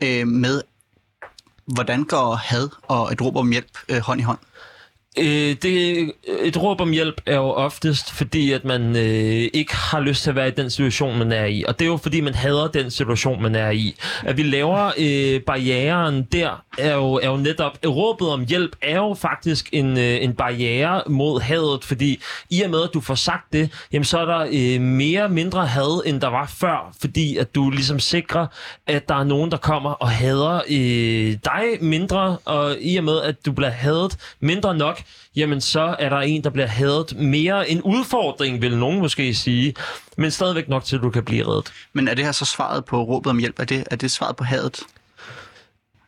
øh, 0.00 0.26
med 0.26 0.62
hvordan 1.66 2.04
går 2.04 2.34
had 2.34 2.68
og 2.82 3.12
et 3.12 3.22
råb 3.22 3.36
om 3.36 3.50
hjælp 3.50 3.78
øh, 3.88 3.98
hånd 3.98 4.20
i 4.20 4.22
hånd? 4.22 4.38
Øh, 5.18 5.56
det, 5.62 6.12
et 6.42 6.62
råb 6.62 6.80
om 6.80 6.90
hjælp 6.90 7.20
er 7.26 7.36
jo 7.36 7.50
oftest, 7.50 8.12
fordi 8.12 8.52
at 8.52 8.64
man 8.64 8.96
øh, 8.96 9.48
ikke 9.52 9.76
har 9.76 10.00
lyst 10.00 10.22
til 10.22 10.30
at 10.30 10.36
være 10.36 10.48
i 10.48 10.50
den 10.50 10.70
situation, 10.70 11.18
man 11.18 11.32
er 11.32 11.44
i. 11.44 11.64
Og 11.68 11.78
det 11.78 11.84
er 11.84 11.88
jo 11.88 11.96
fordi, 11.96 12.20
man 12.20 12.34
hader 12.34 12.68
den 12.68 12.90
situation, 12.90 13.42
man 13.42 13.54
er 13.54 13.70
i. 13.70 13.94
At 14.24 14.36
vi 14.36 14.42
laver 14.42 14.90
øh, 14.98 15.40
barrieren 15.40 16.22
der, 16.32 16.64
er 16.78 16.94
jo, 16.94 17.14
er 17.14 17.28
jo 17.28 17.36
netop... 17.36 17.78
Råbet 17.86 18.28
om 18.28 18.44
hjælp 18.46 18.76
er 18.82 18.96
jo 18.96 19.14
faktisk 19.14 19.68
en, 19.72 19.98
øh, 19.98 20.24
en 20.24 20.34
barriere 20.34 21.02
mod 21.06 21.40
hadet, 21.40 21.84
fordi 21.84 22.20
i 22.50 22.62
og 22.62 22.70
med, 22.70 22.82
at 22.82 22.90
du 22.94 23.00
får 23.00 23.14
sagt 23.14 23.52
det, 23.52 23.70
jamen 23.92 24.04
så 24.04 24.18
er 24.18 24.24
der 24.24 24.46
øh, 24.52 24.80
mere 24.80 25.28
mindre 25.28 25.66
had, 25.66 26.02
end 26.06 26.20
der 26.20 26.28
var 26.28 26.46
før, 26.46 26.94
fordi 27.00 27.36
at 27.36 27.54
du 27.54 27.70
ligesom 27.70 27.98
sikrer, 27.98 28.46
at 28.86 29.08
der 29.08 29.14
er 29.14 29.24
nogen, 29.24 29.50
der 29.50 29.56
kommer 29.56 29.90
og 29.90 30.10
hader 30.10 30.60
øh, 30.70 31.36
dig 31.44 31.64
mindre, 31.80 32.36
og 32.44 32.76
i 32.80 32.96
og 32.96 33.04
med, 33.04 33.20
at 33.22 33.46
du 33.46 33.52
bliver 33.52 33.70
hadet 33.70 34.16
mindre 34.40 34.76
nok, 34.76 35.02
jamen 35.36 35.60
så 35.60 35.96
er 35.98 36.08
der 36.08 36.18
en, 36.18 36.44
der 36.44 36.50
bliver 36.50 36.66
hadet 36.66 37.16
mere. 37.16 37.70
En 37.70 37.82
udfordring, 37.82 38.62
vil 38.62 38.76
nogen 38.76 38.98
måske 38.98 39.34
sige, 39.34 39.74
men 40.16 40.30
stadigvæk 40.30 40.68
nok 40.68 40.84
til, 40.84 40.96
at 40.96 41.02
du 41.02 41.10
kan 41.10 41.24
blive 41.24 41.46
reddet. 41.46 41.72
Men 41.92 42.08
er 42.08 42.14
det 42.14 42.24
her 42.24 42.32
så 42.32 42.44
svaret 42.44 42.84
på 42.84 43.02
råbet 43.02 43.30
om 43.30 43.38
hjælp? 43.38 43.58
Er 43.58 43.64
det, 43.64 43.84
er 43.90 43.96
det 43.96 44.10
svaret 44.10 44.36
på 44.36 44.44
hadet? 44.44 44.80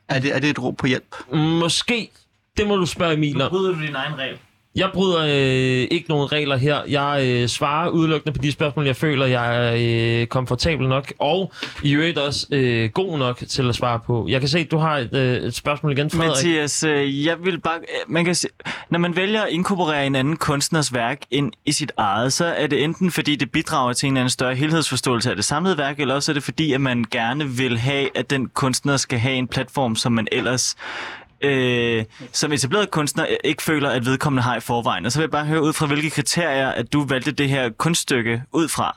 Er 0.08 0.18
det, 0.20 0.34
er 0.34 0.38
det 0.38 0.50
et 0.50 0.62
råb 0.62 0.76
på 0.76 0.86
hjælp? 0.86 1.16
Måske. 1.32 2.10
Det 2.56 2.66
må 2.66 2.76
du 2.76 2.86
spørge 2.86 3.14
Emil 3.14 3.42
om. 3.42 3.50
Bryder 3.50 3.74
du 3.74 3.82
din 3.82 3.94
egen 3.94 4.18
regel? 4.18 4.38
Jeg 4.76 4.90
bryder 4.94 5.18
øh, 5.24 5.88
ikke 5.90 6.04
nogen 6.08 6.32
regler 6.32 6.56
her. 6.56 6.78
Jeg 6.88 7.22
øh, 7.26 7.48
svarer 7.48 7.88
udelukkende 7.88 8.38
på 8.38 8.42
de 8.42 8.52
spørgsmål, 8.52 8.86
jeg 8.86 8.96
føler, 8.96 9.26
jeg 9.26 9.56
er 9.56 9.74
øh, 10.20 10.26
komfortabel 10.26 10.88
nok, 10.88 11.12
og 11.18 11.52
i 11.82 11.92
øvrigt 11.92 12.18
også 12.18 12.46
øh, 12.52 12.90
god 12.90 13.18
nok 13.18 13.42
til 13.48 13.68
at 13.68 13.74
svare 13.74 14.00
på. 14.06 14.26
Jeg 14.28 14.40
kan 14.40 14.48
se, 14.48 14.58
at 14.58 14.70
du 14.70 14.78
har 14.78 14.96
et, 14.98 15.14
øh, 15.16 15.36
et 15.36 15.54
spørgsmål 15.54 15.92
igen, 15.92 16.10
Frederik. 16.10 16.28
Mathias, 16.28 16.84
øh, 16.84 17.26
jeg 17.26 17.36
vil 17.44 17.60
bare... 17.60 17.78
øh, 17.78 18.12
Man 18.12 18.24
kan 18.24 18.34
se, 18.34 18.48
når 18.90 18.98
man 18.98 19.16
vælger 19.16 19.42
at 19.42 19.48
inkorporere 19.50 20.06
en 20.06 20.14
anden 20.14 20.36
kunstners 20.36 20.94
værk 20.94 21.18
ind 21.30 21.52
i 21.66 21.72
sit 21.72 21.92
eget, 21.96 22.32
så 22.32 22.44
er 22.44 22.66
det 22.66 22.84
enten 22.84 23.10
fordi, 23.10 23.36
det 23.36 23.50
bidrager 23.50 23.92
til 23.92 24.06
en 24.06 24.12
eller 24.12 24.20
anden 24.20 24.30
større 24.30 24.54
helhedsforståelse 24.54 25.30
af 25.30 25.36
det 25.36 25.44
samlede 25.44 25.78
værk, 25.78 26.00
eller 26.00 26.14
også 26.14 26.32
er 26.32 26.34
det 26.34 26.42
fordi, 26.42 26.72
at 26.72 26.80
man 26.80 27.04
gerne 27.10 27.48
vil 27.48 27.78
have, 27.78 28.08
at 28.14 28.30
den 28.30 28.48
kunstner 28.48 28.96
skal 28.96 29.18
have 29.18 29.34
en 29.34 29.48
platform, 29.48 29.96
som 29.96 30.12
man 30.12 30.28
ellers 30.32 30.76
øh, 31.42 32.04
som 32.32 32.52
etableret 32.52 32.90
kunstner 32.90 33.26
øh, 33.30 33.36
ikke 33.44 33.62
føler, 33.62 33.90
at 33.90 34.06
vedkommende 34.06 34.42
har 34.42 34.56
i 34.56 34.60
forvejen. 34.60 35.06
Og 35.06 35.12
så 35.12 35.18
vil 35.18 35.22
jeg 35.22 35.30
bare 35.30 35.44
høre 35.44 35.62
ud 35.62 35.72
fra, 35.72 35.86
hvilke 35.86 36.10
kriterier, 36.10 36.68
at 36.68 36.92
du 36.92 37.04
valgte 37.04 37.32
det 37.32 37.48
her 37.48 37.70
kunststykke 37.70 38.42
ud 38.52 38.68
fra. 38.68 38.96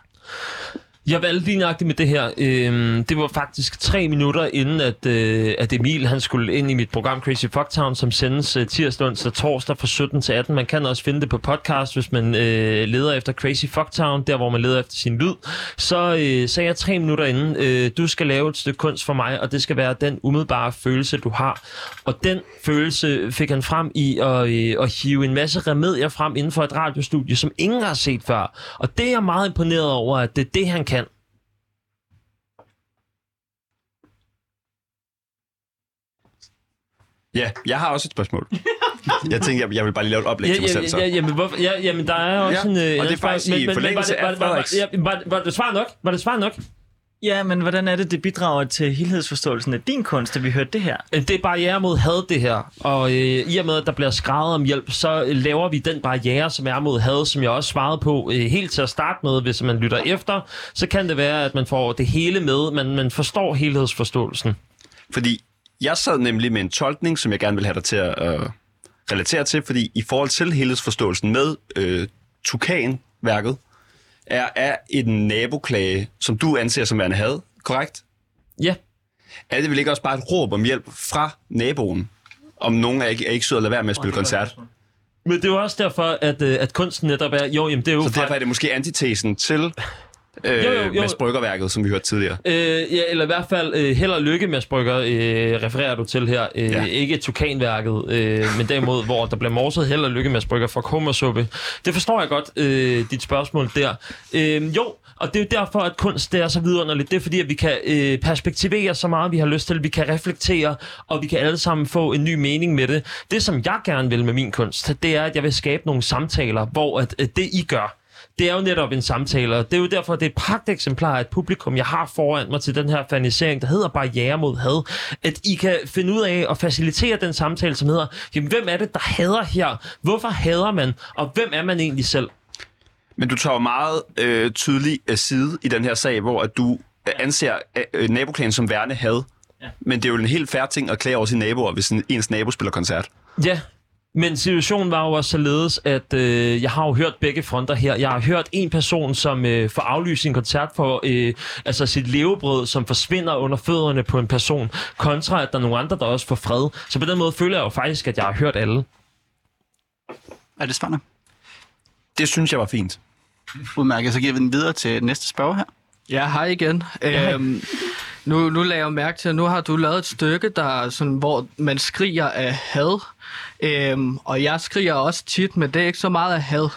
Jeg 1.07 1.21
valgte 1.21 1.45
lige 1.45 1.57
nøjagtigt 1.57 1.87
med 1.87 1.95
det 1.95 2.07
her. 2.07 2.31
Øhm, 2.37 3.03
det 3.03 3.17
var 3.17 3.27
faktisk 3.27 3.79
tre 3.79 4.07
minutter 4.07 4.49
inden, 4.53 4.81
at, 4.81 5.05
øh, 5.05 5.55
at 5.59 5.73
Emil 5.73 6.07
han 6.07 6.21
skulle 6.21 6.53
ind 6.53 6.71
i 6.71 6.73
mit 6.73 6.89
program 6.89 7.19
Crazy 7.21 7.45
Fucktown, 7.45 7.95
som 7.95 8.11
sendes 8.11 8.57
øh, 8.57 8.67
tirsdag, 8.67 9.07
onsdag, 9.07 9.33
torsdag 9.33 9.77
fra 9.77 9.87
17 9.87 10.21
til 10.21 10.33
18. 10.33 10.55
Man 10.55 10.65
kan 10.65 10.85
også 10.85 11.03
finde 11.03 11.21
det 11.21 11.29
på 11.29 11.37
podcast, 11.37 11.93
hvis 11.93 12.11
man 12.11 12.35
øh, 12.35 12.87
leder 12.87 13.13
efter 13.13 13.33
Crazy 13.33 13.65
Fucktown, 13.65 14.23
der 14.23 14.37
hvor 14.37 14.49
man 14.49 14.61
leder 14.61 14.79
efter 14.79 14.95
sin 14.95 15.17
lyd. 15.17 15.33
Så 15.77 16.15
øh, 16.19 16.49
sagde 16.49 16.67
jeg 16.67 16.75
tre 16.75 16.99
minutter 16.99 17.25
inden, 17.25 17.55
øh, 17.55 17.91
du 17.97 18.07
skal 18.07 18.27
lave 18.27 18.49
et 18.49 18.57
stykke 18.57 18.77
kunst 18.77 19.05
for 19.05 19.13
mig, 19.13 19.41
og 19.41 19.51
det 19.51 19.61
skal 19.61 19.77
være 19.77 19.95
den 20.01 20.19
umiddelbare 20.23 20.71
følelse, 20.71 21.17
du 21.17 21.29
har. 21.29 21.61
Og 22.05 22.23
den 22.23 22.39
følelse 22.65 23.31
fik 23.31 23.49
han 23.49 23.63
frem 23.63 23.91
i 23.95 24.19
at, 24.19 24.49
øh, 24.49 24.75
at 24.83 24.93
hive 25.01 25.25
en 25.25 25.33
masse 25.33 25.59
remedier 25.59 26.09
frem 26.09 26.35
inden 26.35 26.51
for 26.51 26.63
et 26.63 26.75
radiostudie, 26.75 27.35
som 27.35 27.51
ingen 27.57 27.83
har 27.83 27.93
set 27.93 28.23
før. 28.23 28.75
Og 28.79 28.97
det 28.97 29.07
er 29.07 29.11
jeg 29.11 29.23
meget 29.23 29.47
imponeret 29.47 29.91
over, 29.91 30.17
at 30.17 30.35
det 30.35 30.41
er 30.41 30.49
det, 30.53 30.67
han 30.67 30.85
kan. 30.85 30.92
Ja, 37.35 37.49
jeg 37.65 37.79
har 37.79 37.87
også 37.87 38.07
et 38.07 38.11
spørgsmål. 38.11 38.47
Jeg 39.29 39.41
tænkte, 39.41 39.65
jeg, 39.67 39.75
jeg 39.75 39.85
vil 39.85 39.93
bare 39.93 40.03
lige 40.03 40.11
lave 40.11 40.21
et 40.21 40.27
oplæg 40.27 40.47
Ja, 40.49 40.53
til 40.53 40.61
mig 40.61 40.67
ja, 40.67 40.73
selv. 40.73 40.87
Så. 40.87 40.97
ja, 40.97 41.07
jamen, 41.07 41.33
hvorfor, 41.33 41.61
ja, 41.61 41.71
jamen, 41.83 42.07
der 42.07 42.13
er 42.15 42.39
også 42.39 42.61
Ja, 42.69 42.69
en... 42.69 42.77
øh, 42.97 42.99
og 42.99 43.05
det 43.07 43.13
er 43.13 43.17
faktisk 43.17 43.45
spørg- 43.47 43.59
i 43.61 43.73
forlængelse 43.73 44.15
var 44.21 44.27
af 44.27 44.33
det, 44.33 44.39
var, 44.39 44.55
Frederiks- 44.61 44.75
det, 44.91 45.03
var, 45.03 45.11
var, 45.11 45.21
var 45.37 45.43
det 45.43 45.53
svar 45.53 45.71
nok? 45.73 45.87
Var 46.03 46.11
det 46.11 46.21
svar 46.21 46.37
nok? 46.37 46.53
Ja, 47.23 47.43
men 47.43 47.61
hvordan 47.61 47.87
er 47.87 47.95
det, 47.95 48.11
det 48.11 48.21
bidrager 48.21 48.63
til 48.63 48.93
helhedsforståelsen 48.95 49.73
af 49.73 49.81
din 49.81 50.03
kunst, 50.03 50.35
at 50.35 50.43
vi 50.43 50.51
hørte 50.51 50.69
det 50.73 50.81
her? 50.81 50.97
Det 51.13 51.29
er 51.31 51.37
barriere 51.43 51.79
mod 51.79 51.97
had, 51.97 52.27
det 52.29 52.41
her. 52.41 52.71
Og 52.79 53.11
øh, 53.11 53.17
i 53.51 53.57
og 53.57 53.65
med, 53.65 53.75
at 53.77 53.85
der 53.85 53.91
bliver 53.91 54.09
skrevet 54.11 54.53
om 54.55 54.63
hjælp, 54.63 54.91
så 54.91 55.23
øh, 55.23 55.35
laver 55.35 55.69
vi 55.69 55.79
den 55.79 56.01
barriere, 56.01 56.49
som 56.49 56.67
er 56.67 56.79
mod 56.79 56.99
had, 56.99 57.25
som 57.25 57.43
jeg 57.43 57.49
også 57.51 57.69
svarede 57.69 57.97
på 57.97 58.31
øh, 58.33 58.39
helt 58.39 58.71
til 58.71 58.81
at 58.81 58.89
starte 58.89 59.19
med. 59.23 59.41
Hvis 59.41 59.61
man 59.63 59.77
lytter 59.77 59.97
efter, 59.97 60.41
så 60.73 60.87
kan 60.87 61.09
det 61.09 61.17
være, 61.17 61.45
at 61.45 61.55
man 61.55 61.65
får 61.65 61.93
det 61.93 62.07
hele 62.07 62.39
med, 62.39 62.71
men 62.71 62.95
man 62.95 63.11
forstår 63.11 63.53
helhedsforståelsen. 63.53 64.55
Fordi 65.13 65.41
jeg 65.81 65.97
sad 65.97 66.17
nemlig 66.17 66.51
med 66.51 66.61
en 66.61 66.69
tolkning, 66.69 67.19
som 67.19 67.31
jeg 67.31 67.39
gerne 67.39 67.57
vil 67.57 67.65
have 67.65 67.73
dig 67.73 67.83
til 67.83 67.95
at, 67.95 68.15
øh, 68.21 68.49
relatere 69.11 69.43
til, 69.43 69.63
fordi 69.63 69.91
i 69.95 70.01
forhold 70.01 70.29
til 70.29 70.53
helhedsforståelsen 70.53 71.31
med 71.31 71.55
øh, 71.75 72.07
Tukan-værket, 72.43 73.57
er, 74.27 74.49
er 74.55 74.75
en 74.89 75.27
naboklage, 75.27 76.09
som 76.19 76.37
du 76.37 76.57
anser 76.57 76.85
som 76.85 76.99
værende 76.99 77.15
had, 77.15 77.39
korrekt? 77.63 78.03
Ja. 78.61 78.75
Er 79.49 79.61
det 79.61 79.69
vel 79.69 79.79
ikke 79.79 79.91
også 79.91 80.01
bare 80.01 80.17
et 80.17 80.23
råb 80.31 80.53
om 80.53 80.63
hjælp 80.63 80.85
fra 80.89 81.37
naboen, 81.49 82.09
om 82.57 82.73
nogen 82.73 83.01
er 83.01 83.05
ikke, 83.05 83.27
er 83.27 83.31
ikke 83.31 83.45
sød 83.45 83.57
at 83.57 83.63
lade 83.63 83.71
være 83.71 83.83
med 83.83 83.89
at 83.89 83.95
spille 83.95 84.13
koncert? 84.13 84.55
Men 85.25 85.37
det 85.37 85.45
er 85.45 85.49
jo 85.49 85.61
også 85.63 85.83
derfor, 85.83 86.17
at, 86.21 86.41
øh, 86.41 86.57
at 86.59 86.73
kunsten 86.73 87.07
netop 87.07 87.33
er... 87.33 87.45
Jo, 87.45 87.67
jamen 87.67 87.85
det 87.85 87.91
er 87.91 87.95
jo... 87.95 88.03
Så 88.03 88.19
derfor 88.19 88.33
er 88.33 88.39
det 88.39 88.47
måske 88.47 88.73
antitesen 88.73 89.35
til 89.35 89.73
øh, 90.43 90.65
Jo, 90.65 90.71
jo, 90.71 90.81
jo. 90.93 91.01
Mads 91.01 91.15
Bryggerværket, 91.15 91.71
som 91.71 91.83
vi 91.83 91.89
hørte 91.89 92.05
tidligere. 92.05 92.37
Øh, 92.45 92.53
ja, 92.93 93.01
eller 93.09 93.23
i 93.23 93.27
hvert 93.27 93.45
fald 93.49 93.73
øh, 93.75 93.95
held 93.95 94.11
og 94.11 94.21
lykke 94.21 94.47
med 94.47 94.61
Brygger, 94.69 94.97
øh, 94.97 95.63
refererer 95.63 95.95
du 95.95 96.03
til 96.03 96.27
her. 96.27 96.47
Øh, 96.55 96.71
ja. 96.71 96.85
Ikke 96.85 97.17
Tukanværket, 97.17 98.11
øh, 98.11 98.45
men 98.57 98.69
derimod, 98.69 99.05
hvor 99.09 99.25
der 99.25 99.35
bliver 99.35 99.51
morset 99.51 99.87
held 99.87 100.05
og 100.05 100.11
lykke 100.11 100.29
med 100.29 100.41
Brygger 100.49 100.67
fra 100.67 100.81
kummersuppe. 100.81 101.47
Det 101.85 101.93
forstår 101.93 102.19
jeg 102.19 102.29
godt, 102.29 102.51
øh, 102.55 103.05
dit 103.11 103.21
spørgsmål 103.21 103.69
der. 103.75 103.93
Øh, 104.33 104.75
jo, 104.75 104.93
og 105.15 105.33
det 105.33 105.39
er 105.39 105.43
jo 105.43 105.63
derfor, 105.63 105.79
at 105.79 105.97
kunst 105.97 106.31
det 106.31 106.41
er 106.41 106.47
så 106.47 106.59
vidunderligt. 106.59 107.11
Det 107.11 107.17
er 107.17 107.21
fordi, 107.21 107.39
at 107.39 107.49
vi 107.49 107.53
kan 107.53 107.77
øh, 107.85 108.17
perspektivere 108.17 108.95
så 108.95 109.07
meget, 109.07 109.31
vi 109.31 109.37
har 109.37 109.45
lyst 109.45 109.67
til. 109.67 109.83
Vi 109.83 109.89
kan 109.89 110.09
reflektere, 110.09 110.75
og 111.07 111.21
vi 111.21 111.27
kan 111.27 111.39
alle 111.39 111.57
sammen 111.57 111.85
få 111.87 112.13
en 112.13 112.23
ny 112.23 112.33
mening 112.35 112.75
med 112.75 112.87
det. 112.87 113.05
Det, 113.31 113.43
som 113.43 113.61
jeg 113.65 113.79
gerne 113.85 114.09
vil 114.09 114.25
med 114.25 114.33
min 114.33 114.51
kunst, 114.51 114.93
det 115.03 115.15
er, 115.15 115.23
at 115.23 115.35
jeg 115.35 115.43
vil 115.43 115.53
skabe 115.53 115.83
nogle 115.85 116.01
samtaler, 116.01 116.65
hvor 116.65 116.99
at, 116.99 117.15
at 117.19 117.35
det, 117.35 117.49
I 117.53 117.65
gør, 117.67 117.97
det 118.39 118.49
er 118.49 118.55
jo 118.55 118.61
netop 118.61 118.91
en 118.91 119.01
samtale, 119.01 119.55
og 119.55 119.71
det 119.71 119.77
er 119.77 119.81
jo 119.81 119.87
derfor, 119.87 120.15
det 120.15 120.25
er 120.25 120.29
et 120.29 120.35
pragteksemplar 120.35 121.17
af 121.17 121.21
et 121.21 121.27
publikum, 121.27 121.77
jeg 121.77 121.85
har 121.85 122.11
foran 122.15 122.49
mig 122.49 122.61
til 122.61 122.75
den 122.75 122.89
her 122.89 123.03
fanisering, 123.09 123.61
der 123.61 123.67
hedder 123.67 123.87
Barriere 123.87 124.37
mod 124.37 124.57
had, 124.57 124.83
at 125.23 125.39
I 125.43 125.55
kan 125.55 125.75
finde 125.85 126.13
ud 126.13 126.21
af 126.21 126.45
at 126.49 126.57
facilitere 126.57 127.17
den 127.21 127.33
samtale, 127.33 127.75
som 127.75 127.87
hedder, 127.87 128.07
jamen, 128.35 128.49
hvem 128.49 128.63
er 128.67 128.77
det, 128.77 128.93
der 128.93 128.99
hader 128.99 129.43
her? 129.43 129.77
Hvorfor 130.01 130.27
hader 130.27 130.71
man? 130.71 130.93
Og 131.15 131.31
hvem 131.33 131.49
er 131.53 131.63
man 131.63 131.79
egentlig 131.79 132.05
selv? 132.05 132.29
Men 133.15 133.29
du 133.29 133.35
tager 133.35 133.53
jo 133.53 133.59
meget 133.59 134.01
øh, 134.19 134.51
tydelig 134.51 134.99
øh, 135.07 135.17
side 135.17 135.57
i 135.61 135.67
den 135.67 135.83
her 135.83 135.93
sag, 135.93 136.21
hvor 136.21 136.41
at 136.41 136.57
du 136.57 136.77
øh, 137.07 137.13
anser 137.19 137.55
øh, 137.93 138.09
naboklagen 138.09 138.51
som 138.51 138.69
værende 138.69 138.95
had. 138.95 139.23
Ja. 139.61 139.67
Men 139.79 139.99
det 139.99 140.05
er 140.05 140.09
jo 140.09 140.19
en 140.19 140.25
helt 140.25 140.49
færre 140.49 140.67
ting 140.67 140.89
at 140.89 140.99
klage 140.99 141.17
over 141.17 141.25
sine 141.25 141.45
naboer, 141.45 141.71
hvis 141.71 141.89
en, 141.89 142.03
ens 142.09 142.29
nabo 142.29 142.51
spiller 142.51 142.71
koncert. 142.71 143.07
Ja, 143.45 143.59
men 144.15 144.37
situationen 144.37 144.91
var 144.91 145.05
jo 145.05 145.11
også 145.11 145.29
således, 145.29 145.79
at 145.83 146.13
øh, 146.13 146.63
jeg 146.63 146.71
har 146.71 146.85
jo 146.85 146.93
hørt 146.93 147.15
begge 147.19 147.43
fronter 147.43 147.73
her. 147.75 147.95
Jeg 147.95 148.09
har 148.09 148.19
hørt 148.19 148.49
en 148.51 148.69
person, 148.69 149.15
som 149.15 149.45
øh, 149.45 149.69
får 149.69 149.81
aflyst 149.81 150.21
sin 150.21 150.33
koncert 150.33 150.69
for 150.75 150.99
øh, 151.03 151.33
altså 151.65 151.85
sit 151.85 152.07
levebrød, 152.07 152.65
som 152.65 152.85
forsvinder 152.85 153.35
under 153.35 153.57
fødderne 153.57 154.03
på 154.03 154.19
en 154.19 154.27
person, 154.27 154.71
kontra 154.97 155.41
at 155.41 155.51
der 155.51 155.57
er 155.57 155.61
nogle 155.61 155.77
andre, 155.77 155.97
der 155.97 156.05
også 156.05 156.27
får 156.27 156.35
fred. 156.35 156.69
Så 156.89 156.99
på 156.99 157.05
den 157.05 157.17
måde 157.17 157.31
føler 157.31 157.57
jeg 157.57 157.63
jo 157.63 157.69
faktisk, 157.69 158.07
at 158.07 158.17
jeg 158.17 158.25
har 158.25 158.33
hørt 158.33 158.55
alle. 158.55 158.83
Er 160.59 160.65
det 160.65 160.75
spændende? 160.75 161.03
Det 162.17 162.27
synes 162.27 162.51
jeg 162.51 162.59
var 162.59 162.65
fint. 162.65 162.99
Udmærket, 163.77 164.13
så 164.13 164.19
giver 164.19 164.33
vi 164.33 164.39
den 164.39 164.53
videre 164.53 164.73
til 164.73 165.03
næste 165.03 165.27
spørger 165.27 165.53
her. 165.53 165.63
Ja, 166.09 166.29
hej 166.29 166.45
igen. 166.45 166.83
hej. 167.01 167.33
Øhm, 167.33 167.63
nu, 168.25 168.49
nu 168.49 168.63
lagde 168.63 168.83
jeg 168.83 168.93
mærke 168.93 169.17
til, 169.19 169.29
at 169.29 169.35
nu 169.35 169.43
har 169.43 169.61
du 169.61 169.75
lavet 169.75 169.97
et 169.97 170.05
stykke, 170.05 170.49
der 170.49 170.89
sådan, 170.89 171.13
hvor 171.13 171.47
man 171.57 171.77
skriger 171.77 172.29
af 172.29 172.53
had. 172.53 173.01
Øhm, 173.63 174.17
og 174.17 174.43
jeg 174.43 174.61
skriger 174.61 174.93
også 174.93 175.25
tit, 175.25 175.57
men 175.57 175.71
det 175.71 175.81
er 175.81 175.85
ikke 175.85 175.99
så 175.99 176.09
meget 176.09 176.35
af 176.35 176.41
had. 176.41 176.69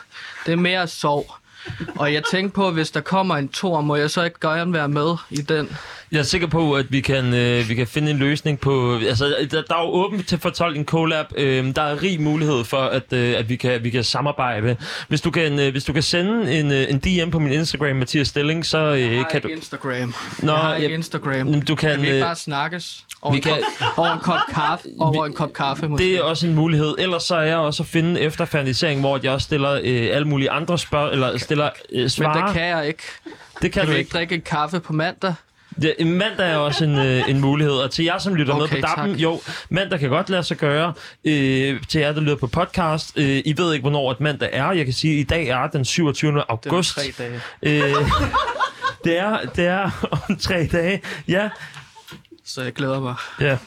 Det 0.47 0.53
er 0.53 0.57
mere 0.57 0.89
sorg. 0.89 1.35
Og 1.97 2.13
jeg 2.13 2.23
tænkte 2.31 2.55
på, 2.55 2.69
at 2.69 2.75
hvis 2.75 2.91
der 2.91 3.01
kommer 3.01 3.37
en 3.37 3.49
tor, 3.49 3.81
må 3.81 3.97
jeg 3.97 4.11
så 4.11 4.23
ikke 4.23 4.39
gerne 4.41 4.73
være 4.73 4.89
med 4.89 5.15
i 5.31 5.37
den? 5.37 5.77
Jeg 6.13 6.19
er 6.19 6.23
sikker 6.23 6.47
på, 6.47 6.73
at 6.73 6.87
vi 6.93 7.01
kan, 7.01 7.35
øh, 7.35 7.69
vi 7.69 7.75
kan 7.75 7.87
finde 7.87 8.11
en 8.11 8.19
løsning 8.19 8.61
på... 8.61 8.99
Altså, 9.09 9.25
der, 9.51 9.63
der 9.63 9.75
er 9.75 9.83
jo 9.83 9.89
åbent 9.89 10.29
til 10.29 10.39
fortolkning 10.39 10.87
collab. 10.87 11.27
Øh, 11.37 11.75
der 11.77 11.83
er 11.83 12.03
rig 12.03 12.21
mulighed 12.21 12.65
for, 12.65 12.77
at, 12.77 13.13
øh, 13.13 13.39
at 13.39 13.49
vi, 13.49 13.57
kan, 13.57 13.85
vi 13.85 13.91
kan 13.91 14.05
samarbejde. 14.05 14.77
Hvis 15.09 15.21
du 15.21 15.31
kan, 15.31 15.61
øh, 15.61 15.71
hvis 15.73 15.85
du 15.85 15.93
kan 15.93 16.03
sende 16.03 16.59
en, 16.59 16.73
øh, 16.73 16.87
en 16.91 16.99
DM 16.99 17.31
på 17.31 17.39
min 17.39 17.53
Instagram, 17.53 17.97
Mathias 17.97 18.29
Stilling, 18.29 18.67
så 18.67 18.79
øh, 18.79 19.01
Jeg 19.01 19.11
har 19.17 19.25
kan 19.31 19.37
ikke 19.39 19.49
du... 19.49 19.53
Instagram. 19.53 20.15
Nå, 20.43 20.53
jeg 20.53 20.61
har 20.61 20.75
ikke 20.75 20.89
ja, 20.89 20.95
Instagram. 20.95 21.61
du 21.61 21.75
kan, 21.75 21.91
kan 21.91 22.03
vi 22.03 22.07
ikke 22.07 22.19
øh, 22.19 22.25
bare 22.25 22.37
snakkes? 22.37 23.05
Over, 23.27 23.33
vi 23.33 23.37
en, 23.39 23.43
kan- 23.43 23.63
kop, 23.79 23.99
over 23.99 24.13
en 24.13 24.21
kop 24.21 24.41
kaffe? 24.55 24.89
Over 24.99 25.27
en 25.27 25.33
kop 25.33 25.53
kaffe, 25.53 25.89
måske? 25.89 26.05
Det 26.05 26.15
er 26.17 26.23
også 26.23 26.47
en 26.47 26.55
mulighed. 26.55 26.95
Ellers 26.99 27.23
så 27.23 27.37
er 27.37 27.43
jeg 27.43 27.57
også 27.57 27.83
at 27.83 27.87
finde 27.87 28.21
efter 28.21 28.45
fanisering, 28.45 29.01
hvor 29.01 29.21
jeg 29.23 29.33
også 29.33 29.45
stiller 29.45 29.73
øh, 29.73 30.09
alle 30.13 30.29
mulige 30.29 30.51
andre 30.51 30.79
spørg... 30.79 31.13
Eller 31.13 31.39
stiller 31.39 31.71
øh, 31.93 32.09
svar. 32.09 32.35
Men 32.35 32.45
det 32.47 32.53
kan 32.55 32.67
jeg 32.67 32.87
ikke. 32.87 33.03
Det 33.25 33.33
kan, 33.63 33.71
kan 33.73 33.83
du 33.85 33.89
ikke. 33.91 33.99
ikke 33.99 34.11
drikke 34.13 34.35
en 34.35 34.41
kaffe 34.41 34.81
på 34.81 34.93
mandag? 34.93 35.35
Det, 35.83 36.07
mandag 36.07 36.51
er 36.53 36.57
også 36.57 36.85
en, 36.85 36.99
øh, 36.99 37.31
en 37.31 37.41
mulighed, 37.41 37.75
og 37.75 37.91
til 37.91 38.05
jer, 38.05 38.19
som 38.19 38.35
lytter 38.35 38.55
okay, 38.55 38.63
med 38.75 38.83
på 38.83 38.87
Dappen, 38.87 39.11
tak. 39.15 39.23
jo, 39.23 39.41
mandag 39.71 39.99
kan 40.01 40.09
godt 40.11 40.31
lade 40.31 40.43
sig 40.43 40.57
gøre. 40.57 40.93
Øh, 41.25 41.81
til 41.89 42.01
jer, 42.01 42.13
der 42.13 42.21
lytter 42.21 42.37
på 42.37 42.47
podcast, 42.47 43.13
øh, 43.17 43.43
I 43.45 43.55
ved 43.57 43.73
ikke, 43.73 43.83
hvornår 43.83 44.11
et 44.11 44.21
mandag 44.21 44.49
er. 44.53 44.73
Jeg 44.73 44.85
kan 44.85 44.95
sige, 44.95 45.15
at 45.15 45.21
i 45.21 45.23
dag 45.23 45.49
er 45.49 45.67
den 45.67 45.85
27. 45.85 46.43
august. 46.49 46.95
tre 46.95 47.03
dage. 47.19 47.41
Øh, 47.63 47.95
det, 49.05 49.19
er, 49.19 49.39
det 49.57 49.67
er 49.67 49.91
om 50.29 50.37
tre 50.37 50.67
dage, 50.73 51.03
ja. 51.29 51.49
Så 52.47 52.63
jeg 52.63 52.73
glæder 52.73 53.01
mig. 53.01 53.15
Ja. 53.41 53.59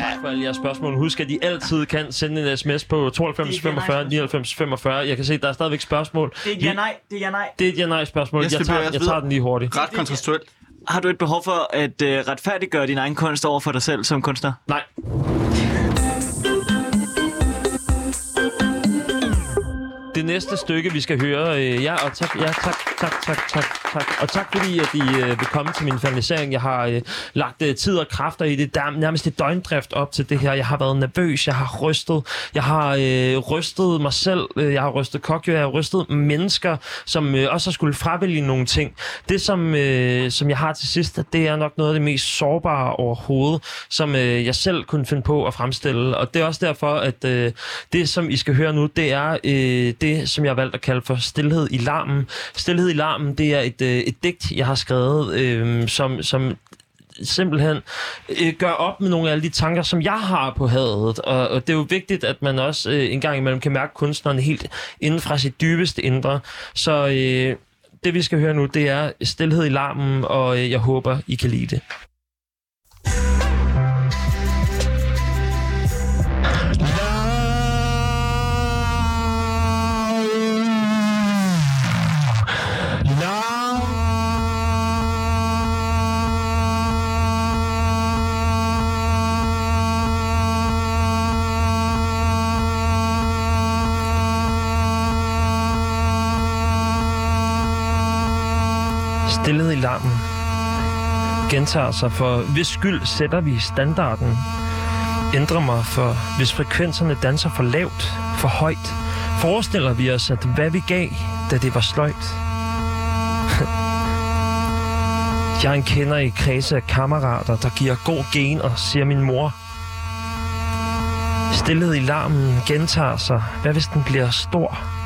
Tak 0.00 0.20
for 0.20 0.28
alle 0.28 0.42
jeres 0.44 0.56
spørgsmål. 0.56 0.96
Husk, 0.96 1.20
at 1.20 1.30
I 1.30 1.38
altid 1.42 1.86
kan 1.86 2.12
sende 2.12 2.50
en 2.50 2.56
sms 2.56 2.84
på 2.84 3.10
92 3.10 3.60
45 3.60 4.08
99 4.08 4.54
45. 4.54 5.08
Jeg 5.08 5.16
kan 5.16 5.24
se, 5.24 5.38
der 5.38 5.48
er 5.48 5.52
stadigvæk 5.52 5.80
spørgsmål. 5.80 6.32
Det 6.44 6.52
er 6.52 6.56
et 6.56 6.62
ja-nej. 6.62 6.96
Det 7.10 7.16
er 7.16 7.20
ja-nej. 7.20 7.48
Det 7.58 7.68
er 7.68 7.72
et 7.72 7.78
ja-nej-spørgsmål. 7.78 8.42
Jeg, 8.42 8.52
Jeg 8.52 8.58
jeg, 8.58 8.66
tager, 8.66 8.80
jeg 8.92 9.00
tager 9.00 9.20
den 9.20 9.28
lige 9.28 9.40
hurtigt. 9.40 9.76
Ret 9.76 9.90
kontrastuelt. 9.92 10.42
Har 10.88 11.00
du 11.00 11.08
et 11.08 11.18
behov 11.18 11.44
for 11.44 11.76
at 11.76 12.02
øh, 12.02 12.18
retfærdiggøre 12.28 12.86
din 12.86 12.98
egen 12.98 13.14
kunst 13.14 13.44
over 13.44 13.60
for 13.60 13.72
dig 13.72 13.82
selv 13.82 14.04
som 14.04 14.22
kunstner? 14.22 14.52
Nej. 14.66 14.82
Det 20.18 20.26
næste 20.26 20.56
stykke, 20.56 20.92
vi 20.92 21.00
skal 21.00 21.20
høre... 21.20 21.62
Øh, 21.62 21.84
ja, 21.84 21.94
og 21.94 22.12
tak, 22.14 22.36
ja, 22.40 22.46
tak, 22.46 22.74
tak, 23.00 23.12
tak, 23.26 23.48
tak, 23.48 23.64
tak. 23.92 24.04
Og 24.20 24.28
tak 24.28 24.56
fordi, 24.56 24.78
at 24.78 24.88
I 24.94 25.00
øh, 25.00 25.28
vil 25.28 25.46
komme 25.52 25.72
til 25.72 25.84
min 25.84 25.98
fanisering. 25.98 26.52
Jeg 26.52 26.60
har 26.60 26.86
øh, 26.86 27.02
lagt 27.34 27.62
øh, 27.62 27.74
tid 27.74 27.96
og 27.98 28.08
kræfter 28.08 28.44
i 28.44 28.56
det. 28.56 28.74
Der 28.74 28.90
nærmest 28.90 29.26
et 29.26 29.38
døgndrift 29.38 29.92
op 29.92 30.12
til 30.12 30.28
det 30.30 30.38
her. 30.38 30.52
Jeg 30.52 30.66
har 30.66 30.76
været 30.76 30.96
nervøs, 30.96 31.46
jeg 31.46 31.54
har 31.54 31.78
rystet. 31.82 32.22
Jeg 32.54 32.62
har 32.62 32.96
øh, 33.00 33.38
rystet 33.38 34.00
mig 34.00 34.12
selv. 34.12 34.40
Øh, 34.56 34.72
Jeg 34.74 34.82
har 34.82 34.90
rystet 34.90 35.22
kokjo, 35.22 35.52
Jeg 35.52 35.60
har 35.60 35.68
rystet 35.68 36.10
mennesker, 36.10 36.76
som 37.06 37.34
øh, 37.34 37.52
også 37.52 37.70
har 37.70 37.72
skulle 37.72 37.94
fravælge 37.94 38.40
nogle 38.40 38.66
ting. 38.66 38.94
Det, 39.28 39.40
som, 39.40 39.74
øh, 39.74 40.30
som 40.30 40.50
jeg 40.50 40.58
har 40.58 40.72
til 40.72 40.88
sidst, 40.88 41.20
det 41.32 41.48
er 41.48 41.56
nok 41.56 41.78
noget 41.78 41.90
af 41.90 41.94
det 41.94 42.02
mest 42.02 42.36
sårbare 42.38 42.96
overhovedet, 42.96 43.62
som 43.90 44.14
øh, 44.14 44.46
jeg 44.46 44.54
selv 44.54 44.84
kunne 44.84 45.06
finde 45.06 45.22
på 45.22 45.46
at 45.46 45.54
fremstille. 45.54 46.16
Og 46.16 46.34
det 46.34 46.42
er 46.42 46.46
også 46.46 46.66
derfor, 46.66 46.94
at 46.94 47.24
øh, 47.24 47.52
det, 47.92 48.08
som 48.08 48.30
I 48.30 48.36
skal 48.36 48.54
høre 48.54 48.72
nu, 48.72 48.86
det 48.86 49.12
er 49.12 49.36
øh, 49.44 49.94
det, 50.00 50.07
som 50.26 50.44
jeg 50.44 50.50
har 50.50 50.54
valgt 50.54 50.74
at 50.74 50.80
kalde 50.80 51.02
for 51.02 51.16
Stilhed 51.16 51.68
i 51.70 51.78
larmen. 51.78 52.28
Stilhed 52.56 52.90
i 52.90 52.92
larmen, 52.92 53.34
det 53.34 53.54
er 53.54 53.60
et, 53.60 53.82
øh, 53.82 53.98
et 53.98 54.22
digt, 54.22 54.50
jeg 54.50 54.66
har 54.66 54.74
skrevet, 54.74 55.34
øh, 55.34 55.88
som, 55.88 56.22
som 56.22 56.56
simpelthen 57.22 57.76
øh, 58.28 58.52
gør 58.58 58.70
op 58.70 59.00
med 59.00 59.10
nogle 59.10 59.30
af 59.30 59.42
de 59.42 59.48
tanker, 59.48 59.82
som 59.82 60.02
jeg 60.02 60.20
har 60.20 60.54
på 60.56 60.66
hadet. 60.66 61.18
Og, 61.18 61.48
og 61.48 61.66
det 61.66 61.72
er 61.72 61.76
jo 61.76 61.86
vigtigt, 61.90 62.24
at 62.24 62.42
man 62.42 62.58
også 62.58 62.90
øh, 62.90 63.12
en 63.12 63.20
gang 63.20 63.38
imellem 63.38 63.60
kan 63.60 63.72
mærke 63.72 63.94
kunstneren 63.94 64.38
helt 64.38 64.66
inden 65.00 65.20
fra 65.20 65.38
sit 65.38 65.60
dybeste 65.60 66.02
indre. 66.02 66.40
Så 66.74 67.06
øh, 67.06 67.56
det, 68.04 68.14
vi 68.14 68.22
skal 68.22 68.38
høre 68.38 68.54
nu, 68.54 68.66
det 68.66 68.88
er 68.88 69.12
Stilhed 69.22 69.64
i 69.64 69.68
larmen, 69.68 70.24
og 70.24 70.58
øh, 70.58 70.70
jeg 70.70 70.78
håber, 70.78 71.18
I 71.26 71.34
kan 71.34 71.50
lide 71.50 71.66
det. 71.66 71.80
Larmen 99.80 100.12
gentager 101.50 101.90
sig, 101.90 102.12
for 102.12 102.36
hvis 102.36 102.66
skyld 102.66 103.06
sætter 103.06 103.40
vi 103.40 103.58
standarden. 103.58 104.38
Ændrer 105.34 105.60
mig, 105.60 105.84
for 105.84 106.36
hvis 106.36 106.52
frekvenserne 106.52 107.16
danser 107.22 107.50
for 107.50 107.62
lavt, 107.62 108.12
for 108.38 108.48
højt, 108.48 108.94
forestiller 109.38 109.92
vi 109.92 110.10
os, 110.10 110.30
at 110.30 110.44
hvad 110.44 110.70
vi 110.70 110.82
gav, 110.88 111.08
da 111.50 111.58
det 111.58 111.74
var 111.74 111.80
sløjt. 111.80 112.24
Jeg 115.62 115.70
er 115.70 115.74
en 115.74 115.82
kender 115.82 116.16
i 116.16 116.28
kredse 116.28 116.76
af 116.76 116.86
kammerater, 116.86 117.56
der 117.56 117.70
giver 117.78 117.96
god 118.04 118.24
gen 118.32 118.62
og 118.62 118.78
siger 118.78 119.04
min 119.04 119.20
mor. 119.20 119.54
Stillet 121.52 121.96
i 121.96 122.00
larmen 122.00 122.56
gentager 122.66 123.16
sig. 123.16 123.42
Hvad 123.62 123.72
hvis 123.72 123.86
den 123.86 124.02
bliver 124.02 124.30
stor? 124.30 124.97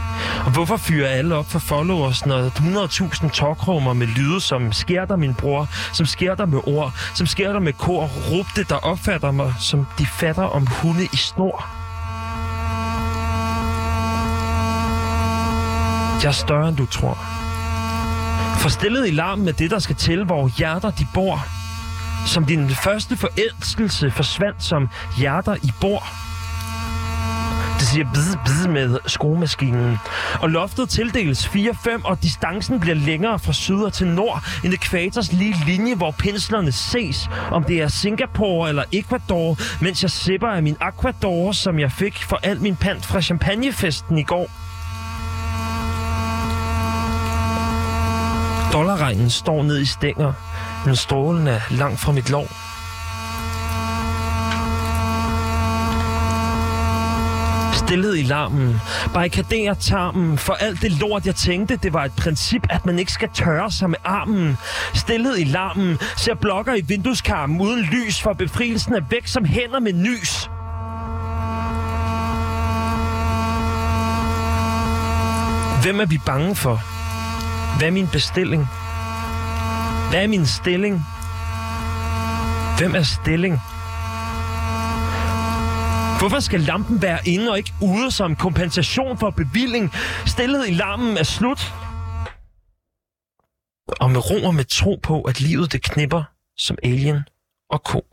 Og 0.44 0.50
hvorfor 0.50 0.76
fyrer 0.76 1.08
alle 1.08 1.34
op 1.34 1.50
for 1.50 1.58
followers, 1.58 2.26
når 2.26 2.48
100.000 2.48 3.30
talkrummer 3.30 3.92
med 3.92 4.06
lyde, 4.06 4.40
som 4.40 4.72
sker 4.72 5.04
der 5.04 5.16
min 5.16 5.34
bror, 5.34 5.68
som 5.92 6.06
sker 6.06 6.34
der 6.34 6.46
med 6.46 6.60
ord, 6.66 6.92
som 7.14 7.26
sker 7.26 7.52
der 7.52 7.60
med 7.60 7.72
kor, 7.72 8.06
råbte, 8.06 8.64
der 8.64 8.74
opfatter 8.74 9.30
mig, 9.30 9.54
som 9.60 9.86
de 9.98 10.06
fatter 10.06 10.42
om 10.42 10.66
hunde 10.66 11.04
i 11.04 11.16
snor. 11.16 11.82
Jeg 16.22 16.28
er 16.28 16.32
større, 16.32 16.68
end 16.68 16.76
du 16.76 16.86
tror. 16.86 17.18
Forstillet 18.58 19.08
i 19.08 19.10
larmen 19.10 19.44
med 19.44 19.52
det, 19.52 19.70
der 19.70 19.78
skal 19.78 19.96
til, 19.96 20.24
hvor 20.24 20.48
hjerter 20.58 20.90
de 20.90 21.06
bor. 21.14 21.46
Som 22.26 22.44
din 22.44 22.70
første 22.70 23.16
forelskelse 23.16 24.10
forsvandt 24.10 24.62
som 24.62 24.88
hjerter 25.18 25.56
i 25.62 25.72
bor. 25.80 26.31
Det 27.82 27.90
siger 27.90 28.06
bzz, 28.12 28.36
bzz 28.44 28.66
med 28.66 28.98
skruemaskinen. 29.06 29.98
Og 30.40 30.50
loftet 30.50 30.88
tildeles 30.88 31.46
4-5, 31.46 32.00
og 32.04 32.22
distancen 32.22 32.80
bliver 32.80 32.94
længere 32.94 33.38
fra 33.38 33.52
syd 33.52 33.90
til 33.90 34.06
nord. 34.06 34.44
En 34.64 34.72
ekvators 34.72 35.32
lige 35.32 35.56
linje, 35.66 35.94
hvor 35.94 36.10
penslerne 36.10 36.72
ses. 36.72 37.30
Om 37.50 37.64
det 37.64 37.82
er 37.82 37.88
Singapore 37.88 38.68
eller 38.68 38.84
Ecuador, 38.92 39.58
mens 39.80 40.02
jeg 40.02 40.10
sipper 40.10 40.48
af 40.48 40.62
min 40.62 40.76
Aquador, 40.80 41.52
som 41.52 41.78
jeg 41.78 41.92
fik 41.92 42.22
for 42.22 42.38
al 42.42 42.60
min 42.60 42.76
pant 42.76 43.06
fra 43.06 43.20
champagnefesten 43.20 44.18
i 44.18 44.22
går. 44.22 44.50
Dollarregnen 48.72 49.30
står 49.30 49.62
ned 49.62 49.80
i 49.80 49.86
stænger, 49.86 50.32
men 50.86 50.96
strålen 50.96 51.46
er 51.46 51.60
langt 51.70 52.00
fra 52.00 52.12
mit 52.12 52.30
lov. 52.30 52.61
Stillhed 57.92 58.14
i 58.14 58.22
larmen. 58.22 58.80
Barrikaderer 59.14 59.74
tarmen. 59.74 60.38
For 60.38 60.52
alt 60.52 60.82
det 60.82 60.92
lort, 60.92 61.26
jeg 61.26 61.34
tænkte, 61.34 61.76
det 61.76 61.92
var 61.92 62.04
et 62.04 62.12
princip, 62.12 62.66
at 62.70 62.86
man 62.86 62.98
ikke 62.98 63.12
skal 63.12 63.28
tørre 63.34 63.70
sig 63.70 63.90
med 63.90 63.98
armen. 64.04 64.56
Stillhed 64.94 65.38
i 65.38 65.44
larmen. 65.44 65.98
Ser 66.16 66.34
blokker 66.34 66.74
i 66.74 66.80
vindueskarmen 66.80 67.60
uden 67.60 67.82
lys, 67.82 68.22
for 68.22 68.32
befrielsen 68.32 68.94
er 68.94 69.00
væk 69.10 69.26
som 69.26 69.44
hænder 69.44 69.80
med 69.80 69.92
nys. 69.92 70.50
Hvem 75.82 76.00
er 76.00 76.06
vi 76.06 76.18
bange 76.26 76.56
for? 76.56 76.80
Hvad 77.78 77.88
er 77.88 77.92
min 77.92 78.08
bestilling? 78.08 78.68
Hvad 80.10 80.22
er 80.22 80.26
min 80.26 80.46
stilling? 80.46 81.06
Hvem 82.78 82.94
er 82.94 83.02
stilling? 83.02 83.60
Hvorfor 86.22 86.40
skal 86.40 86.60
lampen 86.60 87.02
være 87.02 87.18
inde 87.26 87.50
og 87.50 87.58
ikke 87.58 87.72
ude 87.80 88.10
som 88.10 88.36
kompensation 88.36 89.18
for 89.18 89.30
bevilling? 89.30 89.90
Stillet 90.26 90.68
i 90.68 90.72
larmen 90.72 91.16
er 91.16 91.22
slut. 91.22 91.72
Og 94.00 94.10
med 94.10 94.30
ro 94.30 94.46
og 94.46 94.54
med 94.54 94.64
tro 94.64 95.00
på, 95.02 95.22
at 95.22 95.40
livet 95.40 95.72
det 95.72 95.82
knipper 95.82 96.22
som 96.58 96.78
alien 96.82 97.20
og 97.70 97.82
ko. 97.84 98.11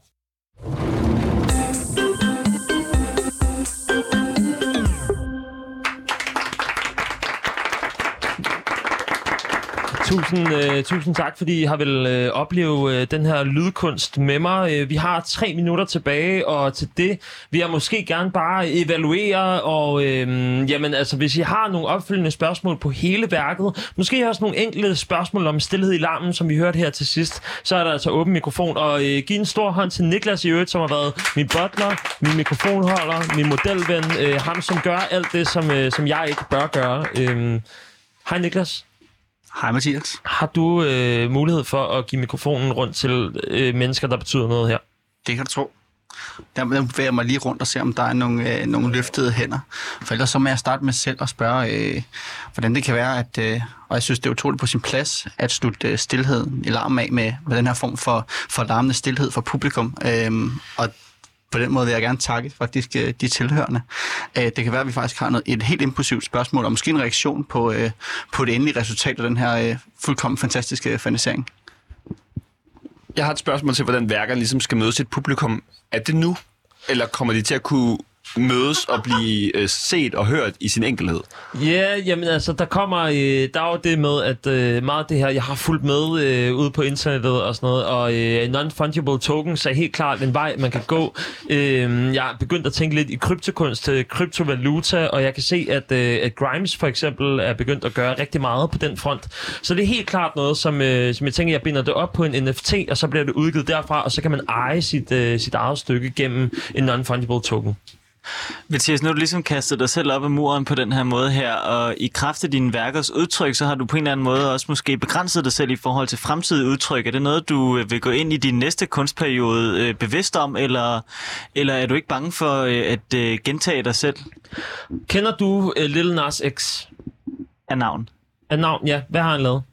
Tusind, 10.10 10.54
øh, 10.54 10.84
tusind 10.84 11.16
tak, 11.16 11.38
fordi 11.38 11.62
I 11.62 11.64
har 11.66 11.78
vel 11.78 12.06
øh, 12.06 12.32
opleve 12.32 12.96
øh, 12.96 13.08
den 13.12 13.26
her 13.26 13.44
lydkunst 13.44 14.18
med 14.18 14.40
mig. 14.40 14.74
Øh, 14.74 14.90
vi 14.90 14.96
har 14.96 15.22
tre 15.22 15.54
minutter 15.56 15.86
tilbage, 15.86 16.48
og 16.48 16.74
til 16.74 16.90
det 16.98 17.20
vil 17.52 17.60
jeg 17.60 17.70
måske 17.70 18.06
gerne 18.06 18.32
bare 18.32 18.70
evaluere, 18.70 19.62
og 19.62 20.06
øh, 20.06 20.28
jamen, 20.72 20.94
altså, 20.94 21.18
hvis 21.18 21.36
I 21.36 21.42
har 21.42 21.68
nogle 21.68 21.88
opfølgende 21.88 22.32
spørgsmål 22.32 22.78
på 22.78 22.90
hele 22.90 23.32
værket, 23.32 23.92
måske 23.96 24.30
også 24.30 24.44
nogle 24.44 24.58
enkelte 24.58 24.96
spørgsmål 24.96 25.48
om 25.48 25.60
stillhed 25.60 25.94
i 25.94 25.98
larmen, 25.98 26.34
som 26.34 26.50
vi 26.50 26.58
hørte 26.58 26.78
her 26.78 26.90
til 26.90 27.08
sidst, 27.08 27.42
så 27.64 27.76
er 27.76 27.84
der 27.84 27.92
altså 27.92 28.10
åben 28.10 28.34
mikrofon, 28.34 28.78
og 28.78 29.06
øh, 29.06 29.24
giv 29.28 29.40
en 29.40 29.46
stor 29.46 29.72
hånd 29.72 29.92
til 29.92 30.04
Niklas 30.06 30.46
i 30.46 30.50
øvrigt, 30.50 30.70
som 30.70 30.82
har 30.82 30.88
været 30.88 31.14
min 31.36 31.48
butler, 31.48 31.96
min 32.22 32.38
mikrofonholder, 32.38 33.36
min 33.36 33.50
modelven, 33.50 34.04
øh, 34.20 34.42
ham 34.42 34.62
som 34.62 34.78
gør 34.84 34.98
alt 34.98 35.28
det, 35.32 35.48
som, 35.48 35.72
øh, 35.72 35.92
som 35.92 36.08
jeg 36.08 36.26
ikke 36.30 36.44
bør 36.50 36.68
gøre. 36.68 37.06
Øh, 37.18 37.62
hej 38.30 38.40
Niklas. 38.40 38.89
Hej 39.56 39.72
Mathias. 39.72 40.16
Har 40.26 40.46
du 40.46 40.84
øh, 40.84 41.32
mulighed 41.32 41.64
for 41.64 41.88
at 41.88 42.08
give 42.08 42.20
mikrofonen 42.20 42.74
rundt 42.74 42.96
til 42.96 43.42
øh, 43.48 43.76
mennesker, 43.76 44.08
der 44.08 44.18
betyder 44.18 44.48
noget 44.48 44.70
her? 44.70 44.78
Det 45.28 45.36
kan 45.36 45.46
du 45.46 45.52
tro. 45.52 45.72
Der 46.56 46.66
bevæger 46.66 47.04
jeg 47.04 47.14
mig 47.14 47.26
lige 47.26 47.40
rundt 47.40 47.62
og 47.62 47.68
se, 47.68 47.82
om 47.82 47.94
der 47.94 48.04
er 48.04 48.14
nogle, 48.14 48.60
øh, 48.60 48.66
nogle 48.66 48.94
løftede 48.94 49.32
hænder. 49.32 49.60
For 50.02 50.14
ellers 50.14 50.30
så 50.30 50.40
må 50.40 50.50
jeg 50.50 50.60
starte 50.60 50.86
med 50.86 50.94
selv 50.94 51.18
at 51.22 51.30
spørge, 51.30 51.70
øh, 51.70 52.02
hvordan 52.54 52.76
det 52.76 52.84
kan 52.84 52.96
være, 52.96 53.20
at, 53.20 53.38
øh, 53.38 53.62
og 53.90 53.96
jeg 53.96 54.04
synes, 54.04 54.20
det 54.20 54.26
er 54.26 54.32
utroligt 54.32 54.60
på 54.60 54.68
sin 54.68 54.82
plads, 54.82 55.28
at 55.38 55.52
slutte 55.52 55.88
øh, 55.88 55.98
stillheden 55.98 56.64
i 56.66 56.70
larm 56.70 57.00
af 57.00 57.10
med, 57.12 57.34
med 57.48 57.58
den 57.58 57.68
her 57.68 57.74
form 57.74 57.98
for, 57.98 58.26
for 58.30 58.64
larmende 58.64 58.94
stillhed 58.94 59.32
for 59.32 59.42
publikum. 59.42 59.98
Øh, 60.06 60.32
og 60.78 60.90
på 61.52 61.60
den 61.60 61.72
måde 61.72 61.86
vil 61.86 61.92
jeg 61.92 62.02
gerne 62.02 62.18
takke 62.18 62.50
faktisk 62.50 62.96
øh, 62.96 63.14
de 63.22 63.28
tilhørende. 63.28 63.82
Øh, 64.38 64.44
det 64.44 64.64
kan 64.64 64.72
være, 64.72 64.82
at 64.82 64.88
vi 64.88 64.92
faktisk 64.92 65.20
har 65.20 65.30
noget, 65.30 65.44
et 65.46 65.64
helt 65.64 65.82
impulsivt 65.82 66.26
spørgsmål, 66.26 66.66
og 66.66 66.72
måske 66.72 66.92
en 66.92 67.00
reaktion 67.00 67.44
på, 67.44 67.72
øh, 67.72 67.92
på 68.34 68.46
det 68.46 68.56
endelige 68.56 68.80
resultat 68.80 69.20
af 69.20 69.24
den 69.24 69.38
her 69.38 69.78
fuldkommen 70.06 70.38
fantastiske 70.38 71.00
fanisering. 71.00 71.48
Jeg 73.16 73.26
har 73.26 73.32
et 73.32 73.40
spørgsmål 73.40 73.76
til, 73.76 73.84
hvordan 73.84 74.10
værkerne 74.10 74.40
ligesom 74.40 74.60
skal 74.60 74.78
møde 74.78 74.92
sit 74.92 75.08
publikum. 75.08 75.64
Er 75.92 76.00
det 76.00 76.16
nu, 76.16 76.38
eller 76.90 77.06
kommer 77.06 77.34
de 77.34 77.42
til 77.42 77.56
at 77.56 77.64
kunne 77.64 77.98
mødes 78.38 78.86
og 78.86 79.04
blive 79.04 79.58
øh, 79.58 79.70
set 79.70 80.16
og 80.16 80.26
hørt 80.26 80.54
i 80.60 80.70
sin 80.70 80.84
enkelhed? 80.84 81.20
Ja, 81.54 81.98
jamen 81.98 82.24
altså, 82.28 82.54
der 82.54 82.66
kommer, 82.66 83.00
øh, 83.00 83.50
der 83.54 83.62
er 83.62 83.72
jo 83.72 83.80
det 83.84 84.00
med, 84.00 84.24
at 84.24 84.48
øh, 84.48 84.84
meget 84.84 85.04
af 85.04 85.08
det 85.10 85.18
her, 85.18 85.30
jeg 85.30 85.44
har 85.44 85.56
fulgt 85.56 85.84
med 85.84 86.24
øh, 86.24 86.56
ude 86.56 86.72
på 86.72 86.82
internettet 86.82 87.44
og 87.44 87.56
sådan 87.56 87.68
noget, 87.68 87.86
og 87.86 88.14
øh, 88.14 88.50
non-fungible 88.54 89.20
tokens 89.20 89.66
er 89.66 89.74
helt 89.74 89.94
klart 89.94 90.22
en 90.22 90.34
vej, 90.34 90.56
man 90.60 90.72
kan 90.72 90.82
gå. 90.88 91.16
Øh, 91.50 92.16
jeg 92.16 92.32
er 92.32 92.38
begyndt 92.40 92.68
at 92.68 92.74
tænke 92.74 92.96
lidt 92.96 93.10
i 93.10 93.16
kryptokunst 93.16 93.84
til 93.84 94.08
kryptovaluta, 94.08 95.08
og 95.08 95.24
jeg 95.24 95.34
kan 95.34 95.44
se, 95.44 95.68
at, 95.70 95.92
øh, 95.92 96.20
at 96.24 96.36
Grimes 96.36 96.76
for 96.76 96.88
eksempel 96.88 97.40
er 97.40 97.54
begyndt 97.54 97.86
at 97.86 97.94
gøre 97.94 98.20
rigtig 98.20 98.42
meget 98.42 98.72
på 98.72 98.78
den 98.78 98.98
front. 98.98 99.28
Så 99.62 99.74
det 99.74 99.84
er 99.84 99.88
helt 99.88 100.08
klart 100.08 100.36
noget, 100.36 100.58
som, 100.58 100.82
øh, 100.82 101.14
som 101.14 101.26
jeg 101.26 101.34
tænker, 101.34 101.54
jeg 101.54 101.62
binder 101.62 101.82
det 101.82 101.94
op 101.94 102.14
på 102.14 102.24
en 102.24 102.44
NFT, 102.44 102.74
og 102.90 102.98
så 102.98 103.08
bliver 103.08 103.24
det 103.26 103.34
udgivet 103.34 103.68
derfra, 103.68 104.04
og 104.04 104.12
så 104.12 104.22
kan 104.22 104.32
man 104.32 104.42
eje 104.50 104.82
sit, 104.82 105.12
øh, 105.12 105.40
sit 105.40 105.54
eget 105.54 105.78
stykke 105.78 106.12
gennem 106.16 106.52
en 106.76 106.90
non-fungible 106.90 107.42
token. 107.42 107.76
Mathias, 108.68 109.02
nu 109.02 109.08
har 109.08 109.14
du 109.14 109.18
ligesom 109.18 109.44
kastet 109.44 109.80
dig 109.80 109.90
selv 109.90 110.12
op 110.12 110.24
ad 110.24 110.30
muren 110.30 110.66
på 110.66 110.76
den 110.76 110.92
her 110.92 111.04
måde 111.04 111.32
her, 111.32 111.54
og 111.54 111.96
i 111.98 112.08
kraft 112.08 112.44
af 112.44 112.52
dine 112.52 112.74
værkers 112.74 113.12
udtryk, 113.12 113.56
så 113.56 113.66
har 113.66 113.76
du 113.76 113.86
på 113.86 113.98
en 113.98 114.04
eller 114.04 114.12
anden 114.12 114.24
måde 114.24 114.54
også 114.54 114.66
måske 114.70 114.98
begrænset 114.98 115.44
dig 115.44 115.54
selv 115.54 115.72
i 115.72 115.76
forhold 115.76 116.08
til 116.08 116.18
fremtidige 116.18 116.68
udtryk. 116.68 117.08
Er 117.08 117.12
det 117.12 117.22
noget, 117.22 117.50
du 117.50 117.78
øh, 117.78 117.92
vil 117.92 118.02
gå 118.02 118.10
ind 118.10 118.34
i 118.34 118.38
din 118.38 118.60
næste 118.60 118.86
kunstperiode 118.86 119.88
øh, 119.88 119.94
bevidst 119.94 120.36
om, 120.36 120.56
eller, 120.56 121.02
eller 121.56 121.74
er 121.74 121.86
du 121.86 121.96
ikke 121.96 122.08
bange 122.08 122.32
for 122.32 122.62
øh, 122.62 122.84
at 122.86 123.14
øh, 123.16 123.40
gentage 123.44 123.84
dig 123.84 123.96
selv? 123.96 124.16
Kender 125.08 125.36
du 125.36 125.74
uh, 125.80 125.84
Lil 125.84 126.16
Nas 126.16 126.42
X? 126.50 126.86
Af 127.68 127.78
navn? 127.78 128.10
Af 128.50 128.60
navn, 128.60 128.88
ja. 128.88 129.02
Hvad 129.10 129.22
har 129.22 129.32
han 129.32 129.42
lavet? 129.42 129.64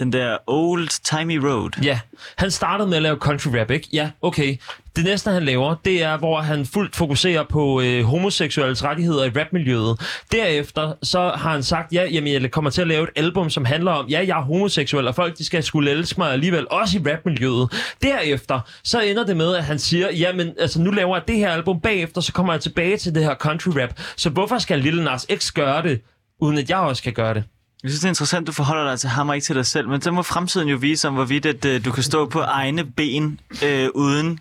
Den 0.00 0.12
der 0.12 0.36
Old 0.46 0.88
Timey 1.04 1.36
Road. 1.36 1.70
Ja, 1.84 2.00
han 2.36 2.50
startede 2.50 2.88
med 2.88 2.96
at 2.96 3.02
lave 3.02 3.16
country 3.16 3.48
rap, 3.48 3.70
ikke? 3.70 3.88
Ja, 3.92 4.10
okay. 4.22 4.56
Det 4.96 5.04
næste, 5.04 5.30
han 5.30 5.42
laver, 5.42 5.74
det 5.84 6.02
er, 6.02 6.16
hvor 6.16 6.40
han 6.40 6.66
fuldt 6.66 6.96
fokuserer 6.96 7.44
på 7.44 7.80
øh, 7.80 8.04
homoseksuelles 8.04 8.84
rettigheder 8.84 9.24
i 9.24 9.28
rapmiljøet. 9.28 10.00
Derefter, 10.32 10.92
så 11.02 11.20
har 11.20 11.50
han 11.50 11.62
sagt, 11.62 11.92
ja, 11.92 12.04
jamen, 12.04 12.42
jeg 12.42 12.50
kommer 12.50 12.70
til 12.70 12.80
at 12.80 12.88
lave 12.88 13.02
et 13.02 13.10
album, 13.16 13.50
som 13.50 13.64
handler 13.64 13.92
om, 13.92 14.06
ja, 14.06 14.24
jeg 14.26 14.38
er 14.38 14.42
homoseksuel, 14.42 15.08
og 15.08 15.14
folk, 15.14 15.38
de 15.38 15.44
skal 15.44 15.62
skulle 15.62 15.90
elske 15.90 16.20
mig 16.20 16.32
alligevel, 16.32 16.66
også 16.70 16.98
i 16.98 17.12
rapmiljøet. 17.12 17.72
Derefter, 18.02 18.60
så 18.84 19.00
ender 19.00 19.26
det 19.26 19.36
med, 19.36 19.54
at 19.54 19.64
han 19.64 19.78
siger, 19.78 20.10
jamen, 20.12 20.54
altså, 20.58 20.80
nu 20.80 20.90
laver 20.90 21.16
jeg 21.16 21.28
det 21.28 21.36
her 21.36 21.50
album, 21.50 21.80
bagefter, 21.80 22.20
så 22.20 22.32
kommer 22.32 22.52
jeg 22.52 22.60
tilbage 22.60 22.96
til 22.96 23.14
det 23.14 23.24
her 23.24 23.34
country 23.34 23.68
rap. 23.68 24.00
Så 24.16 24.30
hvorfor 24.30 24.58
skal 24.58 24.78
Lil 24.78 25.02
Nas 25.02 25.26
X 25.36 25.52
gøre 25.52 25.82
det, 25.82 26.00
uden 26.40 26.58
at 26.58 26.70
jeg 26.70 26.78
også 26.78 27.02
kan 27.02 27.12
gøre 27.12 27.34
det? 27.34 27.44
Jeg 27.82 27.90
synes, 27.90 28.00
det 28.00 28.06
er 28.06 28.10
interessant, 28.10 28.42
at 28.42 28.46
du 28.46 28.52
forholder 28.52 28.90
dig 28.90 29.00
til 29.00 29.08
ham 29.08 29.28
og 29.28 29.34
ikke 29.34 29.44
til 29.44 29.56
dig 29.56 29.66
selv, 29.66 29.88
men 29.88 30.02
så 30.02 30.10
må 30.10 30.22
fremtiden 30.22 30.68
jo 30.68 30.76
vise 30.76 31.08
om, 31.08 31.14
hvorvidt 31.14 31.46
at, 31.46 31.64
øh, 31.64 31.84
du 31.84 31.92
kan 31.92 32.02
stå 32.02 32.26
på 32.26 32.40
egne 32.40 32.84
ben 32.84 33.40
øh, 33.64 33.88
uden 33.94 34.38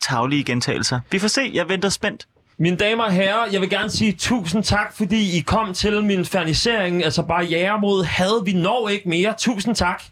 taglige 0.00 0.44
gentagelser. 0.44 1.00
Vi 1.10 1.18
får 1.18 1.28
se, 1.28 1.50
jeg 1.54 1.68
venter 1.68 1.88
spændt. 1.88 2.26
Mine 2.58 2.76
damer 2.76 3.04
og 3.04 3.12
herrer, 3.12 3.46
jeg 3.52 3.60
vil 3.60 3.70
gerne 3.70 3.90
sige 3.90 4.12
tusind 4.12 4.64
tak, 4.64 4.96
fordi 4.96 5.38
I 5.38 5.40
kom 5.40 5.74
til 5.74 6.04
min 6.04 6.24
fernisering, 6.24 7.04
altså 7.04 7.22
barriere 7.22 7.80
mod 7.80 8.04
had. 8.04 8.44
Vi 8.44 8.52
når 8.52 8.88
ikke 8.88 9.08
mere. 9.08 9.34
Tusind 9.38 9.74
tak. 9.74 10.02